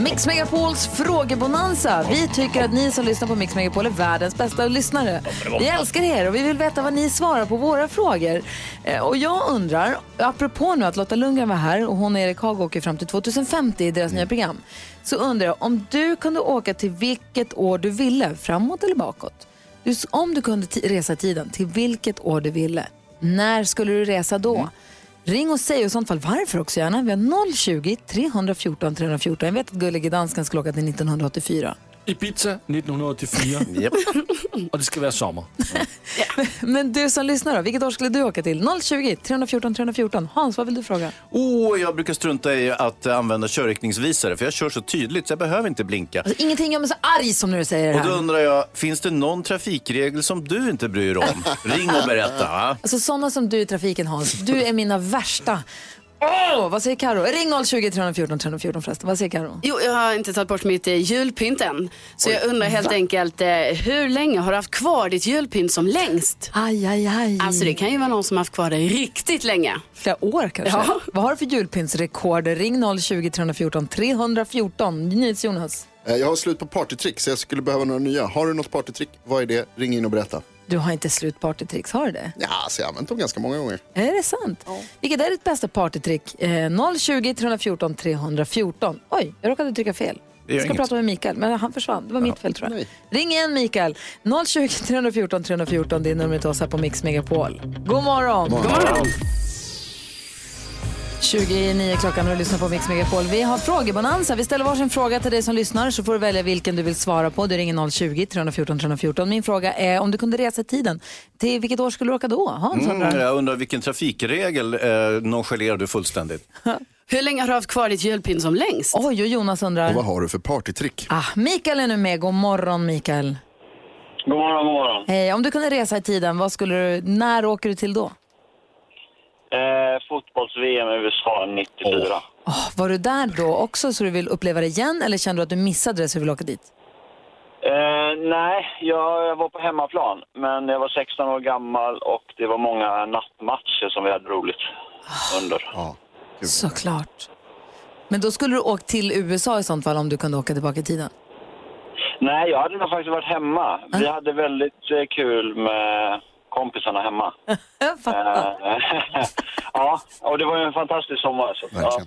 Mix 0.04 0.28
Megapols 0.28 0.88
frågebonanza. 0.88 2.06
Vi 2.10 2.28
tycker 2.28 2.64
att 2.64 2.74
ni 2.74 2.92
som 2.92 3.06
lyssnar 3.06 3.28
på 3.28 3.36
Mix 3.36 3.56
Megapol 3.56 3.86
är 3.86 3.90
världens 3.90 4.36
bästa 4.36 4.68
lyssnare. 4.68 5.22
Vi 5.60 5.68
älskar 5.68 6.02
er 6.02 6.28
och 6.28 6.36
vi 6.36 6.44
vill 6.44 6.58
veta 6.58 6.82
vad 6.82 6.94
ni 6.94 7.10
svarar 7.10 7.46
på 7.46 7.58
våra 7.58 7.88
frågor. 7.88 8.42
Eh, 8.84 9.00
Och 9.02 9.18
jag 9.18 9.50
undrar, 9.50 9.98
apropå 10.18 10.76
nu 10.76 10.86
att 10.86 10.96
Lotta 10.96 11.16
Lundgren 11.16 11.50
var 11.50 11.56
här 11.56 11.88
och 11.88 11.96
hon 11.96 12.16
och 12.16 12.22
Erik 12.22 12.40
Haag 12.40 12.62
åker 12.62 12.82
fram 12.82 12.98
till 12.98 13.08
2050 13.08 13.86
i 13.86 13.92
deras 13.92 14.12
nya 14.12 14.26
program. 14.26 14.58
Så 15.04 15.16
undrar 15.16 15.46
jag, 15.48 15.56
om 15.60 15.86
du 15.92 16.16
kunde 16.16 16.40
åka 16.40 16.74
till 16.74 16.90
vilket 16.90 17.58
år 17.58 17.78
du 17.78 17.90
ville, 17.90 18.36
framåt 18.36 18.84
eller 18.84 18.96
bakåt? 18.96 19.48
Om 20.10 20.34
du 20.34 20.42
kunde 20.42 20.68
resa 20.68 21.16
tiden, 21.16 21.50
till 21.50 21.66
vilket 21.66 22.20
år 22.26 22.42
du 22.42 22.50
ville, 22.52 22.88
när 23.20 23.64
skulle 23.64 23.92
du 23.92 24.06
resa 24.06 24.38
då? 24.38 24.70
Ring 25.30 25.52
och 25.52 25.60
säg 25.60 25.80
och 25.80 25.86
i 25.86 25.90
sånt 25.90 26.08
fall 26.08 26.20
varför 26.20 26.60
också 26.60 26.80
gärna. 26.80 27.02
Vi 27.02 27.12
har 27.12 27.54
020 27.56 27.96
314 28.08 28.96
314. 28.96 29.48
Jag 29.48 29.54
vet 29.54 29.72
att 29.72 29.80
Gullige 29.80 30.10
Dansken 30.10 30.46
skulle 30.46 30.62
åka 30.62 30.74
till 30.74 30.90
1984. 30.90 31.76
Ibiza 32.08 32.52
1984. 32.68 33.60
Japp. 33.82 33.94
Och 34.72 34.78
det 34.78 34.84
ska 34.84 35.00
vara 35.00 35.12
sommar. 35.12 35.44
Men 36.62 36.94
du 36.94 37.10
som 37.10 37.26
lyssnar 37.26 37.56
då, 37.56 37.62
vilket 37.62 37.84
år 37.84 37.92
skulle 37.92 38.10
du 38.10 38.24
åka 38.24 38.44
till? 38.44 38.68
020 38.82 39.16
314 39.24 39.74
314. 39.76 40.30
Hans, 40.34 40.58
vad 40.58 40.66
vill 40.66 40.76
du 40.76 40.84
fråga? 40.84 41.12
Oh, 41.32 41.80
jag 41.82 41.96
brukar 41.96 42.14
strunta 42.14 42.54
i 42.56 42.72
att 42.72 43.06
använda 43.08 43.48
körriktningsvisare 43.48 44.38
för 44.38 44.46
jag 44.46 44.54
kör 44.54 44.70
så 44.70 44.82
tydligt 44.82 45.28
så 45.28 45.32
jag 45.32 45.40
behöver 45.40 45.68
inte 45.70 45.84
blinka. 45.84 46.22
Alltså, 46.22 46.44
ingenting 46.44 46.72
gör 46.72 46.80
mig 46.80 46.90
så 46.90 46.96
arg 47.20 47.34
som 47.34 47.52
när 47.52 47.58
du 47.58 47.66
säger 47.66 47.94
det 47.94 48.00
Och 48.00 48.06
då 48.06 48.12
här. 48.12 48.18
undrar 48.18 48.38
jag, 48.40 48.66
finns 48.74 49.00
det 49.02 49.12
någon 49.12 49.44
trafikregel 49.44 50.24
som 50.24 50.48
du 50.48 50.70
inte 50.70 50.90
bryr 50.90 51.14
dig 51.16 51.24
om? 51.24 51.44
Ring 51.72 51.90
och 51.90 52.08
berätta. 52.08 52.44
va? 52.44 52.78
Alltså 52.82 53.00
sådana 53.00 53.32
som 53.32 53.50
du 53.50 53.58
i 53.60 53.66
trafiken 53.66 54.08
Hans, 54.08 54.34
du 54.34 54.64
är 54.64 54.74
mina 54.74 54.98
värsta. 54.98 55.60
Åh, 56.22 56.70
vad 56.70 56.84
säger 56.84 56.96
Karo? 56.96 57.24
Ring 57.24 57.66
020 57.66 57.92
314 57.92 58.40
314 58.40 58.82
förresten. 58.82 59.08
Vad 59.08 59.18
säger 59.18 59.32
Karo? 59.32 59.60
Jo, 59.64 59.80
jag 59.86 59.92
har 59.94 60.14
inte 60.14 60.34
tagit 60.34 60.48
bort 60.48 60.64
mitt 60.64 60.88
eh, 60.88 60.96
julpynt 60.96 61.62
än. 61.62 61.90
Så 62.18 62.30
jag 62.30 62.44
undrar 62.46 62.68
helt 62.68 62.92
enkelt, 62.92 63.42
eh, 63.42 63.48
hur 63.86 64.10
länge 64.10 64.40
har 64.40 64.52
du 64.52 64.56
haft 64.56 64.72
kvar 64.72 65.10
ditt 65.10 65.26
julpynt 65.28 65.72
som 65.72 65.88
längst? 65.88 66.50
Aj, 66.54 66.86
aj, 66.86 67.08
aj. 67.08 67.40
Alltså 67.42 67.64
det 67.66 67.74
kan 67.74 67.92
ju 67.92 67.98
vara 67.98 68.08
någon 68.08 68.24
som 68.24 68.38
har 68.38 68.42
haft 68.42 68.54
kvar 68.54 68.70
det 68.70 68.78
riktigt 68.78 69.44
länge. 69.44 69.76
Flera 69.94 70.26
år 70.26 70.50
kanske? 70.50 70.78
Ja. 70.78 71.00
Vad 71.14 71.24
har 71.24 71.32
du 71.32 71.38
för 71.38 71.46
julpyntsrekord? 71.46 72.48
Ring 72.48 73.00
020 73.00 73.30
314 73.30 73.88
314. 73.88 75.10
NyhetsJonas. 75.10 75.88
Jag 76.06 76.28
har 76.28 76.36
slut 76.36 76.60
på 76.60 76.66
partytrick 76.66 77.20
så 77.20 77.30
jag 77.30 77.38
skulle 77.38 77.62
behöva 77.62 77.84
några 77.84 78.00
nya. 78.00 78.26
Har 78.26 78.48
du 78.48 78.54
något 78.54 78.72
partytrick? 78.72 79.10
Vad 79.24 79.42
är 79.42 79.46
det? 79.46 79.66
Ring 79.76 79.94
in 79.98 80.06
och 80.06 80.12
berätta. 80.12 80.42
Du 80.70 80.78
har 80.78 80.92
inte 80.92 81.10
slut 81.10 81.40
partytricks, 81.40 81.92
har 81.92 82.06
du 82.06 82.12
det? 82.12 82.32
Ja, 82.40 82.48
så 82.70 82.82
jag 82.82 82.86
har 82.86 82.90
använt 82.90 83.10
dem 83.10 83.18
ganska 83.18 83.40
många 83.40 83.58
gånger. 83.58 83.80
Är 83.94 84.16
det 84.18 84.24
sant? 84.24 84.66
Vilket 85.02 85.22
är 85.22 85.30
ditt 85.32 85.44
bästa 85.44 85.68
partytrick? 85.68 86.42
Eh, 86.42 86.70
020 86.98 87.34
314 87.34 87.96
314. 87.96 89.00
Oj, 89.10 89.34
jag 89.42 89.50
råkade 89.52 89.72
trycka 89.72 89.94
fel. 89.94 90.20
Jag 90.48 90.60
ska 90.60 90.66
inget. 90.66 90.78
prata 90.78 90.96
med 90.96 91.06
Mikael, 91.06 91.38
men 91.38 91.60
han 91.60 91.74
försvann. 91.74 92.08
Det 92.08 92.14
var 92.14 92.22
mitt 92.22 92.40
fel 92.40 92.54
tror 92.54 92.72
jag. 92.72 92.86
Ring 93.10 93.32
igen 93.32 93.54
Mikael. 93.54 93.98
020 94.48 94.68
314 94.68 95.44
314, 95.44 96.04
det 96.04 96.12
är 96.12 96.16
numret 96.16 96.42
till 96.42 96.50
oss 96.50 96.60
här 96.60 96.68
på 96.68 96.78
Mix 96.78 97.04
Megapol. 97.04 97.62
God 97.86 98.04
morgon! 98.04 98.50
God 98.50 98.64
morgon. 98.64 99.06
29 101.22 101.96
klockan 102.00 102.26
och 102.26 102.32
du 102.32 102.38
lyssnar 102.38 102.60
på 102.60 102.70
Mix 102.70 102.90
Megapol. 102.90 103.24
Vi 103.24 103.42
har 103.42 103.58
frågebonanza. 103.58 104.36
Vi 104.36 104.44
ställer 104.44 104.66
varsin 104.66 104.90
fråga 104.90 105.20
till 105.20 105.32
dig 105.32 105.44
som 105.44 105.56
lyssnar 105.56 105.92
så 105.92 106.04
får 106.04 106.14
du 106.14 106.20
välja 106.20 106.44
vilken 106.44 106.76
du 106.76 106.84
vill 106.84 106.96
svara 106.96 107.30
på. 107.30 107.48
Du 107.48 107.58
ringer 107.58 107.90
020 107.90 108.26
314 108.26 108.80
314. 108.80 109.30
Min 109.30 109.44
fråga 109.44 109.74
är 109.74 110.00
om 110.00 110.12
du 110.12 110.18
kunde 110.18 110.38
resa 110.38 110.62
i 110.62 110.64
tiden, 110.64 111.00
till 111.38 111.60
vilket 111.60 111.80
år 111.80 111.90
skulle 111.90 112.12
du 112.12 112.16
åka 112.16 112.28
då? 112.28 112.50
Hans 112.50 112.84
Mm, 112.86 112.92
undrar. 113.02 113.20
jag 113.20 113.36
undrar 113.38 113.56
vilken 113.56 113.82
trafikregel 113.82 114.74
eh, 114.74 114.80
nonchalerar 115.22 115.78
du 115.78 115.88
fullständigt? 115.88 116.48
Hur 117.10 117.22
länge 117.22 117.42
har 117.42 117.48
du 117.48 117.54
haft 117.54 117.68
kvar 117.68 117.90
ditt 117.90 118.04
julpynt 118.04 118.42
som 118.42 118.56
längst? 118.56 118.96
Oj, 118.98 119.22
och 119.22 119.28
Jonas 119.28 119.64
undrar. 119.64 119.90
Och 119.90 119.96
vad 119.96 120.06
har 120.06 120.22
du 120.22 120.30
för 120.30 120.40
partytrick? 120.40 121.06
Ah, 121.10 121.24
Mikael 121.36 121.80
är 121.80 121.88
nu 121.88 121.98
med. 121.98 122.20
God 122.20 122.34
morgon 122.34 122.86
Mikael. 122.86 123.38
God 124.26 124.36
morgon, 124.38 124.66
god 124.66 124.74
morgon. 124.74 125.06
Hej, 125.08 125.34
om 125.34 125.44
du 125.44 125.52
kunde 125.52 125.70
resa 125.70 125.98
i 125.98 126.02
tiden, 126.02 126.38
vad 126.38 126.52
skulle 126.52 126.76
du, 126.76 127.02
när 127.02 127.46
åker 127.46 127.70
du 127.70 127.76
till 127.76 127.94
då? 127.94 128.12
Eh, 129.52 130.02
Fotbolls-VM 130.10 130.88
i 130.90 130.96
USA 130.96 131.46
94. 131.46 132.16
Ah, 132.44 132.52
var 132.78 132.90
du 132.90 132.98
där 132.98 133.28
då 133.38 133.56
också 133.56 133.94
så 133.94 134.04
du 134.04 134.10
vill 134.10 134.28
uppleva 134.28 134.62
det 134.62 134.68
igen 134.68 135.02
eller 135.06 135.18
kände 135.18 135.40
du 135.40 135.44
att 135.44 135.50
du 135.50 135.56
missade 135.56 136.02
det 136.02 136.08
så 136.10 136.18
du 136.18 136.24
vill 136.24 136.30
åka 136.30 136.44
dit? 136.44 136.62
Eh, 137.62 138.12
nej, 138.18 138.66
jag, 138.82 139.26
jag 139.28 139.36
var 139.36 139.50
på 139.50 139.60
hemmaplan, 139.60 140.24
men 140.34 140.68
jag 140.68 140.80
var 140.80 140.90
16 140.90 141.28
år 141.28 141.40
gammal 141.40 141.98
och 141.98 142.24
det 142.38 142.48
var 142.48 142.58
många 142.58 143.06
nattmatcher 143.06 143.90
som 143.90 144.04
vi 144.04 144.12
hade 144.12 144.30
roligt 144.30 144.64
under. 145.42 145.62
Såklart. 146.42 147.30
Men 148.08 148.22
då 148.22 148.32
skulle 148.32 148.56
du 148.56 148.60
åka 148.60 148.84
till 148.84 149.12
USA 149.12 149.60
i 149.60 149.64
sånt 149.64 149.84
fall 149.84 149.98
om 149.98 150.10
du 150.10 150.18
kunde 150.18 150.38
åka 150.38 150.54
tillbaka 150.54 150.80
i 150.80 150.84
tiden? 150.84 151.10
Nej, 152.20 152.50
jag 152.50 152.62
hade 152.62 152.78
nog 152.78 152.90
faktiskt 152.90 153.10
varit 153.10 153.26
hemma. 153.26 153.80
Vi 154.00 154.08
hade 154.08 154.32
väldigt 154.34 154.92
eh, 154.92 155.06
kul 155.10 155.56
med 155.56 156.22
kompisarna 156.50 157.02
hemma. 157.02 157.34
Jag 157.80 158.00
fattar. 158.04 158.58
Eh, 158.72 159.26
ja, 159.74 160.02
och 160.22 160.38
det 160.38 160.46
var 160.46 160.58
ju 160.58 160.64
en 160.64 160.74
fantastisk 160.74 161.22
sommar. 161.22 161.54
Så, 161.54 161.68
ja. 161.82 162.02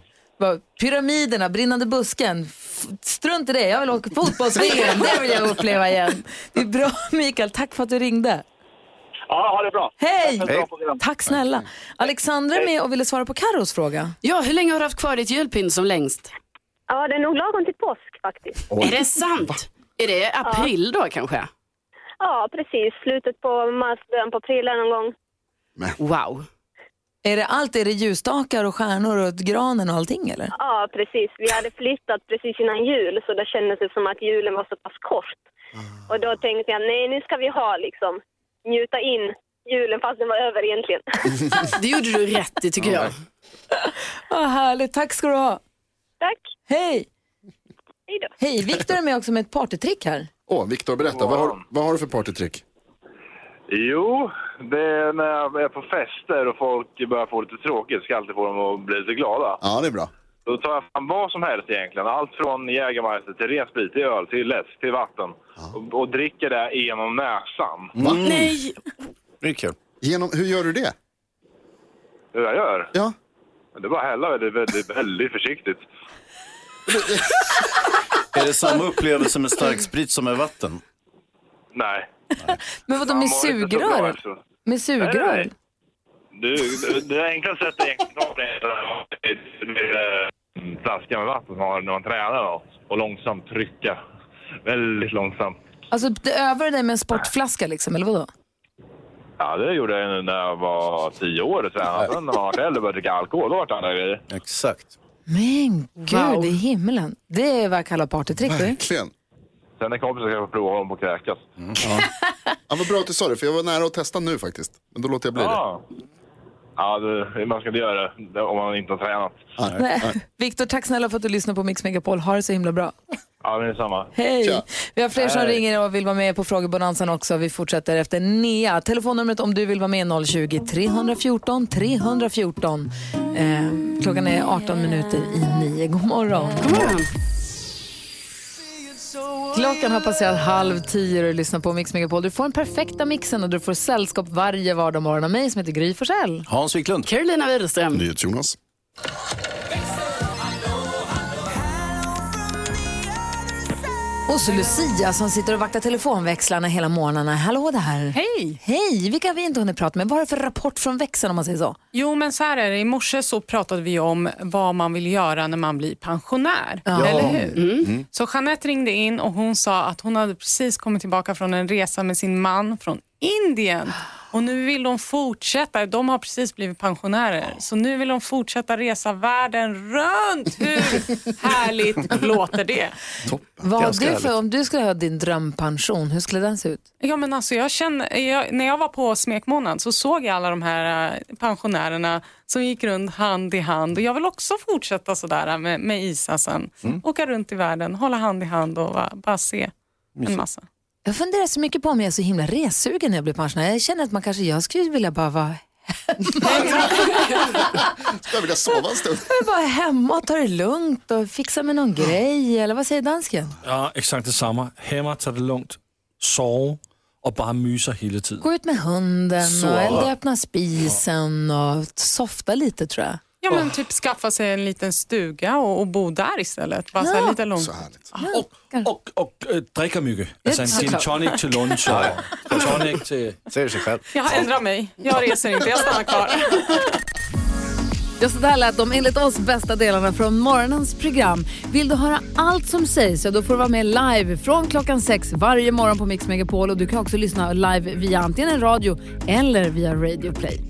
Pyramiderna, 0.80 1.48
brinnande 1.48 1.86
busken. 1.86 2.42
F- 2.42 2.86
Strunt 3.02 3.50
i 3.50 3.52
det, 3.52 3.68
jag 3.68 3.80
vill 3.80 3.90
åka 3.90 4.10
fotbolls-VM. 4.10 4.98
det 4.98 5.20
vill 5.22 5.30
jag 5.30 5.50
uppleva 5.50 5.88
igen. 5.90 6.24
Det 6.52 6.60
är 6.60 6.64
bra 6.64 6.90
Mikael, 7.12 7.50
tack 7.50 7.74
för 7.74 7.82
att 7.82 7.88
du 7.88 7.98
ringde. 7.98 8.42
ja, 9.28 9.48
ha 9.56 9.62
det 9.62 9.70
bra. 9.70 9.90
Hej! 9.96 10.38
Tack 10.38 10.68
program. 10.68 10.98
Tack 10.98 11.22
snälla. 11.22 11.62
Alexandra 11.96 12.56
är 12.56 12.66
med 12.66 12.82
och 12.82 12.92
ville 12.92 13.04
svara 13.04 13.24
på 13.24 13.34
Carros 13.34 13.72
fråga. 13.74 14.10
Ja, 14.20 14.40
hur 14.40 14.52
länge 14.52 14.72
har 14.72 14.78
du 14.78 14.84
haft 14.84 15.00
kvar 15.00 15.16
ditt 15.16 15.30
julpynt 15.30 15.72
som 15.72 15.84
längst? 15.84 16.32
Ja, 16.88 17.08
det 17.08 17.14
är 17.14 17.18
nog 17.18 17.36
lagom 17.36 17.64
till 17.64 17.74
påsk 17.74 18.20
faktiskt. 18.22 18.72
Är 18.72 18.98
det 18.98 19.04
sant? 19.04 19.70
Är 19.98 20.06
det 20.06 20.32
april 20.34 20.92
då 20.92 21.06
kanske? 21.10 21.48
Ja, 22.20 22.48
precis. 22.52 22.94
Slutet 23.02 23.40
på 23.40 23.70
mars, 23.70 23.98
början 24.10 24.30
på 24.30 24.36
april 24.36 24.64
någon 24.64 24.90
gång. 24.96 25.08
Wow. 25.98 26.44
Är 27.22 27.36
det 27.36 27.46
allt? 27.46 27.76
Är 27.76 27.84
det 27.84 27.90
ljusstakar 27.90 28.64
och 28.64 28.74
stjärnor 28.74 29.16
och 29.26 29.34
granen 29.34 29.88
och 29.90 29.96
allting 29.96 30.30
eller? 30.30 30.48
Ja, 30.58 30.88
precis. 30.92 31.30
Vi 31.38 31.50
hade 31.52 31.70
flyttat 31.70 32.20
precis 32.26 32.60
innan 32.60 32.84
jul 32.84 33.22
så 33.26 33.34
det 33.34 33.46
kändes 33.46 33.78
det 33.78 33.92
som 33.92 34.06
att 34.06 34.22
julen 34.22 34.54
var 34.54 34.66
så 34.70 34.76
pass 34.76 34.98
kort. 35.00 35.40
Och 36.10 36.20
då 36.20 36.36
tänkte 36.36 36.72
jag, 36.72 36.80
nej 36.80 37.08
nu 37.08 37.20
ska 37.20 37.36
vi 37.36 37.48
ha 37.48 37.76
liksom, 37.76 38.20
njuta 38.64 39.00
in 39.00 39.34
julen 39.72 40.00
fast 40.00 40.18
den 40.18 40.28
var 40.28 40.36
över 40.36 40.64
egentligen. 40.64 41.02
Det 41.82 41.88
gjorde 41.88 42.10
du 42.18 42.26
rätt 42.26 42.64
i 42.64 42.70
tycker 42.70 42.90
jag. 42.90 43.08
Vad 44.30 44.48
härligt, 44.48 44.92
tack 44.92 45.12
ska 45.12 45.26
du 45.28 45.34
ha. 45.34 45.60
Tack. 46.18 46.38
Hej! 46.68 47.06
Hej 48.06 48.18
då. 48.22 48.28
Hej, 48.38 48.64
Viktor 48.64 48.94
är 48.96 49.02
med 49.02 49.16
också 49.16 49.32
med 49.32 49.40
ett 49.40 49.50
partytrick 49.50 50.04
här. 50.04 50.26
Åh, 50.50 50.68
Viktor, 50.68 50.96
berätta. 50.96 51.26
Vad 51.26 51.38
har, 51.38 51.64
vad 51.68 51.84
har 51.84 51.92
du 51.92 51.98
för 51.98 52.06
partytrick? 52.06 52.64
Jo, 53.68 54.30
det 54.70 54.80
är 54.80 55.12
när 55.12 55.24
jag 55.24 55.62
är 55.62 55.68
på 55.68 55.82
fester 55.82 56.46
och 56.46 56.56
folk 56.56 57.08
börjar 57.08 57.26
få 57.26 57.40
lite 57.40 57.56
tråkigt 57.56 58.02
ska 58.02 58.16
alltid 58.16 58.34
få 58.34 58.46
dem 58.46 58.58
att 58.58 58.86
bli 58.86 59.00
lite 59.00 59.14
glada. 59.14 59.58
Ja, 59.60 59.80
det 59.80 59.86
är 59.86 59.92
bra. 59.92 60.08
Då 60.44 60.56
tar 60.56 60.70
jag 60.74 60.84
fram 60.92 61.06
vad 61.06 61.30
som 61.30 61.42
helst 61.42 61.70
egentligen. 61.70 62.06
Allt 62.06 62.34
från 62.34 62.68
Jägermeister 62.68 63.32
till 63.32 63.48
ren 63.48 63.66
sprit, 63.66 63.92
till 63.92 64.02
öl, 64.02 64.26
till 64.26 64.48
läsk, 64.48 64.80
till 64.80 64.92
vatten. 64.92 65.30
Och, 65.74 66.00
och 66.00 66.08
dricker 66.08 66.50
det 66.50 66.74
genom 66.74 67.16
näsan. 67.16 67.80
Va? 67.94 68.12
Nej! 68.12 68.72
Det 69.40 69.48
är 69.48 69.54
kul. 69.54 69.74
Genom, 70.00 70.30
hur 70.32 70.44
gör 70.44 70.64
du 70.64 70.72
det? 70.72 70.92
Det 72.32 72.40
jag 72.40 72.54
gör? 72.54 72.90
Ja. 72.92 73.12
Det 73.80 73.86
är 73.86 73.88
bara 73.88 74.00
att 74.00 74.06
hälla 74.06 74.30
väldigt, 74.30 74.54
väldigt, 74.54 74.96
väldigt 74.96 75.32
försiktigt. 75.32 75.78
Är 78.36 78.46
det 78.46 78.54
samma 78.54 78.84
upplevelse 78.84 79.38
med 79.38 79.50
starksprit 79.50 80.10
som 80.10 80.24
med 80.24 80.36
vatten? 80.36 80.80
Nej. 81.72 82.08
Men 82.86 82.98
vadå 82.98 83.14
med 83.14 83.30
sugrör? 83.30 84.08
efteråt. 84.10 84.38
Med 84.64 84.80
sugrör? 84.80 85.26
nej. 85.36 85.50
Du, 86.32 86.56
du, 86.56 87.00
det 87.00 87.26
enklaste 87.28 87.64
sättet 87.64 87.86
egentligen 87.86 88.30
att 88.30 88.36
är 89.22 89.66
med 89.66 89.94
eh, 89.94 90.82
flaska 90.82 91.18
med 91.18 91.26
vatten 91.26 91.46
som 91.46 91.58
man 91.58 91.68
har 91.68 91.80
när 91.82 91.92
man 91.92 92.02
tränar 92.02 92.42
då. 92.44 92.62
Och 92.88 92.98
långsamt 92.98 93.46
trycka. 93.46 93.98
Väldigt 94.64 95.12
långsamt. 95.12 95.58
Alltså 95.88 96.08
det 96.08 96.34
övar 96.34 96.70
dig 96.70 96.82
med 96.82 96.94
en 96.94 96.98
sportflaska 96.98 97.66
liksom, 97.66 97.94
eller 97.94 98.06
vadå? 98.06 98.26
Ja, 99.38 99.56
det 99.56 99.72
gjorde 99.72 99.98
jag 100.00 100.24
när 100.24 100.32
jag 100.32 100.56
var 100.56 101.10
tio 101.10 101.42
år 101.42 101.62
och. 101.62 101.72
Sen 101.72 101.82
när 101.84 102.20
man 102.20 102.34
var 102.34 102.58
äldre 102.60 102.80
började 102.80 102.96
dricka 103.00 103.12
alkohol, 103.12 103.50
då 103.50 103.56
var 103.56 103.66
det 103.66 103.74
andra 103.74 103.92
grejer. 103.94 104.22
Exakt. 104.34 104.98
Men 105.30 105.88
gud 105.94 106.34
Wow. 106.34 106.44
i 106.44 106.50
himmelen. 106.50 107.16
Det 107.28 107.62
är 107.62 107.68
vad 107.68 107.78
jag 107.78 107.86
kallar 107.86 108.06
partytrick. 108.06 108.50
Verkligen. 108.52 109.10
Sen 109.78 109.92
en 109.92 110.00
kompis 110.00 110.22
ska 110.22 110.30
jag 110.30 110.52
prova 110.52 110.70
honom 110.70 110.88
på 110.88 110.94
att 110.94 111.00
kräkas. 111.00 111.38
Ja. 111.56 112.00
ja, 112.68 112.76
vad 112.78 112.88
bra 112.88 112.98
att 112.98 113.06
du 113.06 113.12
sa 113.14 113.28
det, 113.28 113.36
för 113.36 113.46
jag 113.46 113.52
var 113.52 113.62
nära 113.62 113.84
att 113.84 113.94
testa 113.94 114.20
nu 114.20 114.38
faktiskt. 114.38 114.72
Men 114.92 115.02
då 115.02 115.08
låter 115.08 115.26
jag 115.26 115.34
bli 115.34 115.42
det. 115.42 115.48
Ja, 116.80 116.98
det, 116.98 117.46
man 117.46 117.60
ska 117.60 117.68
inte 117.68 117.78
göra 117.78 118.10
det 118.34 118.42
om 118.42 118.56
man 118.56 118.76
inte 118.76 118.92
har 118.92 118.98
tränat. 118.98 119.32
Nej. 119.80 120.02
Viktor, 120.38 120.66
tack 120.66 120.86
snälla 120.86 121.08
för 121.10 121.16
att 121.16 121.22
du 121.22 121.28
lyssnar 121.28 121.54
på 121.54 121.62
Mix 121.62 121.84
Megapol. 121.84 122.18
Ha 122.18 122.34
det 122.34 122.42
så 122.42 122.52
himla 122.52 122.72
bra. 122.72 122.92
Ja, 123.42 123.58
men 123.58 123.66
det 123.66 123.72
är 123.72 123.74
samma. 123.74 124.06
Hej! 124.12 124.62
Vi 124.94 125.02
har 125.02 125.08
fler 125.08 125.28
som 125.28 125.40
Hej. 125.40 125.56
ringer 125.56 125.80
och 125.84 125.94
vill 125.94 126.04
vara 126.04 126.14
med 126.14 126.36
på 126.36 126.44
frågebonanzan 126.44 127.08
också. 127.08 127.36
Vi 127.36 127.50
fortsätter 127.50 127.96
efter 127.96 128.20
Nea. 128.20 128.80
Telefonnumret 128.80 129.40
om 129.40 129.54
du 129.54 129.66
vill 129.66 129.80
vara 129.80 129.88
med 129.88 130.06
är 130.06 130.10
020-314 130.10 131.66
314. 131.66 132.90
Eh, 133.36 134.02
klockan 134.02 134.26
är 134.26 134.42
18 134.42 134.82
minuter 134.82 135.18
i 135.18 135.64
nio. 135.64 135.86
God 135.86 136.04
morgon. 136.04 136.48
God 136.62 136.72
morgon. 136.72 137.00
Klockan 139.54 139.92
har 139.92 140.00
passerat 140.00 140.38
halv 140.38 140.80
tio 140.80 141.20
och 141.20 141.26
du 141.26 141.32
lyssnar 141.32 141.60
på 141.60 141.72
Mix 141.72 141.94
Megapol. 141.94 142.22
Du 142.22 142.30
får 142.30 142.44
den 142.44 142.52
perfekta 142.52 143.04
mixen 143.04 143.42
och 143.42 143.50
du 143.50 143.60
får 143.60 143.74
sällskap 143.74 144.28
varje 144.28 144.74
vardag 144.74 145.02
morgon 145.02 145.24
av 145.24 145.30
mig 145.30 145.50
som 145.50 145.58
heter 145.58 145.72
Gry 145.72 145.94
Forssell. 145.94 146.44
Hans 146.46 146.76
Wiklund. 146.76 147.06
Carolina 147.06 147.46
Widerström. 147.46 148.00
Jonas. 148.16 148.56
Och 154.32 154.40
så 154.40 154.52
Lucia 154.52 155.12
som 155.12 155.30
sitter 155.30 155.54
och 155.54 155.60
vaktar 155.60 155.80
telefonväxlarna 155.80 156.68
hela 156.68 156.88
morgnarna. 156.88 157.36
Hallå 157.36 157.70
där! 157.70 158.10
Hej! 158.10 158.60
Hej! 158.62 159.10
Vilka 159.10 159.28
har 159.28 159.34
vi 159.34 159.44
inte 159.44 159.60
hunnit 159.60 159.76
prata 159.76 159.98
med? 159.98 160.08
Vad 160.08 160.18
har 160.18 160.20
du 160.20 160.26
för 160.26 160.36
rapport 160.36 160.78
från 160.78 160.98
växeln 160.98 161.30
om 161.30 161.36
man 161.36 161.44
säger 161.44 161.58
så? 161.58 161.76
Jo, 161.92 162.14
men 162.14 162.32
så 162.32 162.44
här 162.44 162.56
är 162.56 162.70
det. 162.70 162.78
I 162.78 162.84
morse 162.84 163.22
så 163.22 163.40
pratade 163.40 163.82
vi 163.82 163.98
om 163.98 164.28
vad 164.40 164.74
man 164.74 164.92
vill 164.92 165.06
göra 165.06 165.46
när 165.46 165.56
man 165.56 165.78
blir 165.78 165.94
pensionär. 165.94 166.82
Ja. 166.84 167.06
Eller 167.06 167.28
hur? 167.28 167.58
Mm. 167.58 168.04
Så 168.10 168.26
Jeanette 168.34 168.68
ringde 168.68 168.90
in 168.90 169.20
och 169.20 169.32
hon 169.32 169.56
sa 169.56 169.84
att 169.84 170.00
hon 170.00 170.16
hade 170.16 170.34
precis 170.34 170.76
kommit 170.76 171.00
tillbaka 171.00 171.34
från 171.34 171.54
en 171.54 171.68
resa 171.68 172.02
med 172.02 172.16
sin 172.16 172.40
man 172.40 172.78
från 172.78 172.98
Indien. 173.20 173.92
Och 174.32 174.42
nu 174.42 174.64
vill 174.64 174.82
de 174.82 174.98
fortsätta. 174.98 175.86
De 175.86 176.08
har 176.08 176.18
precis 176.18 176.54
blivit 176.54 176.78
pensionärer. 176.78 177.54
Så 177.58 177.76
nu 177.76 177.96
vill 177.96 178.08
de 178.08 178.20
fortsätta 178.20 178.76
resa 178.76 179.12
världen 179.12 179.74
runt. 179.74 180.60
Hur 180.60 181.42
härligt 181.48 182.22
låter 182.22 182.64
det? 182.64 182.88
Vad 183.56 183.82
har 183.82 183.92
du 183.92 184.20
för, 184.20 184.38
om 184.38 184.50
du 184.50 184.64
skulle 184.64 184.82
ha 184.82 184.94
din 184.94 185.18
drömpension, 185.18 186.10
hur 186.10 186.20
skulle 186.20 186.40
den 186.40 186.58
se 186.58 186.68
ut? 186.68 186.80
Ja, 186.98 187.16
men 187.16 187.32
alltså 187.32 187.54
jag 187.54 187.70
känner, 187.70 188.16
jag, 188.16 188.52
när 188.52 188.64
jag 188.64 188.78
var 188.78 188.88
på 188.88 189.16
smekmånad 189.16 189.80
så 189.80 189.92
såg 189.92 190.24
jag 190.24 190.36
alla 190.36 190.50
de 190.50 190.62
här 190.62 191.12
eh, 191.28 191.36
pensionärerna 191.36 192.22
som 192.46 192.64
gick 192.64 192.84
runt 192.84 193.10
hand 193.10 193.54
i 193.54 193.60
hand. 193.60 193.98
Och 193.98 194.02
jag 194.02 194.14
vill 194.14 194.26
också 194.26 194.54
fortsätta 194.68 195.16
sådär 195.16 195.58
med, 195.58 195.80
med 195.80 196.04
Isa 196.04 196.38
sen. 196.38 196.70
Mm. 196.82 197.00
Åka 197.04 197.26
runt 197.26 197.52
i 197.52 197.54
världen, 197.54 197.94
hålla 197.94 198.16
hand 198.16 198.42
i 198.42 198.46
hand 198.46 198.78
och 198.78 198.92
bara, 198.92 199.12
bara 199.14 199.38
se 199.38 199.70
en 200.26 200.36
massa. 200.36 200.62
Jag 201.04 201.16
funderar 201.16 201.46
så 201.46 201.60
mycket 201.60 201.82
på 201.82 201.88
om 201.88 202.00
jag 202.00 202.06
är 202.06 202.10
så 202.10 202.22
himla 202.22 202.46
ressugen 202.46 203.10
när 203.10 203.16
jag 203.18 203.24
blir 203.24 203.34
pensionär. 203.34 203.70
Jag 203.70 203.80
känner 203.80 204.04
att 204.04 204.12
man 204.12 204.22
kanske, 204.22 204.42
jag 204.42 204.62
skulle 204.62 204.90
vilja 204.90 205.10
bara 205.10 205.30
vara 205.30 205.54
Skulle 206.20 206.46
jag 208.34 208.40
vilja 208.40 208.56
sova 208.56 208.90
en 208.90 208.96
stund. 208.96 209.18
jag 209.40 209.46
bara 209.46 209.66
hemma 209.66 210.14
och 210.16 210.26
ta 210.26 210.34
det 210.36 210.48
lugnt 210.48 211.10
och 211.10 211.28
fixa 211.30 211.62
med 211.62 211.76
någon 211.76 211.94
grej. 211.94 212.58
Eller 212.58 212.74
vad 212.74 212.86
säger 212.86 213.02
dansken? 213.02 213.48
Ja, 213.64 213.92
exakt 213.94 214.26
detsamma. 214.26 214.70
Hemma, 214.76 215.14
ta 215.16 215.32
det 215.32 215.40
lugnt, 215.40 215.74
sove 216.20 216.76
och 217.24 217.32
bara 217.34 217.52
mysa 217.52 217.92
hela 217.92 218.20
tiden. 218.20 218.42
Gå 218.42 218.52
ut 218.54 218.64
med 218.64 218.78
hunden 218.78 219.50
Så. 219.50 219.68
och 219.68 219.80
elda 219.80 220.12
öppna 220.12 220.36
spisen 220.36 221.50
och 221.50 221.84
softa 221.94 222.54
lite 222.54 222.86
tror 222.86 223.06
jag. 223.06 223.18
Ja, 223.42 223.50
men 223.50 223.70
typ 223.70 223.92
skaffa 223.92 224.30
sig 224.30 224.52
en 224.52 224.64
liten 224.64 224.92
stuga 224.92 225.56
och, 225.58 225.80
och 225.80 225.86
bo 225.86 226.10
där 226.10 226.40
istället. 226.40 226.92
Bara 226.92 227.04
så 227.04 227.14
här 227.14 227.28
lite 227.28 227.44
långt. 227.44 227.70
Och, 228.86 229.10
och 229.14 229.32
äh, 229.50 229.56
dricka 229.56 230.00
mycket. 230.00 230.28
Alltså 230.44 230.62
en 230.62 230.68
gin 230.68 230.92
tonic 231.00 231.40
till 231.40 231.50
lunch 231.50 231.88
och 232.50 232.60
tonic 232.60 233.02
till... 233.02 233.34
Säger 233.50 233.68
sig 233.68 233.80
själv. 233.80 233.98
Jag 234.14 234.22
har 234.22 234.38
ändrat 234.38 234.62
mig. 234.62 234.88
Jag 234.96 235.22
reser 235.22 235.50
inte, 235.50 235.68
jag 235.68 235.78
stannar 235.78 236.02
kvar. 236.02 236.30
Ja, 238.22 238.28
så 238.28 238.38
där 238.38 238.56
lät 238.56 238.76
de 238.76 238.92
enligt 238.92 239.16
oss 239.16 239.38
bästa 239.38 239.76
delarna 239.76 240.12
från 240.12 240.38
morgonens 240.38 240.94
program. 240.94 241.44
Vill 241.72 241.88
du 241.88 241.94
höra 241.94 242.20
allt 242.36 242.68
som 242.68 242.86
sägs 242.86 243.22
så 243.22 243.30
då 243.30 243.42
får 243.42 243.54
du 243.54 243.58
vara 243.58 243.68
med 243.68 243.86
live 243.86 244.36
från 244.36 244.66
klockan 244.66 245.00
sex 245.00 245.32
varje 245.32 245.72
morgon 245.72 245.98
på 245.98 246.06
Mix 246.06 246.26
Megapol 246.28 246.70
och 246.70 246.76
du 246.76 246.86
kan 246.86 246.98
också 246.98 247.16
lyssna 247.16 247.52
live 247.52 247.94
via 247.94 248.20
antingen 248.20 248.50
en 248.50 248.60
radio 248.60 248.98
eller 249.26 249.70
via 249.70 249.94
Radio 249.94 250.32
Play. 250.32 250.69